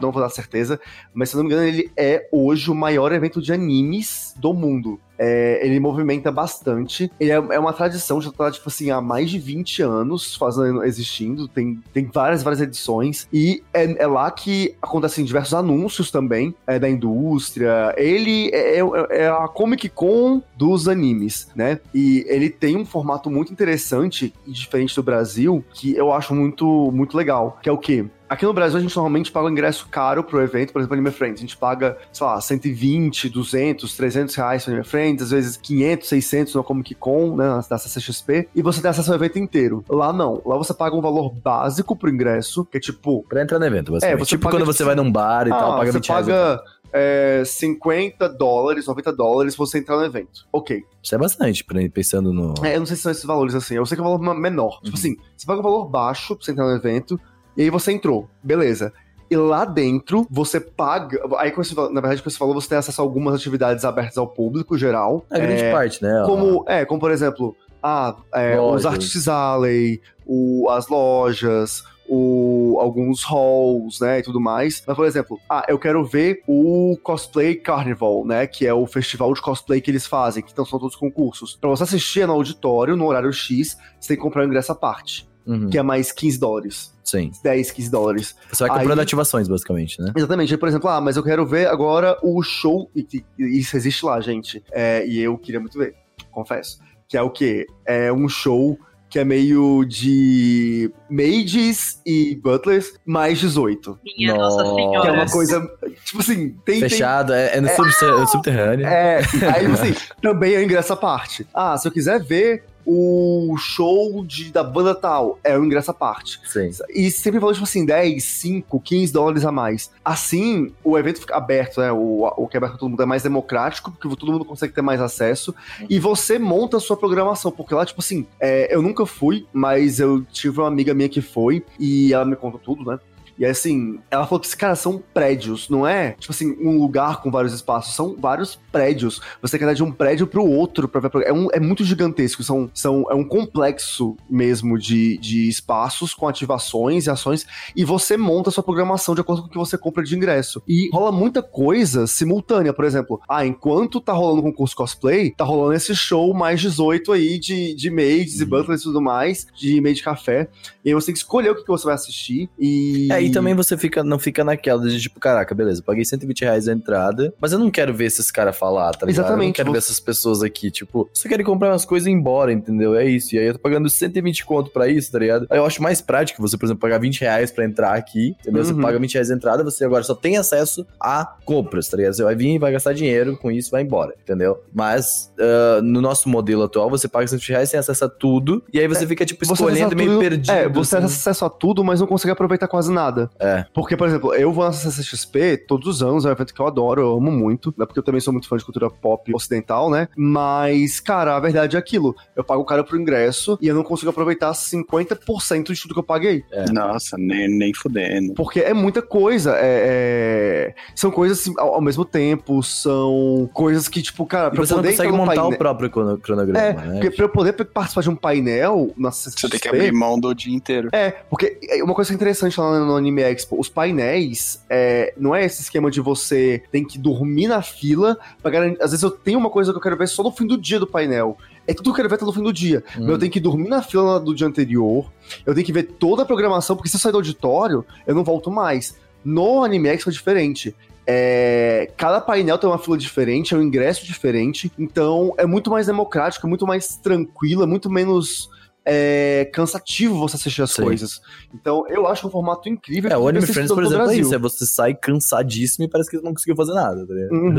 não 0.00 0.12
vou 0.12 0.22
dar 0.22 0.28
certeza, 0.30 0.80
mas 1.14 1.30
se 1.30 1.36
não 1.36 1.42
me 1.42 1.48
engano, 1.48 1.66
ele 1.66 1.90
é 1.96 2.28
hoje 2.30 2.70
o 2.70 2.74
maior 2.74 3.12
evento 3.12 3.40
de 3.40 3.52
animes 3.52 4.34
do 4.36 4.52
mundo. 4.52 5.00
É, 5.18 5.66
ele 5.66 5.80
movimenta 5.80 6.30
bastante. 6.30 7.10
Ele 7.18 7.30
é, 7.30 7.34
é, 7.34 7.58
uma 7.58 7.72
tradição, 7.72 8.20
já 8.20 8.30
tá, 8.30 8.50
tipo 8.50 8.68
assim, 8.68 8.90
há 8.90 9.00
mais 9.00 9.30
de 9.30 9.38
20 9.38 9.82
anos 9.82 10.36
fazendo, 10.36 10.84
existindo. 10.84 11.48
Tem, 11.48 11.80
tem 11.92 12.04
várias, 12.04 12.42
várias 12.42 12.60
edições. 12.60 13.26
E 13.32 13.62
é, 13.72 14.02
é 14.02 14.06
lá 14.06 14.30
que 14.30 14.74
acontecem 14.80 15.24
diversos 15.24 15.54
anúncios 15.54 16.10
também 16.10 16.54
é, 16.66 16.78
da 16.78 16.88
indústria. 16.88 17.94
Ele 17.96 18.50
é, 18.52 18.78
é, 18.78 18.82
é, 19.22 19.28
a 19.28 19.48
Comic 19.48 19.88
Con 19.88 20.42
dos 20.56 20.88
animes, 20.88 21.48
né? 21.54 21.80
E 21.94 22.24
ele 22.28 22.50
tem 22.50 22.76
um 22.76 22.84
formato 22.84 23.30
muito 23.30 23.52
interessante 23.52 24.34
e 24.46 24.52
diferente 24.52 24.94
do 24.94 25.02
Brasil, 25.02 25.64
que 25.72 25.96
eu 25.96 26.12
acho 26.12 26.34
muito, 26.34 26.90
muito 26.92 27.16
legal. 27.16 27.58
Que 27.62 27.68
é 27.68 27.72
o 27.72 27.78
quê? 27.78 28.04
Aqui 28.28 28.44
no 28.44 28.52
Brasil, 28.52 28.78
a 28.78 28.82
gente 28.82 28.94
normalmente 28.94 29.30
paga 29.30 29.46
um 29.46 29.50
ingresso 29.50 29.86
caro 29.88 30.24
pro 30.24 30.40
evento, 30.42 30.72
por 30.72 30.80
exemplo, 30.80 30.94
Anime 30.94 31.12
Friends. 31.12 31.38
A 31.38 31.42
gente 31.42 31.56
paga, 31.56 31.96
sei 32.12 32.26
lá, 32.26 32.40
120, 32.40 33.28
200, 33.28 33.96
300 33.96 34.34
reais 34.34 34.64
pro 34.64 34.72
Anime 34.72 34.86
Friends, 34.86 35.22
às 35.22 35.30
vezes 35.30 35.56
500, 35.56 36.08
600 36.08 36.54
no 36.54 36.64
Comic 36.64 36.94
Con, 36.96 37.36
né, 37.36 37.60
da 37.68 37.78
CCXP, 37.78 38.48
e 38.54 38.62
você 38.62 38.82
tem 38.82 38.90
acesso 38.90 39.10
ao 39.10 39.16
evento 39.16 39.38
inteiro. 39.38 39.84
Lá 39.88 40.12
não. 40.12 40.42
Lá 40.44 40.56
você 40.56 40.74
paga 40.74 40.96
um 40.96 41.00
valor 41.00 41.32
básico 41.32 41.94
pro 41.94 42.10
ingresso, 42.10 42.64
que 42.64 42.78
é 42.78 42.80
tipo... 42.80 43.24
Pra 43.28 43.42
entrar 43.42 43.58
no 43.58 43.66
evento, 43.66 43.92
basicamente. 43.92 44.20
É, 44.20 44.24
você 44.24 44.30
tipo 44.30 44.42
paga, 44.42 44.56
quando 44.56 44.62
tipo, 44.62 44.72
você 44.72 44.84
vai 44.84 44.94
num 44.96 45.10
bar 45.10 45.46
e 45.46 45.52
ah, 45.52 45.56
tal, 45.56 45.76
paga 45.78 45.92
você 45.92 46.00
paga 46.00 46.62
é, 46.92 47.42
50 47.44 48.28
dólares, 48.30 48.86
90 48.86 49.12
dólares 49.12 49.54
você 49.54 49.78
entrar 49.78 49.96
no 49.96 50.04
evento. 50.04 50.46
Ok. 50.52 50.82
Isso 51.02 51.14
é 51.14 51.18
bastante, 51.18 51.64
pensando 51.92 52.32
no. 52.32 52.54
É, 52.64 52.74
eu 52.74 52.80
não 52.80 52.86
sei 52.86 52.96
se 52.96 53.02
são 53.02 53.12
esses 53.12 53.24
valores 53.24 53.54
assim. 53.54 53.74
Eu 53.74 53.86
sei 53.86 53.96
que 53.96 54.02
é 54.02 54.06
um 54.06 54.18
valor 54.18 54.34
menor. 54.34 54.80
Tipo 54.82 54.86
uhum. 54.86 54.94
Tipo 54.94 54.96
assim, 54.96 55.16
você 55.36 55.46
paga 55.46 55.60
um 55.60 55.62
valor 55.62 55.88
baixo 55.88 56.34
pra 56.34 56.44
você 56.44 56.52
entrar 56.52 56.64
no 56.64 56.74
evento. 56.74 57.20
E 57.56 57.62
aí 57.62 57.70
você 57.70 57.92
entrou, 57.92 58.28
beleza. 58.42 58.92
E 59.30 59.36
lá 59.36 59.64
dentro, 59.64 60.26
você 60.30 60.60
paga. 60.60 61.20
Aí, 61.38 61.50
você, 61.50 61.74
na 61.74 62.00
verdade, 62.00 62.22
como 62.22 62.30
você 62.30 62.38
falou, 62.38 62.54
você 62.54 62.68
tem 62.68 62.78
acesso 62.78 63.00
a 63.00 63.04
algumas 63.04 63.34
atividades 63.34 63.84
abertas 63.84 64.16
ao 64.16 64.28
público 64.28 64.78
geral. 64.78 65.26
A 65.30 65.38
grande 65.38 65.64
é, 65.64 65.72
parte, 65.72 66.02
né? 66.02 66.22
Como, 66.24 66.64
é, 66.68 66.84
como 66.84 67.00
por 67.00 67.10
exemplo, 67.10 67.56
ah, 67.82 68.16
é, 68.32 68.60
os 68.60 68.86
Artists 68.86 69.26
Alley, 69.26 70.00
o, 70.24 70.68
as 70.70 70.86
lojas, 70.86 71.82
o, 72.08 72.78
alguns 72.80 73.24
halls, 73.24 74.00
né, 74.00 74.20
e 74.20 74.22
tudo 74.22 74.40
mais. 74.40 74.82
Mas, 74.86 74.96
por 74.96 75.06
exemplo, 75.06 75.40
ah, 75.50 75.64
eu 75.68 75.78
quero 75.78 76.04
ver 76.04 76.42
o 76.46 76.96
Cosplay 77.02 77.56
Carnival, 77.56 78.24
né, 78.24 78.46
que 78.46 78.64
é 78.64 78.72
o 78.72 78.86
festival 78.86 79.34
de 79.34 79.42
cosplay 79.42 79.80
que 79.80 79.90
eles 79.90 80.06
fazem, 80.06 80.42
que 80.42 80.52
então 80.52 80.64
são 80.64 80.78
todos 80.78 80.94
concursos. 80.94 81.56
Pra 81.60 81.70
você 81.70 81.82
assistir 81.82 82.26
no 82.28 82.34
auditório, 82.34 82.96
no 82.96 83.06
horário 83.06 83.32
X, 83.32 83.76
você 83.98 84.08
tem 84.08 84.16
que 84.16 84.22
comprar 84.22 84.42
um 84.42 84.46
ingresso 84.46 84.70
à 84.70 84.74
parte 84.74 85.28
uhum. 85.46 85.70
que 85.70 85.78
é 85.78 85.82
mais 85.82 86.12
15 86.12 86.38
dólares. 86.38 86.94
Sim. 87.04 87.30
10, 87.42 87.70
15 87.70 87.90
dólares. 87.90 88.36
Você 88.50 88.66
vai 88.66 88.78
comprando 88.78 88.98
Aí, 88.98 89.04
ativações, 89.04 89.46
basicamente, 89.46 90.00
né? 90.02 90.12
Exatamente. 90.16 90.56
Por 90.56 90.68
exemplo, 90.68 90.90
ah, 90.90 91.00
mas 91.00 91.16
eu 91.16 91.22
quero 91.22 91.46
ver 91.46 91.68
agora 91.68 92.18
o 92.22 92.42
show. 92.42 92.90
E, 92.94 93.06
e 93.38 93.58
isso 93.58 93.76
existe 93.76 94.04
lá, 94.04 94.20
gente. 94.20 94.62
É, 94.72 95.06
e 95.06 95.20
eu 95.20 95.38
queria 95.38 95.60
muito 95.60 95.78
ver, 95.78 95.94
confesso. 96.32 96.80
Que 97.08 97.16
é 97.16 97.22
o 97.22 97.30
quê? 97.30 97.66
É 97.86 98.12
um 98.12 98.28
show 98.28 98.76
que 99.08 99.20
é 99.20 99.24
meio 99.24 99.84
de 99.84 100.90
mages 101.08 102.00
e 102.04 102.34
butlers 102.42 102.94
mais 103.06 103.38
18. 103.38 103.98
Minha 104.18 104.34
nossa 104.34 104.64
senhora. 104.64 105.00
Que 105.00 105.08
é 105.08 105.12
uma 105.12 105.30
coisa, 105.30 105.60
tipo 106.04 106.20
assim, 106.20 106.50
tem... 106.64 106.80
Fechado, 106.80 107.32
tem... 107.32 107.36
É, 107.36 107.56
é, 107.56 107.60
no 107.60 107.68
é, 107.68 108.26
subterrâneo. 108.26 108.86
É, 108.86 109.18
aí, 109.18 109.60
tipo 109.60 109.72
assim, 109.74 109.94
também 110.20 110.54
é 110.54 110.62
ingresso 110.62 110.92
à 110.92 110.96
parte. 110.96 111.46
Ah, 111.54 111.76
se 111.78 111.86
eu 111.86 111.92
quiser 111.92 112.20
ver 112.22 112.64
o 112.86 113.56
show 113.58 114.24
de, 114.24 114.52
da 114.52 114.62
banda 114.62 114.94
tal 114.94 115.38
é 115.42 115.58
o 115.58 115.64
ingresso 115.64 115.90
à 115.90 115.94
parte. 115.94 116.40
Sim. 116.44 116.70
E 116.90 117.10
sempre 117.10 117.40
falou, 117.40 117.52
tipo 117.52 117.64
assim, 117.64 117.84
10, 117.84 118.22
5, 118.22 118.80
15 118.80 119.12
dólares 119.12 119.44
a 119.44 119.50
mais. 119.50 119.90
Assim, 120.04 120.72
o 120.84 120.96
evento 120.96 121.20
fica 121.20 121.36
aberto, 121.36 121.80
né? 121.80 121.90
O, 121.90 122.24
o 122.36 122.46
que 122.46 122.56
é 122.56 122.58
aberto 122.58 122.72
pra 122.72 122.80
todo 122.80 122.90
mundo 122.90 123.02
é 123.02 123.06
mais 123.06 123.24
democrático, 123.24 123.90
porque 123.90 124.16
todo 124.16 124.32
mundo 124.32 124.44
consegue 124.44 124.72
ter 124.72 124.82
mais 124.82 125.00
acesso. 125.00 125.54
Uhum. 125.80 125.86
E 125.90 125.98
você 125.98 126.38
monta 126.38 126.76
a 126.76 126.80
sua 126.80 126.96
programação, 126.96 127.50
porque 127.50 127.74
lá, 127.74 127.84
tipo 127.84 128.00
assim, 128.00 128.26
é, 128.38 128.72
eu 128.74 128.80
nunca 128.80 129.04
fui, 129.04 129.46
mas 129.52 129.98
eu 129.98 130.22
tive 130.22 130.60
uma 130.60 130.68
amiga 130.68 130.94
minha 130.94 131.08
que 131.08 131.20
foi, 131.20 131.64
e 131.78 132.12
ela 132.12 132.24
me 132.24 132.36
conta 132.36 132.58
tudo, 132.58 132.88
né? 132.88 132.98
E 133.38 133.44
assim, 133.44 133.98
ela 134.10 134.26
falou 134.26 134.40
que, 134.40 134.46
esses 134.46 134.54
caras 134.54 134.78
são 134.78 135.02
prédios, 135.12 135.68
não 135.68 135.86
é, 135.86 136.12
tipo 136.12 136.32
assim, 136.32 136.56
um 136.60 136.78
lugar 136.78 137.20
com 137.22 137.30
vários 137.30 137.52
espaços, 137.52 137.94
são 137.94 138.16
vários 138.18 138.58
prédios. 138.72 139.20
Você 139.42 139.58
quer 139.58 139.66
dar 139.66 139.74
de 139.74 139.82
um 139.82 139.92
prédio 139.92 140.26
pro 140.26 140.44
outro 140.44 140.88
pra 140.88 141.00
ver. 141.00 141.10
É, 141.24 141.32
um, 141.32 141.48
é 141.52 141.60
muito 141.60 141.84
gigantesco, 141.84 142.42
são, 142.42 142.70
são, 142.72 143.06
é 143.10 143.14
um 143.14 143.24
complexo 143.24 144.16
mesmo 144.28 144.78
de, 144.78 145.18
de 145.18 145.48
espaços 145.48 146.14
com 146.14 146.28
ativações 146.28 147.06
e 147.06 147.10
ações, 147.10 147.46
e 147.74 147.84
você 147.84 148.16
monta 148.16 148.48
a 148.48 148.52
sua 148.52 148.62
programação 148.62 149.14
de 149.14 149.20
acordo 149.20 149.42
com 149.42 149.48
o 149.48 149.50
que 149.50 149.58
você 149.58 149.76
compra 149.76 150.02
de 150.02 150.16
ingresso. 150.16 150.62
E 150.66 150.88
rola 150.92 151.12
muita 151.12 151.42
coisa 151.42 152.06
simultânea, 152.06 152.72
por 152.72 152.84
exemplo, 152.84 153.20
ah, 153.28 153.44
enquanto 153.46 154.00
tá 154.00 154.12
rolando 154.12 154.40
o 154.40 154.44
concurso 154.44 154.76
cosplay, 154.76 155.30
tá 155.30 155.44
rolando 155.44 155.74
esse 155.74 155.94
show 155.94 156.32
mais 156.32 156.60
18 156.60 157.12
aí 157.12 157.38
de, 157.38 157.74
de 157.74 157.90
maids 157.90 158.40
e 158.40 158.44
butlers 158.44 158.80
e 158.80 158.84
tudo 158.84 159.00
mais, 159.00 159.46
de 159.54 159.80
maid 159.80 160.02
café, 160.02 160.48
e 160.84 160.88
aí 160.88 160.94
você 160.94 161.06
tem 161.06 161.14
que 161.14 161.18
escolher 161.18 161.50
o 161.50 161.54
que, 161.54 161.62
que 161.62 161.68
você 161.68 161.84
vai 161.84 161.94
assistir, 161.94 162.48
e... 162.58 163.08
É, 163.10 163.25
e 163.26 163.32
também 163.32 163.54
você 163.54 163.76
fica, 163.76 164.02
não 164.02 164.18
fica 164.18 164.44
naquela 164.44 164.86
de 164.88 165.00
tipo, 165.00 165.18
caraca, 165.20 165.54
beleza, 165.54 165.82
paguei 165.82 166.04
120 166.04 166.42
reais 166.42 166.68
a 166.68 166.72
entrada, 166.72 167.32
mas 167.40 167.52
eu 167.52 167.58
não 167.58 167.70
quero 167.70 167.94
ver 167.94 168.06
esses 168.06 168.30
caras 168.30 168.56
falar, 168.56 168.92
tá 168.92 169.06
ligado? 169.06 169.24
Exatamente. 169.24 169.40
Eu 169.42 169.46
não 169.46 169.52
quero 169.52 169.72
ver 169.72 169.78
essas 169.78 170.00
pessoas 170.00 170.42
aqui, 170.42 170.70
tipo, 170.70 171.08
você 171.12 171.28
quer 171.28 171.42
comprar 171.42 171.70
umas 171.70 171.84
coisas 171.84 172.06
e 172.06 172.10
ir 172.10 172.14
embora, 172.14 172.52
entendeu? 172.52 172.94
É 172.94 173.04
isso. 173.04 173.34
E 173.34 173.38
aí 173.38 173.46
eu 173.46 173.54
tô 173.54 173.58
pagando 173.58 173.88
120 173.88 174.44
conto 174.44 174.70
pra 174.70 174.88
isso, 174.88 175.10
tá 175.10 175.18
ligado? 175.18 175.46
Aí 175.50 175.58
eu 175.58 175.66
acho 175.66 175.82
mais 175.82 176.00
prático 176.00 176.40
você, 176.40 176.56
por 176.56 176.66
exemplo, 176.66 176.80
pagar 176.80 176.98
20 176.98 177.20
reais 177.20 177.50
pra 177.50 177.64
entrar 177.64 177.94
aqui, 177.94 178.36
entendeu? 178.40 178.62
Uhum. 178.62 178.68
Você 178.68 178.80
paga 178.80 178.98
20 178.98 179.14
reais 179.14 179.30
a 179.30 179.34
entrada, 179.34 179.64
você 179.64 179.84
agora 179.84 180.02
só 180.02 180.14
tem 180.14 180.36
acesso 180.36 180.86
a 181.00 181.24
compras, 181.44 181.88
tá 181.88 181.96
ligado? 181.96 182.14
Você 182.14 182.24
vai 182.24 182.34
vir 182.34 182.54
e 182.54 182.58
vai 182.58 182.72
gastar 182.72 182.92
dinheiro 182.92 183.36
com 183.36 183.50
isso 183.50 183.70
vai 183.70 183.82
embora, 183.82 184.14
entendeu? 184.22 184.62
Mas 184.72 185.32
uh, 185.38 185.82
no 185.82 186.00
nosso 186.00 186.28
modelo 186.28 186.62
atual, 186.62 186.88
você 186.90 187.08
paga 187.08 187.26
120 187.26 187.48
reais, 187.50 187.70
tem 187.70 187.80
acesso 187.80 188.04
a 188.04 188.08
tudo, 188.08 188.62
e 188.72 188.78
aí 188.78 188.86
você 188.86 189.04
é, 189.04 189.06
fica, 189.06 189.24
tipo, 189.24 189.44
escolhendo 189.44 189.96
meio 189.96 190.18
perdido. 190.18 190.52
É, 190.52 190.68
você 190.68 190.96
assim. 190.96 191.06
tem 191.06 191.14
acesso 191.14 191.44
a 191.44 191.50
tudo, 191.50 191.84
mas 191.84 192.00
não 192.00 192.06
consegue 192.06 192.32
aproveitar 192.32 192.68
quase 192.68 192.92
nada 192.92 193.15
nada. 193.16 193.30
É. 193.40 193.64
Porque, 193.72 193.96
por 193.96 194.06
exemplo, 194.06 194.34
eu 194.34 194.52
vou 194.52 194.64
na 194.64 194.72
CCXP 194.72 195.64
todos 195.66 195.88
os 195.88 196.02
anos, 196.02 196.24
é 196.24 196.28
um 196.28 196.32
evento 196.32 196.52
que 196.52 196.60
eu 196.60 196.66
adoro, 196.66 197.00
eu 197.00 197.16
amo 197.16 197.30
muito, 197.30 197.74
né? 197.76 197.86
Porque 197.86 197.98
eu 197.98 198.02
também 198.02 198.20
sou 198.20 198.32
muito 198.32 198.48
fã 198.48 198.56
de 198.56 198.64
cultura 198.64 198.90
pop 198.90 199.34
ocidental, 199.34 199.90
né? 199.90 200.08
Mas, 200.16 201.00
cara, 201.00 201.36
a 201.36 201.40
verdade 201.40 201.76
é 201.76 201.78
aquilo. 201.78 202.14
Eu 202.34 202.44
pago 202.44 202.62
o 202.62 202.64
cara 202.64 202.84
pro 202.84 203.00
ingresso 203.00 203.58
e 203.60 203.68
eu 203.68 203.74
não 203.74 203.82
consigo 203.82 204.10
aproveitar 204.10 204.52
50% 204.52 205.72
de 205.72 205.80
tudo 205.80 205.94
que 205.94 206.00
eu 206.00 206.04
paguei. 206.04 206.44
É. 206.52 206.70
Nossa, 206.70 207.16
nem, 207.18 207.48
nem 207.48 207.72
fudendo. 207.72 208.34
Porque 208.34 208.60
é 208.60 208.74
muita 208.74 209.00
coisa. 209.00 209.56
É, 209.56 210.74
é... 210.74 210.74
São 210.94 211.10
coisas 211.10 211.40
assim, 211.40 211.54
ao, 211.58 211.74
ao, 211.74 211.80
mesmo 211.80 212.04
tempo, 212.04 212.62
são 212.62 213.48
coisas 213.52 213.88
que, 213.88 214.02
tipo, 214.02 214.26
cara, 214.26 214.50
pra 214.50 214.64
você 214.64 214.74
poder 214.74 214.88
não 214.88 214.96
consegue 214.96 215.12
montar 215.12 215.34
painel... 215.34 215.48
o 215.48 215.58
próprio 215.58 215.90
cronograma, 215.90 216.60
é, 216.60 216.72
né? 216.72 216.92
Porque 216.92 217.10
pra 217.10 217.24
eu 217.24 217.28
poder 217.28 217.52
participar 217.52 218.00
de 218.02 218.10
um 218.10 218.16
painel 218.16 218.92
na 218.96 219.10
CCXP... 219.10 219.40
Você 219.40 219.48
tem 219.48 219.60
que 219.60 219.68
abrir 219.68 219.92
mão 219.92 220.18
do 220.18 220.34
dia 220.34 220.54
inteiro. 220.54 220.88
É, 220.92 221.10
porque 221.10 221.58
é, 221.68 221.82
uma 221.82 221.94
coisa 221.94 222.12
interessante 222.12 222.58
lá 222.60 222.78
no 222.78 222.98
Anime 223.06 223.22
Expo, 223.22 223.58
os 223.58 223.68
painéis, 223.68 224.64
é, 224.68 225.14
não 225.16 225.34
é 225.34 225.44
esse 225.44 225.62
esquema 225.62 225.90
de 225.90 226.00
você 226.00 226.62
tem 226.72 226.84
que 226.84 226.98
dormir 226.98 227.46
na 227.46 227.62
fila 227.62 228.18
pra 228.42 228.50
garantir. 228.50 228.82
Às 228.82 228.90
vezes 228.90 229.02
eu 229.02 229.10
tenho 229.10 229.38
uma 229.38 229.50
coisa 229.50 229.72
que 229.72 229.78
eu 229.78 229.82
quero 229.82 229.96
ver 229.96 230.08
só 230.08 230.22
no 230.22 230.32
fim 230.32 230.46
do 230.46 230.58
dia 230.58 230.80
do 230.80 230.86
painel. 230.86 231.38
É 231.66 231.72
tudo 231.72 231.84
que 231.84 231.90
eu 231.90 231.94
quero 231.94 232.08
ver 232.08 232.16
até 232.16 232.24
no 232.24 232.32
fim 232.32 232.42
do 232.42 232.52
dia. 232.52 232.82
Hum. 232.98 233.08
Eu 233.08 233.18
tenho 233.18 233.30
que 233.30 233.40
dormir 233.40 233.68
na 233.68 233.82
fila 233.82 234.18
do 234.18 234.34
dia 234.34 234.46
anterior, 234.46 235.10
eu 235.44 235.54
tenho 235.54 235.64
que 235.64 235.72
ver 235.72 235.84
toda 235.84 236.22
a 236.22 236.26
programação, 236.26 236.76
porque 236.76 236.88
se 236.88 236.96
eu 236.96 237.00
sair 237.00 237.12
do 237.12 237.18
auditório, 237.18 237.84
eu 238.06 238.14
não 238.14 238.24
volto 238.24 238.50
mais. 238.50 238.96
No 239.24 239.64
Anime 239.64 239.88
Expo 239.88 240.10
é 240.10 240.12
diferente. 240.12 240.74
É, 241.08 241.92
cada 241.96 242.20
painel 242.20 242.58
tem 242.58 242.68
uma 242.68 242.78
fila 242.78 242.98
diferente, 242.98 243.54
é 243.54 243.56
um 243.56 243.62
ingresso 243.62 244.04
diferente, 244.04 244.72
então 244.76 245.32
é 245.38 245.46
muito 245.46 245.70
mais 245.70 245.86
democrático, 245.86 246.46
é 246.46 246.48
muito 246.48 246.66
mais 246.66 246.96
tranquilo, 246.96 247.62
é 247.62 247.66
muito 247.66 247.88
menos 247.88 248.50
é 248.86 249.50
cansativo 249.52 250.18
você 250.18 250.36
assistir 250.36 250.62
as 250.62 250.70
Sim. 250.70 250.82
coisas. 250.82 251.20
Então, 251.52 251.84
eu 251.88 252.06
acho 252.06 252.26
um 252.26 252.30
formato 252.30 252.68
incrível. 252.68 253.10
É, 253.10 253.18
o 253.18 253.26
Anime 253.26 253.46
Friends, 253.46 253.72
por 253.72 253.82
exemplo, 253.82 254.10
é 254.10 254.16
isso. 254.16 254.34
É 254.34 254.38
você 254.38 254.64
sai 254.64 254.94
cansadíssimo 254.94 255.84
e 255.84 255.88
parece 255.88 256.10
que 256.10 256.16
não 256.18 256.32
conseguiu 256.32 256.56
fazer 256.56 256.72
nada, 256.72 257.06
tá 257.06 257.12
ligado? 257.12 257.32
Uhum. 257.32 257.54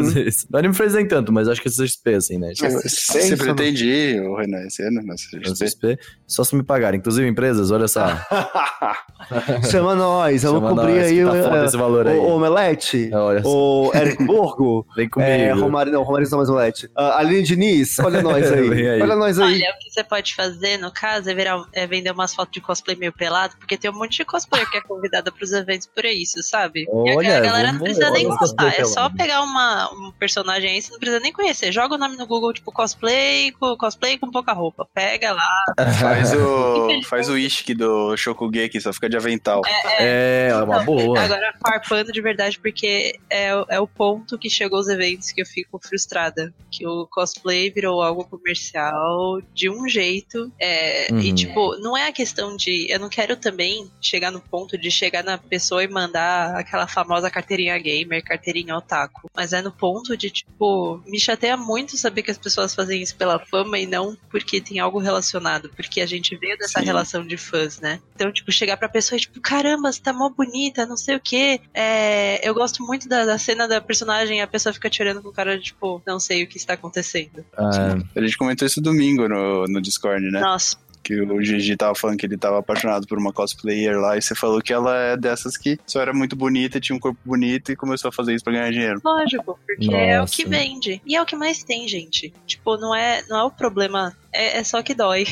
No 0.49 0.59
Anime 0.59 0.73
Friends 0.73 0.95
nem 0.95 1.07
tanto, 1.07 1.31
mas 1.31 1.47
acho 1.47 1.61
que 1.61 1.67
é 1.67 1.71
CXP, 1.71 2.13
assim, 2.13 2.37
né? 2.37 2.53
Tipo, 2.53 2.67
é, 2.67 2.81
sempre 2.89 3.49
entendi, 3.51 4.19
o 4.21 4.35
Renan, 4.35 4.65
esse 4.65 4.81
ano 4.83 5.01
na 5.03 5.15
CXP. 5.15 5.97
Só 6.25 6.43
se 6.43 6.55
me 6.55 6.63
pagarem. 6.63 6.99
Inclusive, 6.99 7.27
empresas, 7.27 7.71
olha 7.71 7.87
só. 7.87 8.07
Chama 9.69 9.95
nós, 9.95 10.43
eu 10.43 10.59
vou 10.59 10.69
cobrir 10.69 10.93
nós, 10.93 11.05
aí. 11.05 11.25
Tá 11.25 11.65
esse 11.65 11.77
valor 11.77 12.07
aí. 12.07 12.17
O 12.17 12.27
Omelete, 12.27 13.09
o 13.43 13.91
Eric 13.93 14.23
Borgo. 14.23 14.85
Vem 14.95 15.09
comigo. 15.09 15.31
É, 15.31 15.51
Romário, 15.51 15.91
não, 15.91 16.03
Romário 16.03 16.29
não 16.29 16.37
mais 16.37 16.49
Omelete. 16.49 16.85
Uh, 16.87 17.01
Aline 17.17 17.43
Diniz, 17.43 17.99
olha 17.99 18.21
nós 18.21 18.49
aí. 18.51 18.87
aí. 18.87 19.01
Olha 19.01 19.15
nós 19.15 19.39
aí. 19.39 19.53
Olha, 19.53 19.73
o 19.75 19.79
que 19.79 19.91
você 19.91 20.03
pode 20.03 20.35
fazer, 20.35 20.77
no 20.77 20.91
caso, 20.91 21.16
casa 21.17 21.31
é, 21.31 21.35
virar, 21.35 21.65
é 21.73 21.87
vender 21.87 22.11
umas 22.11 22.33
fotos 22.33 22.53
de 22.53 22.61
cosplay 22.61 22.95
meio 22.95 23.11
pelado, 23.11 23.55
porque 23.57 23.77
tem 23.77 23.89
um 23.89 23.97
monte 23.97 24.17
de 24.17 24.25
cosplayer 24.25 24.69
que 24.69 24.77
é 24.77 24.81
convidada 24.81 25.31
pros 25.31 25.51
eventos 25.51 25.87
por 25.87 26.05
isso, 26.05 26.41
sabe? 26.43 26.85
Olha, 26.89 27.27
e 27.27 27.31
a, 27.31 27.39
galera 27.39 27.71
não 27.71 27.79
precisa 27.79 28.09
nem 28.11 28.27
gostar, 28.27 28.79
é 28.79 28.85
só 28.85 29.09
pegar 29.09 29.41
uma, 29.41 29.91
um 29.93 30.11
personagem 30.11 30.71
aí, 30.71 30.81
você 30.81 30.91
não 30.91 30.99
precisa 30.99 31.19
nem 31.19 31.33
conhecer. 31.33 31.71
Joga 31.71 31.95
o 31.95 31.97
nome 31.97 32.15
no 32.15 32.27
Google, 32.27 32.53
tipo, 32.53 32.71
cosplay, 32.71 33.51
cosplay 33.77 34.17
com 34.17 34.31
pouca 34.31 34.53
roupa. 34.53 34.87
Pega 34.93 35.33
lá. 35.33 35.63
Faz 35.99 36.33
o, 36.33 36.89
faz 37.05 37.29
o 37.29 37.37
Ishiki 37.37 37.73
do 37.73 38.15
Shokugeki, 38.15 38.79
só 38.79 38.93
fica 38.93 39.09
de 39.09 39.17
avental. 39.17 39.61
É, 39.65 40.03
é, 40.03 40.49
é 40.49 40.55
uma 40.55 40.83
boa. 40.83 41.19
Agora, 41.19 41.53
farpando 41.61 42.11
de 42.11 42.21
verdade, 42.21 42.59
porque 42.59 43.19
é, 43.29 43.49
é 43.69 43.79
o 43.79 43.87
ponto 43.87 44.37
que 44.37 44.49
chegou 44.49 44.79
os 44.79 44.87
eventos 44.87 45.31
que 45.31 45.41
eu 45.41 45.45
fico 45.45 45.79
frustrada. 45.79 46.53
Que 46.71 46.85
o 46.85 47.07
cosplay 47.07 47.71
virou 47.71 48.01
algo 48.01 48.25
comercial 48.25 49.41
de 49.53 49.69
um 49.69 49.87
jeito. 49.87 50.51
É, 50.59 51.06
Uhum. 51.11 51.19
E, 51.19 51.33
tipo, 51.33 51.77
não 51.79 51.97
é 51.97 52.07
a 52.07 52.11
questão 52.11 52.55
de. 52.55 52.87
Eu 52.89 52.99
não 52.99 53.09
quero 53.09 53.35
também 53.35 53.89
chegar 54.01 54.31
no 54.31 54.41
ponto 54.41 54.77
de 54.77 54.91
chegar 54.91 55.23
na 55.23 55.37
pessoa 55.37 55.83
e 55.83 55.87
mandar 55.87 56.55
aquela 56.55 56.87
famosa 56.87 57.29
carteirinha 57.29 57.77
gamer, 57.77 58.23
carteirinha 58.23 58.75
otaku. 58.75 59.29
Mas 59.35 59.53
é 59.53 59.61
no 59.61 59.71
ponto 59.71 60.17
de, 60.17 60.29
tipo, 60.29 61.01
me 61.05 61.19
chateia 61.19 61.55
muito 61.55 61.97
saber 61.97 62.23
que 62.23 62.31
as 62.31 62.37
pessoas 62.37 62.75
fazem 62.75 63.01
isso 63.01 63.15
pela 63.15 63.39
fama 63.39 63.79
e 63.79 63.85
não 63.85 64.17
porque 64.29 64.59
tem 64.59 64.79
algo 64.79 64.99
relacionado. 64.99 65.69
Porque 65.75 66.01
a 66.01 66.05
gente 66.05 66.35
veio 66.35 66.57
dessa 66.57 66.79
Sim. 66.79 66.85
relação 66.85 67.25
de 67.25 67.37
fãs, 67.37 67.79
né? 67.79 67.99
Então, 68.15 68.31
tipo, 68.31 68.51
chegar 68.51 68.77
pra 68.77 68.89
pessoa 68.89 69.17
e, 69.17 69.21
tipo, 69.21 69.39
caramba, 69.39 69.91
você 69.91 70.01
tá 70.01 70.11
mó 70.11 70.29
bonita, 70.29 70.85
não 70.85 70.97
sei 70.97 71.15
o 71.15 71.21
quê. 71.21 71.61
É, 71.73 72.47
eu 72.47 72.53
gosto 72.53 72.83
muito 72.83 73.07
da, 73.07 73.25
da 73.25 73.37
cena 73.37 73.67
da 73.67 73.79
personagem 73.79 74.39
e 74.39 74.41
a 74.41 74.47
pessoa 74.47 74.73
fica 74.73 74.89
te 74.89 75.01
olhando 75.01 75.21
com 75.21 75.31
cara 75.31 75.57
de, 75.57 75.65
tipo, 75.65 76.01
não 76.05 76.19
sei 76.19 76.43
o 76.43 76.47
que 76.47 76.57
está 76.57 76.73
acontecendo. 76.73 77.45
Ah, 77.57 77.95
a 78.15 78.21
gente 78.21 78.37
comentou 78.37 78.65
isso 78.65 78.81
domingo 78.81 79.27
no, 79.27 79.65
no 79.65 79.81
Discord, 79.81 80.29
né? 80.31 80.39
Nossa 80.39 80.77
que 81.07 81.21
o 81.21 81.41
Gigi 81.41 81.77
tava 81.77 81.95
falando 81.95 82.17
que 82.17 82.25
ele 82.25 82.37
tava 82.37 82.59
apaixonado 82.59 83.07
por 83.07 83.17
uma 83.17 83.31
cosplayer 83.31 83.97
lá, 83.97 84.17
e 84.17 84.21
você 84.21 84.35
falou 84.35 84.61
que 84.61 84.73
ela 84.73 84.93
é 84.93 85.15
dessas 85.15 85.55
que 85.55 85.79
só 85.87 86.01
era 86.01 86.13
muito 86.13 86.35
bonita, 86.35 86.81
tinha 86.81 86.95
um 86.95 86.99
corpo 86.99 87.17
bonito 87.23 87.71
e 87.71 87.77
começou 87.77 88.09
a 88.09 88.11
fazer 88.11 88.35
isso 88.35 88.43
pra 88.43 88.51
ganhar 88.51 88.71
dinheiro. 88.71 88.99
Lógico, 89.05 89.57
porque 89.65 89.85
Nossa. 89.85 89.97
é 89.97 90.21
o 90.21 90.25
que 90.25 90.45
vende. 90.45 91.01
E 91.05 91.15
é 91.15 91.21
o 91.21 91.25
que 91.25 91.37
mais 91.37 91.63
tem, 91.63 91.87
gente. 91.87 92.33
Tipo, 92.45 92.75
não 92.75 92.93
é, 92.93 93.23
não 93.29 93.39
é 93.39 93.43
o 93.45 93.51
problema, 93.51 94.13
é, 94.33 94.57
é 94.57 94.63
só 94.65 94.83
que 94.83 94.93
dói. 94.93 95.25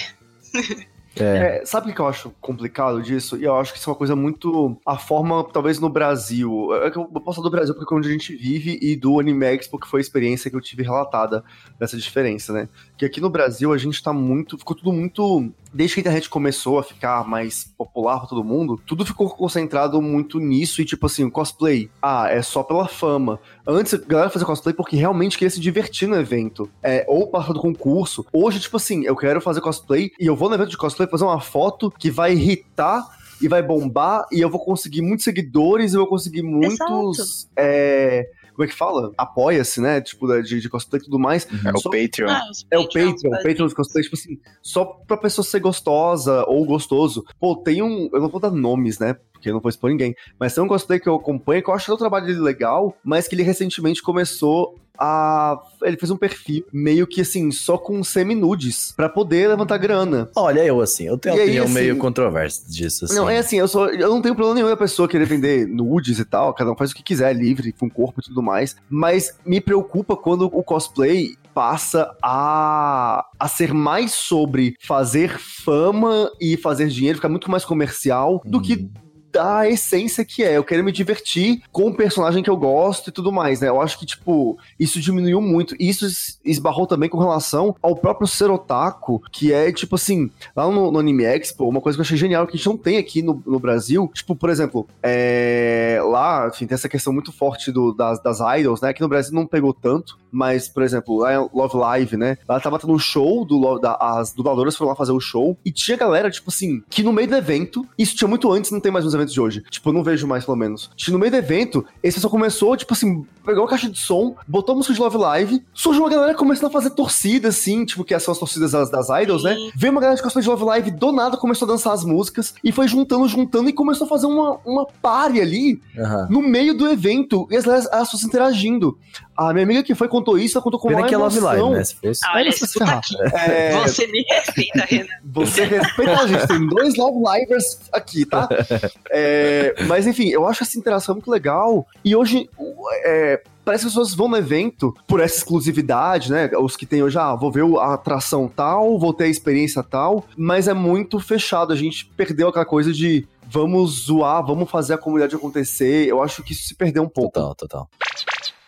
É. 1.20 1.62
É, 1.62 1.66
sabe 1.66 1.92
o 1.92 1.94
que 1.94 2.00
eu 2.00 2.08
acho 2.08 2.32
complicado 2.42 3.02
disso? 3.02 3.38
E 3.38 3.44
eu 3.44 3.56
acho 3.56 3.72
que 3.72 3.80
isso 3.80 3.90
é 3.90 3.94
uma 3.94 3.98
coisa 3.98 4.16
muito. 4.16 4.78
A 4.86 4.98
forma, 4.98 5.44
talvez 5.52 5.80
no 5.80 5.90
Brasil. 5.90 6.74
É 6.76 6.88
eu 6.88 7.06
posso 7.06 7.38
falar 7.38 7.50
do 7.50 7.52
Brasil 7.52 7.76
porque 7.76 7.94
é 7.94 7.98
onde 7.98 8.10
a 8.10 8.12
gente 8.12 8.36
vive 8.36 8.78
e 8.82 8.96
do 8.96 9.20
Anime 9.20 9.46
Expo, 9.46 9.80
que 9.80 9.88
foi 9.88 10.00
a 10.00 10.02
experiência 10.02 10.50
que 10.50 10.56
eu 10.56 10.62
tive 10.62 10.84
relatada 10.84 11.44
dessa 11.80 11.98
diferença, 11.98 12.52
né? 12.52 12.70
Que 12.98 13.06
aqui 13.06 13.22
no 13.22 13.30
Brasil 13.30 13.72
a 13.72 13.78
gente 13.78 14.02
tá 14.02 14.12
muito. 14.12 14.58
Ficou 14.58 14.76
tudo 14.76 14.92
muito. 14.92 15.52
Desde 15.74 15.96
que 15.96 16.00
a 16.00 16.04
internet 16.04 16.30
começou 16.30 16.80
a 16.80 16.84
ficar 16.84 17.28
mais 17.28 17.66
popular 17.78 18.20
pra 18.20 18.28
todo 18.28 18.44
mundo, 18.44 18.82
tudo 18.86 19.06
ficou 19.06 19.30
concentrado 19.30 20.02
muito 20.02 20.40
nisso 20.40 20.82
e, 20.82 20.86
tipo 20.86 21.06
assim, 21.06 21.26
o 21.26 21.32
cosplay. 21.32 21.90
Ah, 22.02 22.30
é 22.30 22.42
só 22.42 22.64
pela 22.64 22.88
fama. 22.88 23.40
Antes, 23.68 23.94
a 23.94 23.98
galera 23.98 24.30
fazia 24.30 24.46
cosplay 24.46 24.74
porque 24.74 24.96
realmente 24.96 25.38
queria 25.38 25.50
se 25.50 25.60
divertir 25.60 26.08
no 26.08 26.16
evento. 26.16 26.70
É, 26.84 27.04
ou 27.08 27.28
passar 27.28 27.54
do 27.54 27.60
concurso. 27.60 28.26
Hoje, 28.32 28.60
tipo 28.60 28.78
assim, 28.78 29.04
eu 29.06 29.16
quero 29.16 29.42
fazer 29.42 29.62
cosplay 29.62 30.12
e 30.20 30.26
eu 30.28 30.36
vou 30.36 30.50
no 30.50 30.56
evento 30.56 30.70
de 30.70 30.78
cosplay 30.78 31.08
fazer 31.10 31.24
uma 31.24 31.40
foto 31.42 31.90
que 31.92 32.12
vai 32.12 32.34
irritar 32.34 33.04
e 33.42 33.48
vai 33.48 33.62
bombar 33.62 34.26
e 34.32 34.40
eu 34.40 34.50
vou 34.50 34.64
conseguir 34.64 35.02
muitos 35.02 35.24
seguidores, 35.26 35.94
eu 35.94 36.02
vou 36.02 36.08
conseguir 36.10 36.42
muitos. 36.42 37.50
É, 37.56 38.30
como 38.54 38.64
é 38.64 38.68
que 38.68 38.74
fala? 38.74 39.12
Apoia-se, 39.18 39.82
né? 39.82 40.00
Tipo, 40.00 40.28
de, 40.42 40.62
de 40.62 40.70
cosplay 40.70 41.02
e 41.02 41.04
tudo 41.04 41.20
mais. 41.20 41.46
É 41.66 41.72
o 41.72 41.78
Só- 41.78 41.90
Patreon. 41.90 42.30
Ah, 42.30 42.42
É 42.72 42.78
o 42.80 42.84
Patreon, 42.84 43.12
o. 43.26 43.30
Patreon 43.32 43.68
de 43.68 43.76
cosplay, 43.76 44.04
tipo 44.04 44.16
assim, 44.16 44.40
só 44.62 44.86
pra 44.86 45.18
pessoa 45.18 45.44
ser 45.44 45.60
gostosa 45.60 46.46
ou 46.48 46.64
gostoso. 46.66 47.26
Pô, 47.40 47.56
tem 47.58 47.82
um. 47.82 48.10
Eu 48.14 48.22
não 48.22 48.30
vou 48.30 48.40
dar 48.40 48.52
nomes, 48.52 48.98
né? 49.00 49.18
Porque 49.46 49.50
eu 49.52 49.54
não 49.54 49.62
vou 49.62 49.70
expor 49.70 49.92
ninguém. 49.92 50.16
Mas 50.40 50.56
tem 50.56 50.64
um 50.64 50.68
cosplay 50.68 51.00
que 51.00 51.08
eu 51.08 51.14
acompanho 51.14 51.62
que 51.62 51.70
eu 51.70 51.74
acho 51.76 51.94
o 51.94 51.98
trabalho 51.98 52.26
dele 52.26 52.40
legal, 52.40 52.98
mas 53.04 53.28
que 53.28 53.36
ele 53.36 53.44
recentemente 53.44 54.02
começou 54.02 54.76
a. 54.98 55.62
Ele 55.84 55.98
fez 55.98 56.10
um 56.10 56.18
perfil 56.18 56.66
meio 56.74 57.06
que 57.06 57.22
assim, 57.22 57.52
só 57.52 57.78
com 57.78 58.04
semi-nudes, 58.04 58.92
pra 58.96 59.08
poder 59.08 59.50
levantar 59.50 59.78
grana. 59.78 60.30
Olha, 60.36 60.66
eu 60.66 60.82
assim, 60.82 61.06
eu 61.06 61.16
tenho 61.18 61.36
uma 61.36 61.42
aí, 61.42 61.48
opinião 61.48 61.66
assim- 61.66 61.74
meio 61.76 61.98
controversa 61.98 62.68
disso, 62.72 63.06
assim. 63.06 63.14
Não, 63.14 63.30
é 63.30 63.38
assim, 63.38 63.58
eu, 63.58 63.68
eu 64.00 64.10
não 64.10 64.22
tenho 64.22 64.34
problema 64.34 64.56
nenhum 64.56 64.68
da 64.68 64.78
pessoa 64.78 65.08
querer 65.08 65.26
vender 65.26 65.68
nudes 65.68 66.18
e 66.18 66.26
tal, 66.26 66.52
cada 66.54 66.72
um 66.72 66.76
faz 66.76 66.90
o 66.92 66.96
que 66.96 67.04
quiser, 67.04 67.36
livre, 67.36 67.72
com 67.72 67.88
corpo 67.90 68.20
e 68.22 68.24
tudo 68.24 68.42
mais, 68.42 68.76
mas 68.90 69.38
me 69.46 69.62
preocupa 69.62 70.16
quando 70.16 70.46
o 70.46 70.64
cosplay 70.64 71.36
passa 71.54 72.14
a, 72.22 73.26
a 73.40 73.48
ser 73.48 73.74
mais 73.74 74.14
sobre 74.14 74.76
fazer 74.82 75.38
fama 75.40 76.30
e 76.42 76.58
fazer 76.58 76.88
dinheiro, 76.88 77.18
ficar 77.18 77.30
muito 77.30 77.50
mais 77.52 77.64
comercial 77.64 78.42
do 78.46 78.62
que 78.62 78.74
Hum. 78.76 78.90
Da 79.36 79.70
essência 79.70 80.24
que 80.24 80.44
é. 80.44 80.56
Eu 80.58 80.64
quero 80.64 80.84
me 80.84 80.92
divertir 80.92 81.62
com 81.72 81.88
o 81.90 81.94
personagem 81.94 82.42
que 82.42 82.50
eu 82.50 82.56
gosto 82.56 83.10
e 83.10 83.12
tudo 83.12 83.32
mais, 83.32 83.60
né? 83.60 83.68
Eu 83.68 83.82
acho 83.82 84.00
que, 84.00 84.06
tipo, 84.06 84.58
isso 84.80 85.00
diminuiu 85.02 85.42
muito. 85.42 85.76
E 85.80 85.90
isso 85.90 86.06
es- 86.06 86.40
esbarrou 86.44 86.88
também 86.88 87.10
com 87.10 87.18
relação 87.20 87.76
ao 87.82 87.96
próprio 87.96 88.28
ser 88.28 88.50
otaku, 88.50 89.22
que 89.32 89.52
é, 89.52 89.72
tipo 89.74 89.96
assim, 89.96 90.32
lá 90.56 90.70
no, 90.72 90.90
no 90.92 91.00
Anime 91.00 91.26
Expo, 91.26 91.68
uma 91.68 91.82
coisa 91.82 91.98
que 91.98 92.02
eu 92.02 92.06
achei 92.06 92.18
genial, 92.18 92.48
que 92.48 92.54
a 92.54 92.58
gente 92.58 92.66
não 92.68 92.78
tem 92.78 92.98
aqui 92.98 93.22
no, 93.22 93.42
no 93.46 93.60
Brasil, 93.60 94.10
tipo, 94.14 94.36
por 94.36 94.50
exemplo, 94.50 94.88
é, 95.04 96.00
lá, 96.04 96.48
enfim, 96.48 96.66
tem 96.66 96.76
essa 96.76 96.90
questão 96.90 97.12
muito 97.12 97.32
forte 97.32 97.72
do- 97.72 97.94
das, 97.94 98.22
das 98.22 98.40
idols, 98.60 98.80
né? 98.82 98.90
Aqui 98.90 99.02
no 99.02 99.10
Brasil 99.10 99.34
não 99.34 99.46
pegou 99.46 99.74
tanto, 99.74 100.18
mas, 100.32 100.68
por 100.70 100.82
exemplo, 100.84 101.18
lá 101.18 101.34
em 101.34 101.50
Love 101.54 101.78
Live, 101.78 102.18
né? 102.18 102.38
Lá 102.48 102.60
tava 102.60 102.80
tendo 102.80 102.94
um 102.94 103.00
show, 103.00 103.44
do, 103.46 103.78
da- 103.80 103.98
as 104.00 104.34
dubladoras 104.34 104.76
foram 104.76 104.90
lá 104.90 104.96
fazer 104.96 105.12
o 105.12 105.20
show, 105.20 105.58
e 105.66 105.72
tinha 105.72 105.98
galera, 105.98 106.30
tipo 106.32 106.50
assim, 106.50 106.82
que 106.90 107.04
no 107.04 107.12
meio 107.14 107.28
do 107.28 107.36
evento, 107.36 107.86
isso 107.98 108.16
tinha 108.16 108.28
muito 108.28 108.52
antes, 108.52 108.72
não 108.72 108.80
tem 108.80 108.92
mais 108.92 109.04
nos 109.06 109.14
eventos 109.14 109.25
de 109.34 109.42
hoje, 109.42 109.64
tipo, 109.70 109.90
eu 109.90 109.94
não 109.94 110.04
vejo 110.04 110.28
mais, 110.28 110.46
pelo 110.46 110.58
menos. 110.58 110.90
Tinha 110.96 111.14
no 111.14 111.20
meio 111.20 111.32
do 111.32 111.38
evento, 111.38 111.86
esse 112.04 112.16
pessoal 112.16 112.32
começou, 112.32 112.76
tipo 112.76 112.94
assim, 112.94 113.26
pegou 113.46 113.66
a 113.66 113.68
caixa 113.68 113.90
de 113.90 114.00
som, 114.00 114.36
botou 114.48 114.74
a 114.74 114.76
música 114.78 114.94
de 114.94 115.00
Love 115.00 115.18
Live, 115.18 115.64
surgiu 115.74 116.04
uma 116.04 116.10
galera 116.10 116.34
começando 116.34 116.68
a 116.68 116.72
fazer 116.72 116.90
torcida, 116.92 117.50
assim, 117.50 117.86
tipo, 117.86 118.04
que 118.04 118.18
são 118.20 118.32
as 118.32 118.38
torcidas 118.38 118.72
das, 118.72 118.90
das 118.90 119.08
idols, 119.22 119.44
né? 119.44 119.56
Veio 119.76 119.92
uma 119.92 120.02
galera 120.02 120.18
de 120.18 120.24
cosplay 120.24 120.44
de 120.44 120.50
Love 120.50 120.64
Live, 120.64 120.92
do 120.92 121.12
nada 121.12 121.38
começou 121.38 121.68
a 121.68 121.72
dançar 121.72 121.94
as 121.94 122.04
músicas, 122.04 122.54
e 122.64 122.72
foi 122.72 122.88
juntando, 122.88 123.28
juntando, 123.28 123.70
e 123.70 123.74
começou 123.74 124.06
a 124.06 124.10
fazer 124.10 124.26
uma, 124.26 124.58
uma 124.66 124.86
party 125.02 125.42
ali, 125.42 125.82
Aham. 125.98 126.28
no 126.30 126.42
meio 126.42 126.76
do 126.76 126.88
evento, 126.88 127.48
e 127.52 127.56
as, 127.56 127.68
as 127.68 128.10
pessoas 128.10 128.24
interagindo. 128.24 128.98
A 129.38 129.52
minha 129.52 129.64
amiga 129.66 129.84
que 129.84 129.94
foi 129.94 130.08
contou 130.08 130.38
isso, 130.38 130.58
ela 130.58 130.64
contou 130.64 130.80
com 130.80 130.88
Pena 130.88 131.02
uma 131.02 131.08
que 131.08 131.14
é 131.14 131.18
Love 131.18 131.38
emoção. 131.38 131.70
Live, 131.70 131.78
né? 131.78 131.84
Se 131.84 131.96
fosse. 131.96 132.22
Ah, 132.26 132.34
olha, 132.36 132.50
essa 132.50 132.66
escuta 132.66 132.92
aqui. 132.92 133.16
É, 133.34 133.78
Você 133.82 134.08
me 134.08 134.24
respeita, 134.30 134.86
Renan. 134.86 135.08
você 135.24 135.64
respeita 135.66 136.12
a 136.22 136.28
gente, 136.28 136.48
tem 136.48 136.68
dois 136.68 136.96
Love 136.96 137.18
Livers 137.18 137.80
aqui, 137.92 138.26
tá? 138.26 138.48
É, 139.10 139.76
mas 139.88 140.08
enfim, 140.08 140.30
eu 140.30 140.48
acho 140.48 140.64
essa 140.64 140.78
interação 140.78 141.16
muito 141.16 141.30
legal. 141.30 141.86
E 142.04 142.16
hoje, 142.16 142.50
é, 143.04 143.42
parece 143.64 143.84
que 143.84 143.88
as 143.88 143.94
pessoas 143.94 144.14
vão 144.14 144.28
no 144.30 144.38
evento 144.38 144.96
por 145.08 145.20
essa 145.20 145.38
exclusividade, 145.38 146.32
né? 146.32 146.50
Os 146.60 146.78
que 146.78 146.86
tem 146.86 147.04
hoje, 147.04 147.18
ah, 147.18 147.36
vou 147.36 147.52
ver 147.52 147.64
a 147.80 147.94
atração 147.94 148.48
tal, 148.48 148.98
vou 148.98 149.14
ter 149.14 149.26
a 149.26 149.28
experiência 149.28 149.84
tal, 149.84 150.26
mas 150.38 150.68
é 150.68 150.74
muito 150.74 151.20
fechado. 151.20 151.74
A 151.74 151.76
gente 151.76 152.06
perdeu 152.16 152.48
aquela 152.48 152.66
coisa 152.66 152.94
de 152.94 153.28
vamos 153.48 154.06
zoar, 154.06 154.46
vamos 154.46 154.70
fazer 154.70 154.94
a 154.94 154.98
comunidade 154.98 155.36
acontecer. 155.36 156.08
Eu 156.08 156.22
acho 156.22 156.42
que 156.44 156.54
isso 156.54 156.68
se 156.68 156.76
perdeu 156.76 157.04
um 157.04 157.10
pouco. 157.10 157.34
Total, 157.34 157.56
total. 157.56 157.90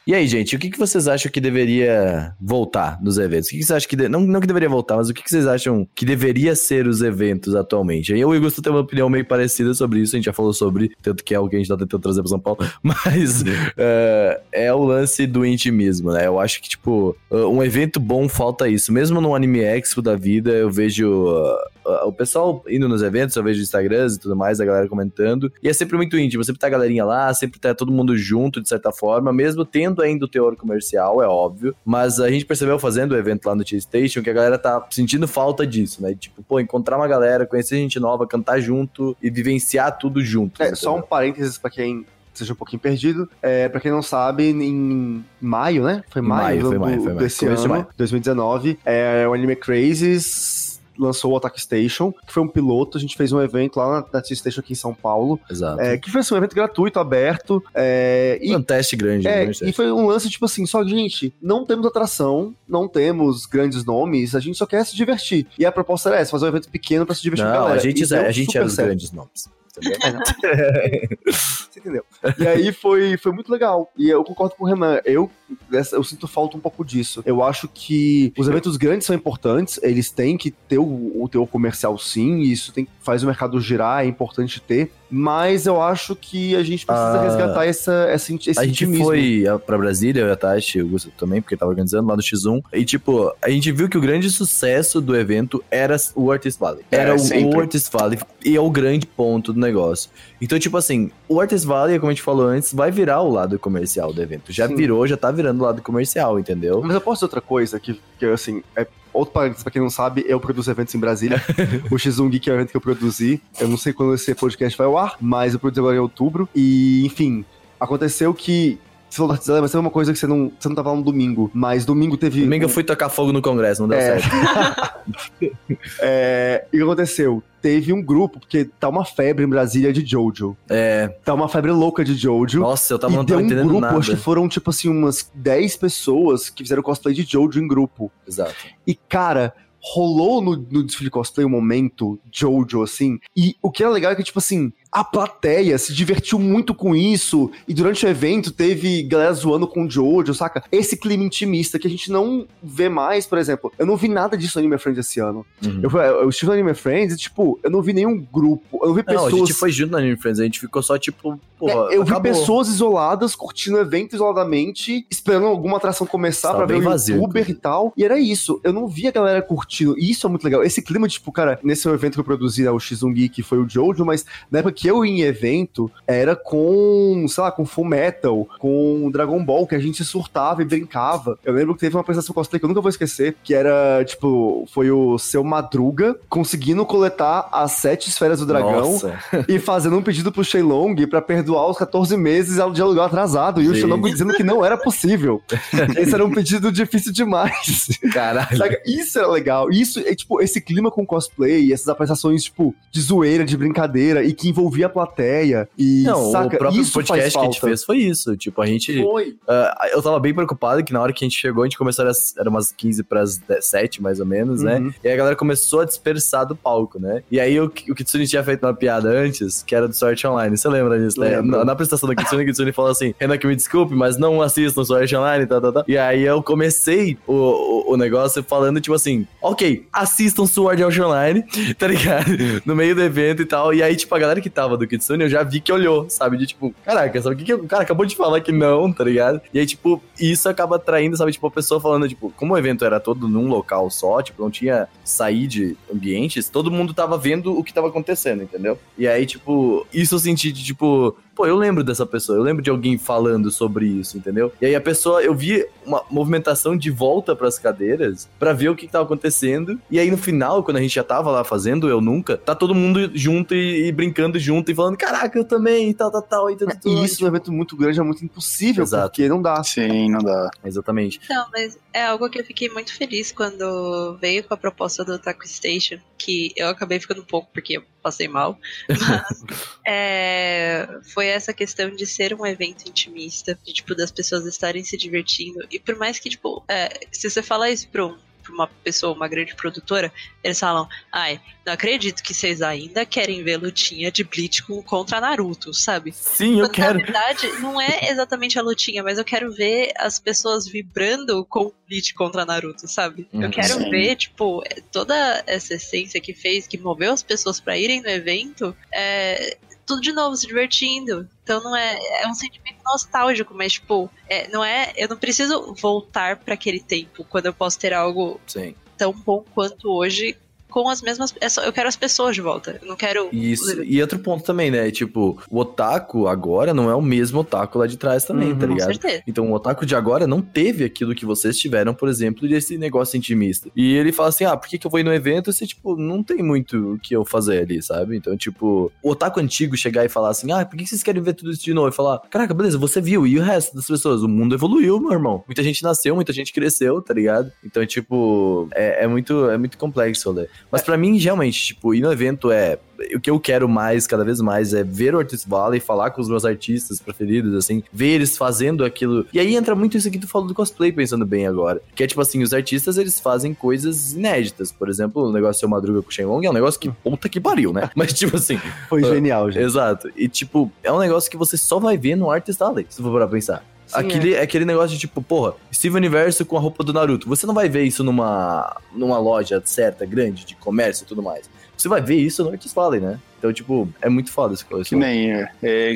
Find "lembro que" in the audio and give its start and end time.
181.54-181.82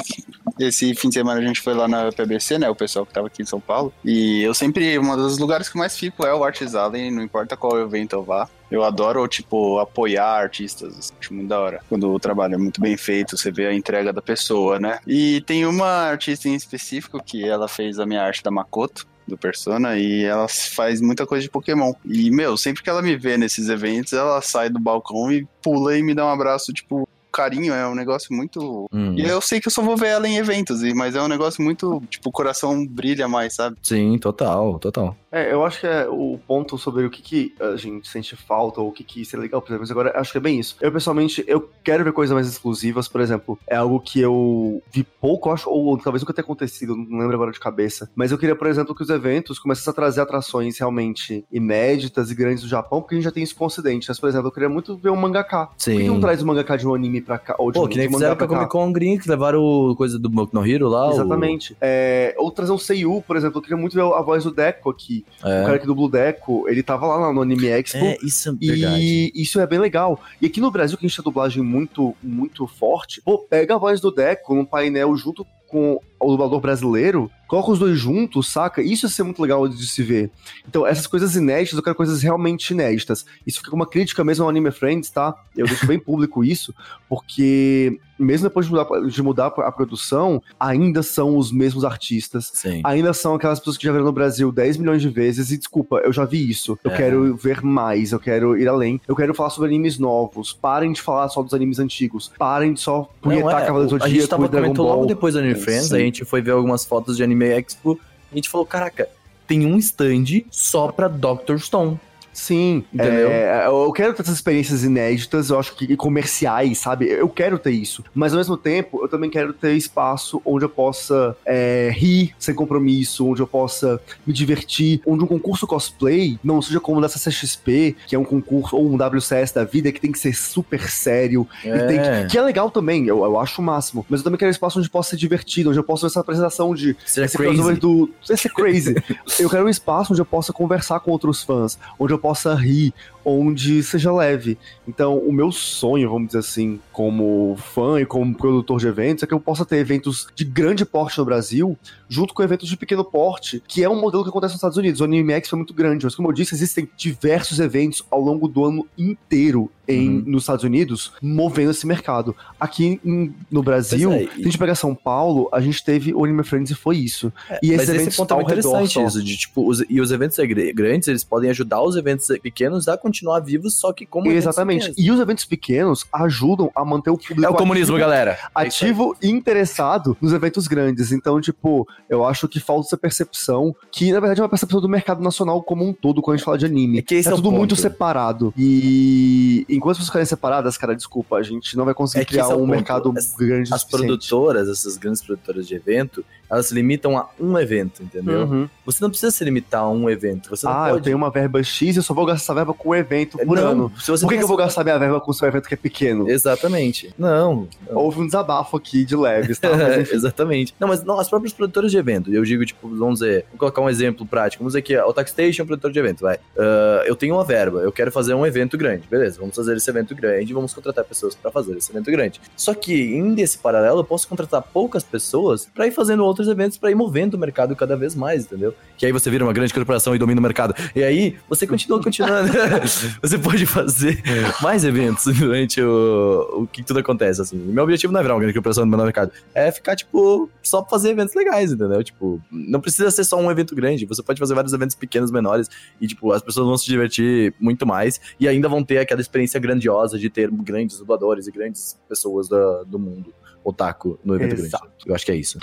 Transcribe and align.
esse 0.59 0.93
fim 0.93 1.09
de 1.09 1.15
semana 1.15 1.39
a 1.39 1.43
gente 1.43 1.59
foi 1.59 1.73
lá 1.73 1.87
na 1.87 2.11
PBC, 2.11 2.59
né? 2.59 2.69
O 2.69 2.75
pessoal 2.75 3.05
que 3.05 3.11
tava 3.11 3.27
aqui 3.27 3.41
em 3.41 3.45
São 3.45 3.59
Paulo. 3.59 3.91
E 4.05 4.43
eu 4.43 4.53
sempre, 4.53 4.99
um 4.99 5.15
dos 5.15 5.39
lugares 5.39 5.67
que 5.67 5.75
eu 5.75 5.79
mais 5.79 5.97
fico 5.97 6.25
é 6.25 6.33
o 6.33 6.43
Arts 6.43 6.75
Alley, 6.75 7.09
não 7.09 7.23
importa 7.23 7.57
qual 7.57 7.79
evento 7.79 8.13
eu 8.13 8.23
vá. 8.23 8.47
Eu 8.71 8.83
adoro, 8.83 9.27
tipo, 9.27 9.79
apoiar 9.79 10.25
artistas. 10.25 11.13
Acho 11.19 11.33
muito 11.33 11.49
da 11.49 11.59
hora. 11.59 11.81
Quando 11.89 12.09
o 12.09 12.19
trabalho 12.19 12.55
é 12.55 12.57
muito 12.57 12.79
bem 12.79 12.95
feito, 12.95 13.37
você 13.37 13.51
vê 13.51 13.67
a 13.67 13.73
entrega 13.73 14.13
da 14.13 14.21
pessoa, 14.21 14.79
né? 14.79 14.99
E 15.05 15.41
tem 15.41 15.65
uma 15.65 15.85
artista 15.85 16.47
em 16.47 16.55
específico 16.55 17.21
que 17.21 17.47
ela 17.47 17.67
fez 17.67 17.99
a 17.99 18.05
minha 18.05 18.23
arte 18.23 18.41
da 18.41 18.49
Makoto. 18.49 19.11
Do 19.27 19.37
Persona, 19.37 19.97
e 19.97 20.25
ela 20.25 20.47
faz 20.47 20.99
muita 20.99 21.27
coisa 21.27 21.43
de 21.43 21.49
Pokémon. 21.49 21.93
E, 22.03 22.31
meu, 22.31 22.57
sempre 22.57 22.81
que 22.81 22.89
ela 22.89 23.03
me 23.03 23.15
vê 23.15 23.37
nesses 23.37 23.69
eventos, 23.69 24.13
ela 24.13 24.41
sai 24.41 24.67
do 24.67 24.79
balcão 24.79 25.31
e 25.31 25.47
pula 25.61 25.95
e 25.95 26.01
me 26.03 26.13
dá 26.13 26.25
um 26.25 26.31
abraço, 26.31 26.73
tipo, 26.73 27.07
carinho. 27.41 27.73
É 27.73 27.87
um 27.87 27.95
negócio 27.95 28.33
muito 28.35 28.85
Hum, 28.93 29.15
e 29.17 29.23
eu 29.23 29.41
sei 29.41 29.59
que 29.59 29.67
eu 29.67 29.71
só 29.71 29.81
vou 29.81 29.97
ver 29.97 30.07
ela 30.07 30.27
em 30.27 30.37
eventos, 30.37 30.83
e- 30.83 30.93
mas 30.93 31.15
é 31.15 31.21
um 31.21 31.27
negócio 31.27 31.63
muito, 31.63 32.01
tipo, 32.09 32.29
o 32.29 32.31
coração 32.31 32.85
brilha 32.85 33.27
mais, 33.27 33.55
sabe? 33.55 33.77
Sim, 33.81 34.17
total, 34.17 34.77
total. 34.79 35.15
É, 35.31 35.51
eu 35.53 35.63
acho 35.65 35.79
que 35.79 35.87
é 35.87 36.07
o 36.09 36.37
ponto 36.45 36.77
sobre 36.77 37.05
o 37.05 37.09
que, 37.09 37.21
que 37.21 37.55
a 37.59 37.77
gente 37.77 38.07
sente 38.09 38.35
falta 38.35 38.81
ou 38.81 38.89
o 38.89 38.91
que, 38.91 39.03
que 39.03 39.23
seria 39.23 39.43
legal, 39.43 39.61
por 39.61 39.69
exemplo, 39.69 39.81
mas 39.83 39.91
agora 39.91 40.11
acho 40.19 40.31
que 40.31 40.37
é 40.37 40.41
bem 40.41 40.59
isso. 40.59 40.75
Eu, 40.81 40.91
pessoalmente, 40.91 41.43
eu 41.47 41.69
quero 41.83 42.03
ver 42.03 42.11
coisas 42.11 42.33
mais 42.33 42.47
exclusivas, 42.47 43.07
por 43.07 43.21
exemplo, 43.21 43.57
é 43.65 43.77
algo 43.77 43.99
que 44.01 44.19
eu 44.19 44.83
vi 44.91 45.03
pouco, 45.03 45.49
acho, 45.49 45.69
ou 45.69 45.97
talvez 45.97 46.21
nunca 46.21 46.33
tenha 46.33 46.43
acontecido, 46.43 46.95
não 46.97 47.19
lembro 47.19 47.35
agora 47.35 47.51
de 47.51 47.59
cabeça, 47.61 48.09
mas 48.13 48.31
eu 48.31 48.37
queria, 48.37 48.55
por 48.57 48.67
exemplo, 48.67 48.93
que 48.93 49.03
os 49.03 49.09
eventos 49.09 49.57
começassem 49.57 49.91
a 49.91 49.95
trazer 49.95 50.19
atrações 50.21 50.77
realmente 50.77 51.45
inéditas 51.51 52.29
e 52.29 52.35
grandes 52.35 52.63
do 52.63 52.69
Japão, 52.69 52.99
porque 53.01 53.15
a 53.15 53.17
gente 53.17 53.25
já 53.25 53.31
tem 53.31 53.43
isso 53.43 53.55
com 53.55 53.63
o 53.63 53.67
Ocidente, 53.67 54.07
mas, 54.09 54.19
por 54.19 54.27
exemplo, 54.27 54.47
eu 54.47 54.51
queria 54.51 54.67
muito 54.69 54.97
ver 54.97 55.09
um 55.11 55.15
mangaká. 55.15 55.67
Por 55.67 55.75
que 55.77 55.83
Sim. 55.83 56.07
não 56.07 56.19
traz 56.19 56.43
um 56.43 56.47
mangaká 56.47 56.75
de 56.75 56.85
um 56.85 56.93
anime 56.93 57.21
pra 57.21 57.30
cá, 57.37 57.55
ou 57.57 57.71
de 57.71 57.79
Pô, 57.79 57.87
que 57.87 57.97
nem 57.97 58.09
fizeram 58.09 58.35
pra 58.35 58.47
cá? 58.47 58.53
Comic 58.55 58.71
Con 58.71 58.91
gringa, 58.91 59.21
que 59.23 59.29
levaram 59.29 59.61
o 59.61 59.95
coisa 59.95 60.17
do 60.19 60.29
Boku 60.29 60.55
no 60.55 60.65
Hero 60.65 60.87
lá. 60.87 61.07
o- 61.09 61.11
Exatamente. 61.11 61.75
É, 61.81 62.35
ou 62.37 62.51
trazer 62.51 62.71
um 62.71 62.77
Seiyu, 62.77 63.23
por 63.27 63.35
exemplo, 63.35 63.57
eu 63.57 63.61
queria 63.61 63.77
muito 63.77 63.93
ver 63.93 64.01
a 64.01 64.21
voz 64.21 64.43
do 64.43 64.51
Deco 64.51 64.89
aqui. 64.89 65.25
O 65.39 65.43
cara 65.43 65.75
É, 65.75 65.79
que 65.79 65.85
dubla 65.85 66.05
o 66.05 66.09
Deco, 66.09 66.67
ele 66.67 66.81
tava 66.83 67.07
lá 67.07 67.31
no 67.33 67.41
Anime 67.41 67.67
Expo. 67.67 67.97
é 67.97 68.17
isso 68.23 68.49
é 68.49 68.53
verdade. 68.53 69.01
E 69.03 69.31
isso 69.35 69.59
é 69.59 69.67
bem 69.67 69.79
legal. 69.79 70.19
E 70.41 70.45
aqui 70.45 70.59
no 70.61 70.71
Brasil, 70.71 70.97
que 70.97 71.05
a 71.05 71.07
gente 71.09 71.15
tem 71.17 71.23
dublagem 71.23 71.63
muito, 71.63 72.15
muito 72.21 72.67
forte, 72.67 73.21
pô, 73.21 73.37
pega 73.39 73.75
a 73.75 73.77
voz 73.77 73.99
do 74.01 74.11
Deco 74.11 74.55
num 74.55 74.65
painel 74.65 75.15
junto 75.15 75.45
com 75.67 75.99
o 76.21 76.31
dublador 76.31 76.59
brasileiro, 76.59 77.29
coloca 77.47 77.71
os 77.71 77.79
dois 77.79 77.97
juntos, 77.99 78.51
saca? 78.51 78.81
Isso 78.81 79.05
ia 79.05 79.09
ser 79.09 79.23
muito 79.23 79.41
legal 79.41 79.67
de 79.67 79.85
se 79.87 80.01
ver. 80.03 80.29
Então, 80.67 80.85
essas 80.87 81.07
coisas 81.07 81.35
inéditas, 81.35 81.77
eu 81.77 81.83
quero 81.83 81.95
coisas 81.95 82.21
realmente 82.21 82.71
inéditas. 82.71 83.25
Isso 83.45 83.59
fica 83.61 83.75
uma 83.75 83.85
crítica 83.85 84.23
mesmo 84.23 84.43
ao 84.43 84.49
Anime 84.49 84.71
Friends, 84.71 85.09
tá? 85.09 85.35
Eu 85.57 85.65
deixo 85.65 85.85
bem 85.85 85.99
público 85.99 86.43
isso, 86.45 86.73
porque 87.09 87.99
mesmo 88.17 88.47
depois 88.47 88.67
de 88.67 88.71
mudar, 88.71 88.85
de 89.07 89.23
mudar 89.23 89.47
a 89.47 89.71
produção, 89.71 90.41
ainda 90.59 91.01
são 91.01 91.35
os 91.37 91.51
mesmos 91.51 91.83
artistas. 91.83 92.51
Sim. 92.53 92.81
Ainda 92.83 93.13
são 93.13 93.33
aquelas 93.33 93.57
pessoas 93.59 93.77
que 93.77 93.83
já 93.85 93.91
viram 93.91 94.05
no 94.05 94.11
Brasil 94.11 94.51
10 94.51 94.77
milhões 94.77 95.01
de 95.01 95.09
vezes. 95.09 95.51
E 95.51 95.57
desculpa, 95.57 95.97
eu 96.03 96.13
já 96.13 96.23
vi 96.23 96.47
isso. 96.49 96.77
Eu 96.83 96.91
É. 96.91 96.97
quero 96.97 97.35
ver 97.35 97.61
mais, 97.63 98.11
eu 98.11 98.19
quero 98.19 98.55
ir 98.57 98.67
além. 98.67 99.01
Eu 99.07 99.15
quero 99.15 99.33
falar 99.33 99.49
sobre 99.49 99.67
animes 99.69 99.97
novos. 99.97 100.53
Parem 100.53 100.91
de 100.93 101.01
falar 101.01 101.27
só 101.29 101.41
dos 101.41 101.53
animes 101.53 101.79
antigos. 101.79 102.31
Parem 102.37 102.73
de 102.73 102.79
só 102.79 103.09
punhetar 103.21 103.51
Não, 103.53 103.59
é, 103.59 103.65
Cavaleiro 103.65 103.97
do 103.97 104.03
A 104.03 104.07
gente 104.07 104.21
Zodíaco 104.21 104.45
e 104.45 104.47
Dragon 104.49 104.73
Ball. 104.73 104.85
logo 104.87 105.05
depois 105.07 105.33
do 105.33 105.39
Anime 105.39 105.53
É, 105.55 105.57
Friends, 105.57 105.87
sim. 105.87 105.95
a 105.95 105.99
gente 106.11 106.25
foi 106.25 106.41
ver 106.41 106.51
algumas 106.51 106.85
fotos 106.85 107.17
de 107.17 107.23
Anime 107.23 107.45
Expo 107.45 107.99
e 108.31 108.33
a 108.33 108.35
gente 108.35 108.49
falou, 108.49 108.65
caraca, 108.65 109.09
tem 109.47 109.65
um 109.65 109.77
stand 109.77 110.43
só 110.49 110.91
pra 110.91 111.07
Dr. 111.07 111.57
Stone. 111.57 111.99
Sim, 112.33 112.83
Entendeu? 112.93 113.29
é, 113.29 113.67
eu 113.67 113.91
quero 113.91 114.13
ter 114.13 114.21
essas 114.21 114.35
experiências 114.35 114.83
inéditas, 114.83 115.49
eu 115.49 115.59
acho 115.59 115.75
que 115.75 115.85
e 115.85 115.97
comerciais, 115.97 116.77
sabe? 116.77 117.07
Eu 117.09 117.29
quero 117.29 117.59
ter 117.59 117.71
isso. 117.71 118.03
Mas 118.13 118.33
ao 118.33 118.37
mesmo 118.37 118.57
tempo, 118.57 119.01
eu 119.03 119.07
também 119.07 119.29
quero 119.29 119.53
ter 119.53 119.75
espaço 119.75 120.41
onde 120.45 120.65
eu 120.65 120.69
possa 120.69 121.35
é, 121.45 121.91
rir 121.93 122.33
sem 122.39 122.55
compromisso, 122.55 123.27
onde 123.27 123.41
eu 123.41 123.47
possa 123.47 123.99
me 124.25 124.33
divertir, 124.33 125.01
onde 125.05 125.23
um 125.23 125.27
concurso 125.27 125.67
cosplay 125.67 126.39
não 126.43 126.61
seja 126.61 126.79
como 126.79 126.99
o 126.99 127.01
da 127.01 127.09
CCXP, 127.09 127.95
que 128.07 128.15
é 128.15 128.19
um 128.19 128.23
concurso, 128.23 128.75
ou 128.75 128.85
um 128.85 128.95
WCS 128.95 129.53
da 129.53 129.63
vida, 129.63 129.91
que 129.91 129.99
tem 129.99 130.11
que 130.11 130.19
ser 130.19 130.33
super 130.33 130.89
sério. 130.89 131.47
e 131.63 131.87
tem 131.87 131.99
que, 132.01 132.31
que 132.31 132.37
é 132.37 132.41
legal 132.41 132.71
também, 132.71 133.05
eu, 133.07 133.23
eu 133.23 133.39
acho 133.39 133.61
o 133.61 133.65
máximo. 133.65 134.05
Mas 134.09 134.21
eu 134.21 134.23
também 134.23 134.37
quero 134.37 134.51
espaço 134.51 134.79
onde 134.79 134.89
possa 134.89 135.11
ser 135.11 135.17
divertido, 135.17 135.69
onde 135.69 135.79
eu 135.79 135.83
possa 135.83 136.07
ver 136.07 136.11
essa 136.11 136.19
apresentação 136.19 136.73
de 136.73 136.95
Seja 137.05 137.25
esse 137.25 137.37
crossover 137.37 137.77
crazy. 137.77 137.79
do. 137.79 138.09
Esse 138.29 138.49
crazy. 138.49 138.95
eu 139.39 139.49
quero 139.49 139.65
um 139.65 139.69
espaço 139.69 140.13
onde 140.13 140.21
eu 140.21 140.25
possa 140.25 140.53
conversar 140.53 140.99
com 140.99 141.11
outros 141.11 141.43
fãs, 141.43 141.77
onde 141.99 142.13
eu 142.13 142.19
possa 142.21 142.55
rir, 142.55 142.93
onde 143.23 143.81
seja 143.83 144.11
leve. 144.11 144.57
Então, 144.87 145.17
o 145.17 145.31
meu 145.31 145.51
sonho, 145.51 146.09
vamos 146.09 146.27
dizer 146.27 146.39
assim, 146.39 146.79
como 146.91 147.55
fã 147.57 147.99
e 148.01 148.05
como 148.05 148.35
produtor 148.35 148.79
de 148.79 148.87
eventos, 148.87 149.23
é 149.23 149.27
que 149.27 149.33
eu 149.33 149.39
possa 149.39 149.65
ter 149.65 149.77
eventos 149.77 150.27
de 150.35 150.43
grande 150.43 150.85
porte 150.85 151.17
no 151.17 151.25
Brasil, 151.25 151.77
junto 152.09 152.33
com 152.33 152.43
eventos 152.43 152.67
de 152.67 152.75
pequeno 152.77 153.03
porte, 153.05 153.61
que 153.67 153.83
é 153.83 153.89
um 153.89 153.99
modelo 153.99 154.23
que 154.23 154.29
acontece 154.29 154.53
nos 154.53 154.57
Estados 154.59 154.77
Unidos. 154.77 154.99
O 155.01 155.03
Anime 155.05 155.33
X 155.33 155.49
foi 155.49 155.57
muito 155.57 155.73
grande, 155.73 156.05
mas 156.05 156.15
como 156.15 156.27
eu 156.29 156.33
disse, 156.33 156.53
existem 156.53 156.89
diversos 156.97 157.59
eventos 157.59 158.03
ao 158.11 158.19
longo 158.21 158.47
do 158.47 158.65
ano 158.65 158.87
inteiro 158.97 159.69
em, 159.87 160.09
Uhum. 160.09 160.23
nos 160.27 160.43
Estados 160.43 160.63
Unidos, 160.63 161.11
movendo 161.21 161.71
esse 161.71 161.85
mercado. 161.85 162.35
Aqui 162.59 162.99
em- 163.03 163.33
no 163.51 163.61
Brasil, 163.61 164.11
é, 164.13 164.19
se 164.19 164.29
a 164.39 164.43
gente 164.43 164.57
pegar 164.57 164.75
São 164.75 164.95
Paulo, 164.95 165.49
a 165.51 165.59
gente 165.59 165.83
teve 165.83 166.13
o 166.13 166.23
Anime 166.23 166.43
Friends 166.43 166.71
e 166.71 166.75
foi 166.75 166.97
isso. 166.97 167.31
e 167.61 167.71
Mas 167.71 167.81
esses 167.81 167.89
esse 167.89 167.95
eventos 167.97 168.15
ponto 168.17 168.33
é 168.33 168.35
redor 168.37 168.51
interessante, 168.51 168.93
só. 168.93 169.05
isso, 169.07 169.23
de, 169.23 169.37
tipo, 169.37 169.67
os, 169.67 169.83
e 169.89 169.99
os 169.99 170.11
eventos 170.11 170.37
gr- 170.37 170.73
grandes, 170.73 171.07
eles 171.07 171.23
podem 171.23 171.49
ajudar 171.49 171.81
os 171.81 171.95
eventos 171.95 172.27
pequenos 172.41 172.87
a 172.87 172.97
continuar 173.11 173.39
vivos, 173.41 173.75
só 173.79 173.91
que 173.93 174.05
como 174.05 174.27
Exatamente. 174.31 174.93
E 174.97 175.11
os 175.11 175.19
eventos 175.19 175.45
pequenos 175.45 176.05
ajudam 176.13 176.71
a 176.75 176.83
manter 176.85 177.09
o 177.09 177.17
público 177.17 177.45
É 177.45 177.49
o 177.49 177.53
comunismo, 177.53 177.95
ativo, 177.95 177.99
galera. 178.09 178.31
É 178.31 178.39
ativo 178.55 179.15
e 179.21 179.29
interessado 179.29 180.17
nos 180.21 180.33
eventos 180.33 180.67
grandes. 180.67 181.11
Então, 181.11 181.39
tipo, 181.41 181.87
eu 182.09 182.25
acho 182.25 182.47
que 182.47 182.59
falta 182.59 182.87
essa 182.87 182.97
percepção, 182.97 183.75
que 183.91 184.11
na 184.11 184.19
verdade 184.19 184.39
é 184.39 184.43
uma 184.43 184.49
percepção 184.49 184.79
do 184.81 184.89
mercado 184.89 185.21
nacional 185.21 185.61
como 185.61 185.85
um 185.87 185.93
todo 185.93 186.21
quando 186.21 186.35
a 186.35 186.37
gente 186.37 186.45
fala 186.45 186.57
de 186.57 186.65
anime. 186.65 186.99
É 186.99 187.01
que 187.01 187.15
esse 187.15 187.27
é 187.29 187.33
o 187.33 187.35
tudo 187.35 187.51
muito 187.51 187.71
ponto. 187.75 187.81
separado. 187.81 188.53
E 188.57 189.65
enquanto 189.69 189.91
as 189.91 189.97
pessoas 189.97 190.07
ficarem 190.09 190.25
separadas, 190.25 190.77
cara, 190.77 190.95
desculpa, 190.95 191.35
a 191.37 191.43
gente 191.43 191.75
não 191.77 191.85
vai 191.85 191.93
conseguir 191.93 192.21
É 192.23 192.25
criar 192.25 192.43
é 192.43 192.47
um 192.47 192.59
ponto. 192.59 192.67
mercado 192.67 193.13
As- 193.17 193.35
grande 193.35 193.73
As 193.73 193.81
suficiente. 193.81 194.07
produtoras, 194.07 194.69
essas 194.69 194.97
grandes 194.97 195.21
produtoras 195.21 195.67
de 195.67 195.75
evento, 195.75 196.23
elas 196.51 196.67
se 196.67 196.75
limitam 196.75 197.17
a 197.17 197.29
um 197.39 197.57
evento, 197.57 198.03
entendeu? 198.03 198.41
Uhum. 198.41 198.69
Você 198.85 199.01
não 199.01 199.09
precisa 199.09 199.31
se 199.31 199.43
limitar 199.43 199.83
a 199.83 199.89
um 199.89 200.09
evento. 200.09 200.49
Você 200.49 200.67
Ah, 200.67 200.87
pode. 200.87 200.97
eu 200.97 201.01
tenho 201.01 201.17
uma 201.17 201.29
verba 201.29 201.63
X 201.63 201.95
e 201.95 201.99
eu 201.99 202.03
só 202.03 202.13
vou 202.13 202.25
gastar 202.25 202.43
essa 202.43 202.53
verba 202.53 202.73
com 202.73 202.89
o 202.89 202.95
evento 202.95 203.37
por 203.37 203.55
não, 203.55 203.67
ano. 203.71 203.93
Se 203.99 204.11
você 204.11 204.25
Por 204.25 204.31
que, 204.31 204.37
que 204.37 204.43
eu 204.43 204.47
vou 204.47 204.57
gastar 204.57 204.83
minha 204.83 204.99
verba 204.99 205.21
com 205.21 205.31
o 205.31 205.33
seu 205.33 205.47
evento 205.47 205.67
que 205.67 205.73
é 205.73 205.77
pequeno? 205.77 206.29
Exatamente. 206.29 207.13
Não. 207.17 207.67
não. 207.89 207.97
Houve 207.97 208.19
um 208.19 208.25
desabafo 208.25 208.75
aqui 208.75 209.05
de 209.05 209.15
leves, 209.15 209.59
tá? 209.59 209.69
Mas. 209.69 210.11
Exatamente. 210.11 210.75
Não, 210.79 210.87
mas 210.87 211.03
não, 211.03 211.19
as 211.19 211.29
próprias 211.29 211.53
produtoras 211.53 211.89
de 211.89 211.97
evento. 211.97 212.33
Eu 212.33 212.43
digo, 212.43 212.65
tipo, 212.65 212.89
vamos 212.89 213.19
dizer, 213.19 213.45
vou 213.51 213.59
colocar 213.59 213.81
um 213.81 213.89
exemplo 213.89 214.25
prático. 214.25 214.63
Vamos 214.63 214.73
dizer 214.73 214.81
que 214.81 214.95
a 214.95 215.05
Otaku 215.07 215.29
Station 215.29 215.61
é 215.61 215.63
um 215.63 215.67
produtor 215.67 215.91
de 215.91 215.99
evento, 215.99 216.21
vai. 216.21 216.37
Ah, 216.57 217.03
eu 217.05 217.15
tenho 217.15 217.35
uma 217.35 217.45
verba, 217.45 217.79
eu 217.79 217.91
quero 217.91 218.11
fazer 218.11 218.33
um 218.33 218.45
evento 218.45 218.77
grande. 218.77 219.07
Beleza, 219.09 219.39
vamos 219.39 219.55
fazer 219.55 219.77
esse 219.77 219.89
evento 219.89 220.13
grande, 220.13 220.53
vamos 220.53 220.73
contratar 220.73 221.05
pessoas 221.05 221.33
pra 221.33 221.49
fazer 221.51 221.77
esse 221.77 221.91
evento 221.91 222.11
grande. 222.11 222.41
Só 222.55 222.73
que, 222.73 223.15
indo 223.15 223.39
esse 223.39 223.57
paralelo, 223.57 223.99
eu 223.99 224.03
posso 224.03 224.27
contratar 224.27 224.61
poucas 224.61 225.03
pessoas 225.03 225.67
pra 225.73 225.87
ir 225.87 225.91
fazendo 225.91 226.23
outros 226.41 226.51
eventos, 226.59 226.77
pra 226.77 226.91
ir 226.91 226.95
movendo 226.95 227.35
o 227.35 227.37
mercado 227.37 227.75
cada 227.75 227.95
vez 227.95 228.15
mais, 228.15 228.45
entendeu? 228.45 228.73
Que 228.97 229.05
aí 229.05 229.11
você 229.11 229.29
vira 229.29 229.43
uma 229.43 229.53
grande 229.53 229.73
corporação 229.73 230.15
e 230.15 230.19
domina 230.19 230.39
o 230.39 230.43
mercado. 230.43 230.73
E 230.95 231.03
aí, 231.03 231.35
você 231.49 231.65
continua 231.65 232.01
continuando. 232.01 232.51
você 233.21 233.37
pode 233.37 233.65
fazer 233.65 234.21
mais 234.61 234.83
eventos 234.83 235.25
durante 235.37 235.81
o, 235.81 236.61
o 236.63 236.67
que 236.67 236.83
tudo 236.83 236.99
acontece, 236.99 237.41
assim. 237.41 237.57
Meu 237.57 237.83
objetivo 237.83 238.11
não 238.13 238.19
é 238.19 238.23
virar 238.23 238.33
uma 238.35 238.39
grande 238.39 238.53
corporação 238.53 238.85
no 238.85 238.89
meu 238.95 239.03
mercado. 239.05 239.31
É 239.53 239.71
ficar, 239.71 239.95
tipo, 239.95 240.49
só 240.63 240.81
pra 240.81 240.89
fazer 240.91 241.09
eventos 241.09 241.33
legais, 241.35 241.71
entendeu? 241.71 242.03
Tipo, 242.03 242.41
não 242.51 242.79
precisa 242.79 243.09
ser 243.11 243.23
só 243.23 243.37
um 243.39 243.49
evento 243.49 243.75
grande. 243.75 244.05
Você 244.05 244.21
pode 244.23 244.39
fazer 244.39 244.53
vários 244.53 244.73
eventos 244.73 244.95
pequenos, 244.95 245.31
menores. 245.31 245.67
E, 245.99 246.07
tipo, 246.07 246.31
as 246.31 246.41
pessoas 246.41 246.67
vão 246.67 246.77
se 246.77 246.85
divertir 246.85 247.53
muito 247.59 247.85
mais. 247.85 248.19
E 248.39 248.47
ainda 248.47 248.67
vão 248.67 248.83
ter 248.83 248.97
aquela 248.97 249.21
experiência 249.21 249.59
grandiosa 249.59 250.17
de 250.17 250.29
ter 250.29 250.49
grandes 250.51 250.97
dubladores 250.97 251.47
e 251.47 251.51
grandes 251.51 251.97
pessoas 252.07 252.47
da- 252.49 252.83
do 252.83 252.97
mundo 252.99 253.33
otaku 253.63 254.19
no 254.23 254.35
evento 254.35 254.55
Exato. 254.55 254.85
grande. 254.85 255.03
Eu 255.05 255.15
acho 255.15 255.25
que 255.25 255.31
é 255.31 255.35
isso. 255.35 255.57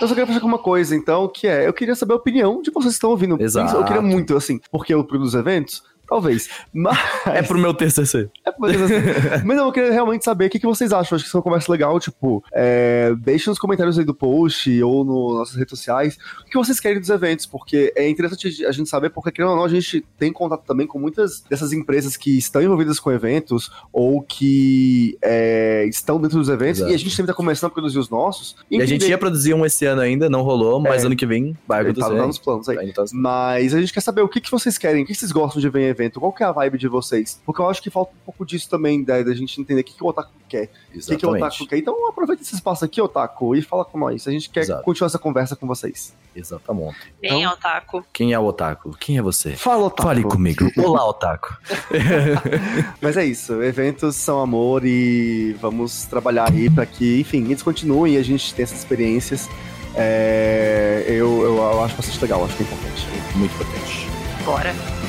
Eu 0.00 0.08
só 0.08 0.14
queria 0.14 0.26
fazer 0.26 0.44
uma 0.44 0.58
coisa, 0.58 0.96
então, 0.96 1.28
que 1.28 1.46
é, 1.46 1.66
eu 1.66 1.72
queria 1.72 1.94
saber 1.94 2.14
a 2.14 2.16
opinião 2.16 2.60
de 2.60 2.70
vocês 2.70 2.94
que 2.94 2.96
estão 2.96 3.10
ouvindo. 3.10 3.40
Exato. 3.40 3.76
Eu 3.76 3.84
queria 3.84 4.02
muito, 4.02 4.36
assim, 4.36 4.60
porque 4.70 4.92
eu 4.92 5.04
produzo 5.04 5.38
eventos, 5.38 5.82
talvez. 6.12 6.48
Mas, 6.72 6.98
É 7.26 7.42
pro 7.42 7.58
meu 7.58 7.72
TCC. 7.74 8.28
é 8.44 8.52
por 8.52 8.70
isso, 8.70 8.84
assim. 8.84 8.94
mas 9.44 9.56
não, 9.56 9.66
eu 9.66 9.72
queria 9.72 9.92
realmente 9.92 10.24
saber 10.24 10.46
o 10.46 10.50
que, 10.50 10.58
que 10.58 10.66
vocês 10.66 10.92
acham. 10.92 11.16
Acho 11.16 11.24
que 11.24 11.28
isso 11.28 11.36
é 11.36 11.38
uma 11.38 11.44
conversa 11.44 11.70
legal, 11.72 11.98
tipo, 12.00 12.42
é, 12.52 13.14
deixem 13.18 13.50
nos 13.50 13.58
comentários 13.58 13.98
aí 13.98 14.04
do 14.04 14.14
post 14.14 14.82
ou 14.82 15.04
nas 15.04 15.38
nossas 15.38 15.56
redes 15.56 15.70
sociais 15.70 16.18
o 16.46 16.50
que 16.50 16.56
vocês 16.58 16.78
querem 16.80 17.00
dos 17.00 17.08
eventos, 17.10 17.46
porque 17.46 17.92
é 17.96 18.08
interessante 18.08 18.64
a 18.66 18.72
gente 18.72 18.88
saber, 18.88 19.10
porque 19.10 19.30
querendo 19.32 19.50
ou 19.52 19.56
não, 19.56 19.64
a 19.64 19.68
gente 19.68 20.04
tem 20.18 20.32
contato 20.32 20.64
também 20.66 20.86
com 20.86 20.98
muitas 20.98 21.40
dessas 21.48 21.72
empresas 21.72 22.16
que 22.16 22.36
estão 22.36 22.62
envolvidas 22.62 22.98
com 23.00 23.10
eventos 23.10 23.70
ou 23.92 24.22
que 24.22 25.16
é, 25.22 25.84
estão 25.88 26.20
dentro 26.20 26.38
dos 26.38 26.48
eventos 26.48 26.78
Exato. 26.78 26.92
e 26.92 26.94
a 26.94 26.98
gente 26.98 27.10
sempre 27.14 27.28
tá 27.32 27.34
começando 27.34 27.70
a 27.70 27.72
produzir 27.72 27.98
os 27.98 28.10
nossos. 28.10 28.56
E 28.70 28.80
a 28.80 28.86
gente 28.86 29.06
ia 29.08 29.16
produzir 29.18 29.54
um 29.54 29.64
esse 29.64 29.84
ano 29.86 30.00
ainda, 30.00 30.28
não 30.28 30.42
rolou, 30.42 30.80
mas 30.80 31.02
É. 31.02 31.06
ano 31.06 31.16
que 31.16 31.26
vem 31.26 31.56
vai 31.66 31.82
Tá 31.84 31.90
acontecer. 31.90 32.14
dando 32.16 32.30
os 32.30 32.38
planos 32.38 32.68
aí. 32.68 32.78
Ainda 32.78 32.92
tá- 32.92 33.04
Mas 33.12 33.74
a 33.74 33.80
gente 33.80 33.92
quer 33.92 34.00
saber 34.00 34.22
o 34.22 34.28
que, 34.28 34.40
que 34.40 34.50
vocês 34.50 34.76
querem, 34.78 35.02
o 35.02 35.06
que 35.06 35.14
vocês 35.14 35.32
gostam 35.32 35.60
de 35.60 35.68
ver 35.68 35.82
em 35.82 35.88
evento, 36.02 36.20
qual 36.20 36.32
que 36.32 36.42
é 36.42 36.46
a 36.46 36.52
vibe 36.52 36.78
de 36.78 36.88
vocês. 36.88 37.40
Porque 37.44 37.60
eu 37.60 37.68
acho 37.68 37.82
que 37.82 37.90
falta 37.90 38.12
um 38.12 38.24
pouco 38.24 38.44
disso 38.44 38.68
também, 38.68 39.02
da, 39.02 39.22
da 39.22 39.34
gente 39.34 39.60
entender 39.60 39.80
o 39.80 39.84
que, 39.84 39.94
que 39.94 40.02
o 40.02 40.06
Otaku 40.06 40.30
quer. 40.48 40.70
O 40.94 40.98
que, 40.98 41.16
que 41.16 41.26
o 41.26 41.30
Otaku 41.30 41.46
Exatamente. 41.46 41.66
quer. 41.66 41.78
Então 41.78 42.08
aproveita 42.08 42.42
esse 42.42 42.54
espaço 42.54 42.84
aqui, 42.84 43.00
Otaku, 43.00 43.54
e 43.56 43.62
fala 43.62 43.84
com 43.84 43.98
nós. 43.98 44.26
A 44.26 44.30
gente 44.30 44.50
quer 44.50 44.60
Exato. 44.60 44.82
continuar 44.84 45.06
essa 45.06 45.18
conversa 45.18 45.56
com 45.56 45.66
vocês. 45.66 46.14
Exatamente. 46.34 46.96
Bem, 47.20 47.46
Otaku. 47.46 48.04
Quem 48.12 48.32
é 48.32 48.38
o 48.38 48.44
Otaku? 48.44 48.96
Quem 48.98 49.18
é 49.18 49.22
você? 49.22 49.52
Fala, 49.56 49.84
Otaku. 49.84 50.02
Fale 50.02 50.22
comigo. 50.22 50.70
Olá, 50.78 51.06
Otaku. 51.08 51.56
Mas 53.00 53.16
é 53.16 53.24
isso, 53.24 53.62
eventos 53.62 54.16
são 54.16 54.40
amor 54.40 54.84
e 54.84 55.54
vamos 55.60 56.04
trabalhar 56.04 56.50
aí 56.50 56.70
pra 56.70 56.86
que, 56.86 57.20
enfim, 57.20 57.44
eles 57.44 57.62
continuem 57.62 58.14
e 58.14 58.16
a 58.16 58.22
gente 58.22 58.54
tenha 58.54 58.64
essas 58.64 58.78
experiências. 58.78 59.48
É, 59.94 61.04
eu, 61.06 61.42
eu, 61.42 61.56
eu 61.56 61.84
acho 61.84 61.96
bastante 61.96 62.20
legal, 62.22 62.44
acho 62.44 62.56
que 62.56 62.62
é 62.62 62.66
importante. 62.66 63.06
Muito 63.36 63.54
importante. 63.54 64.08
Bora. 64.44 65.01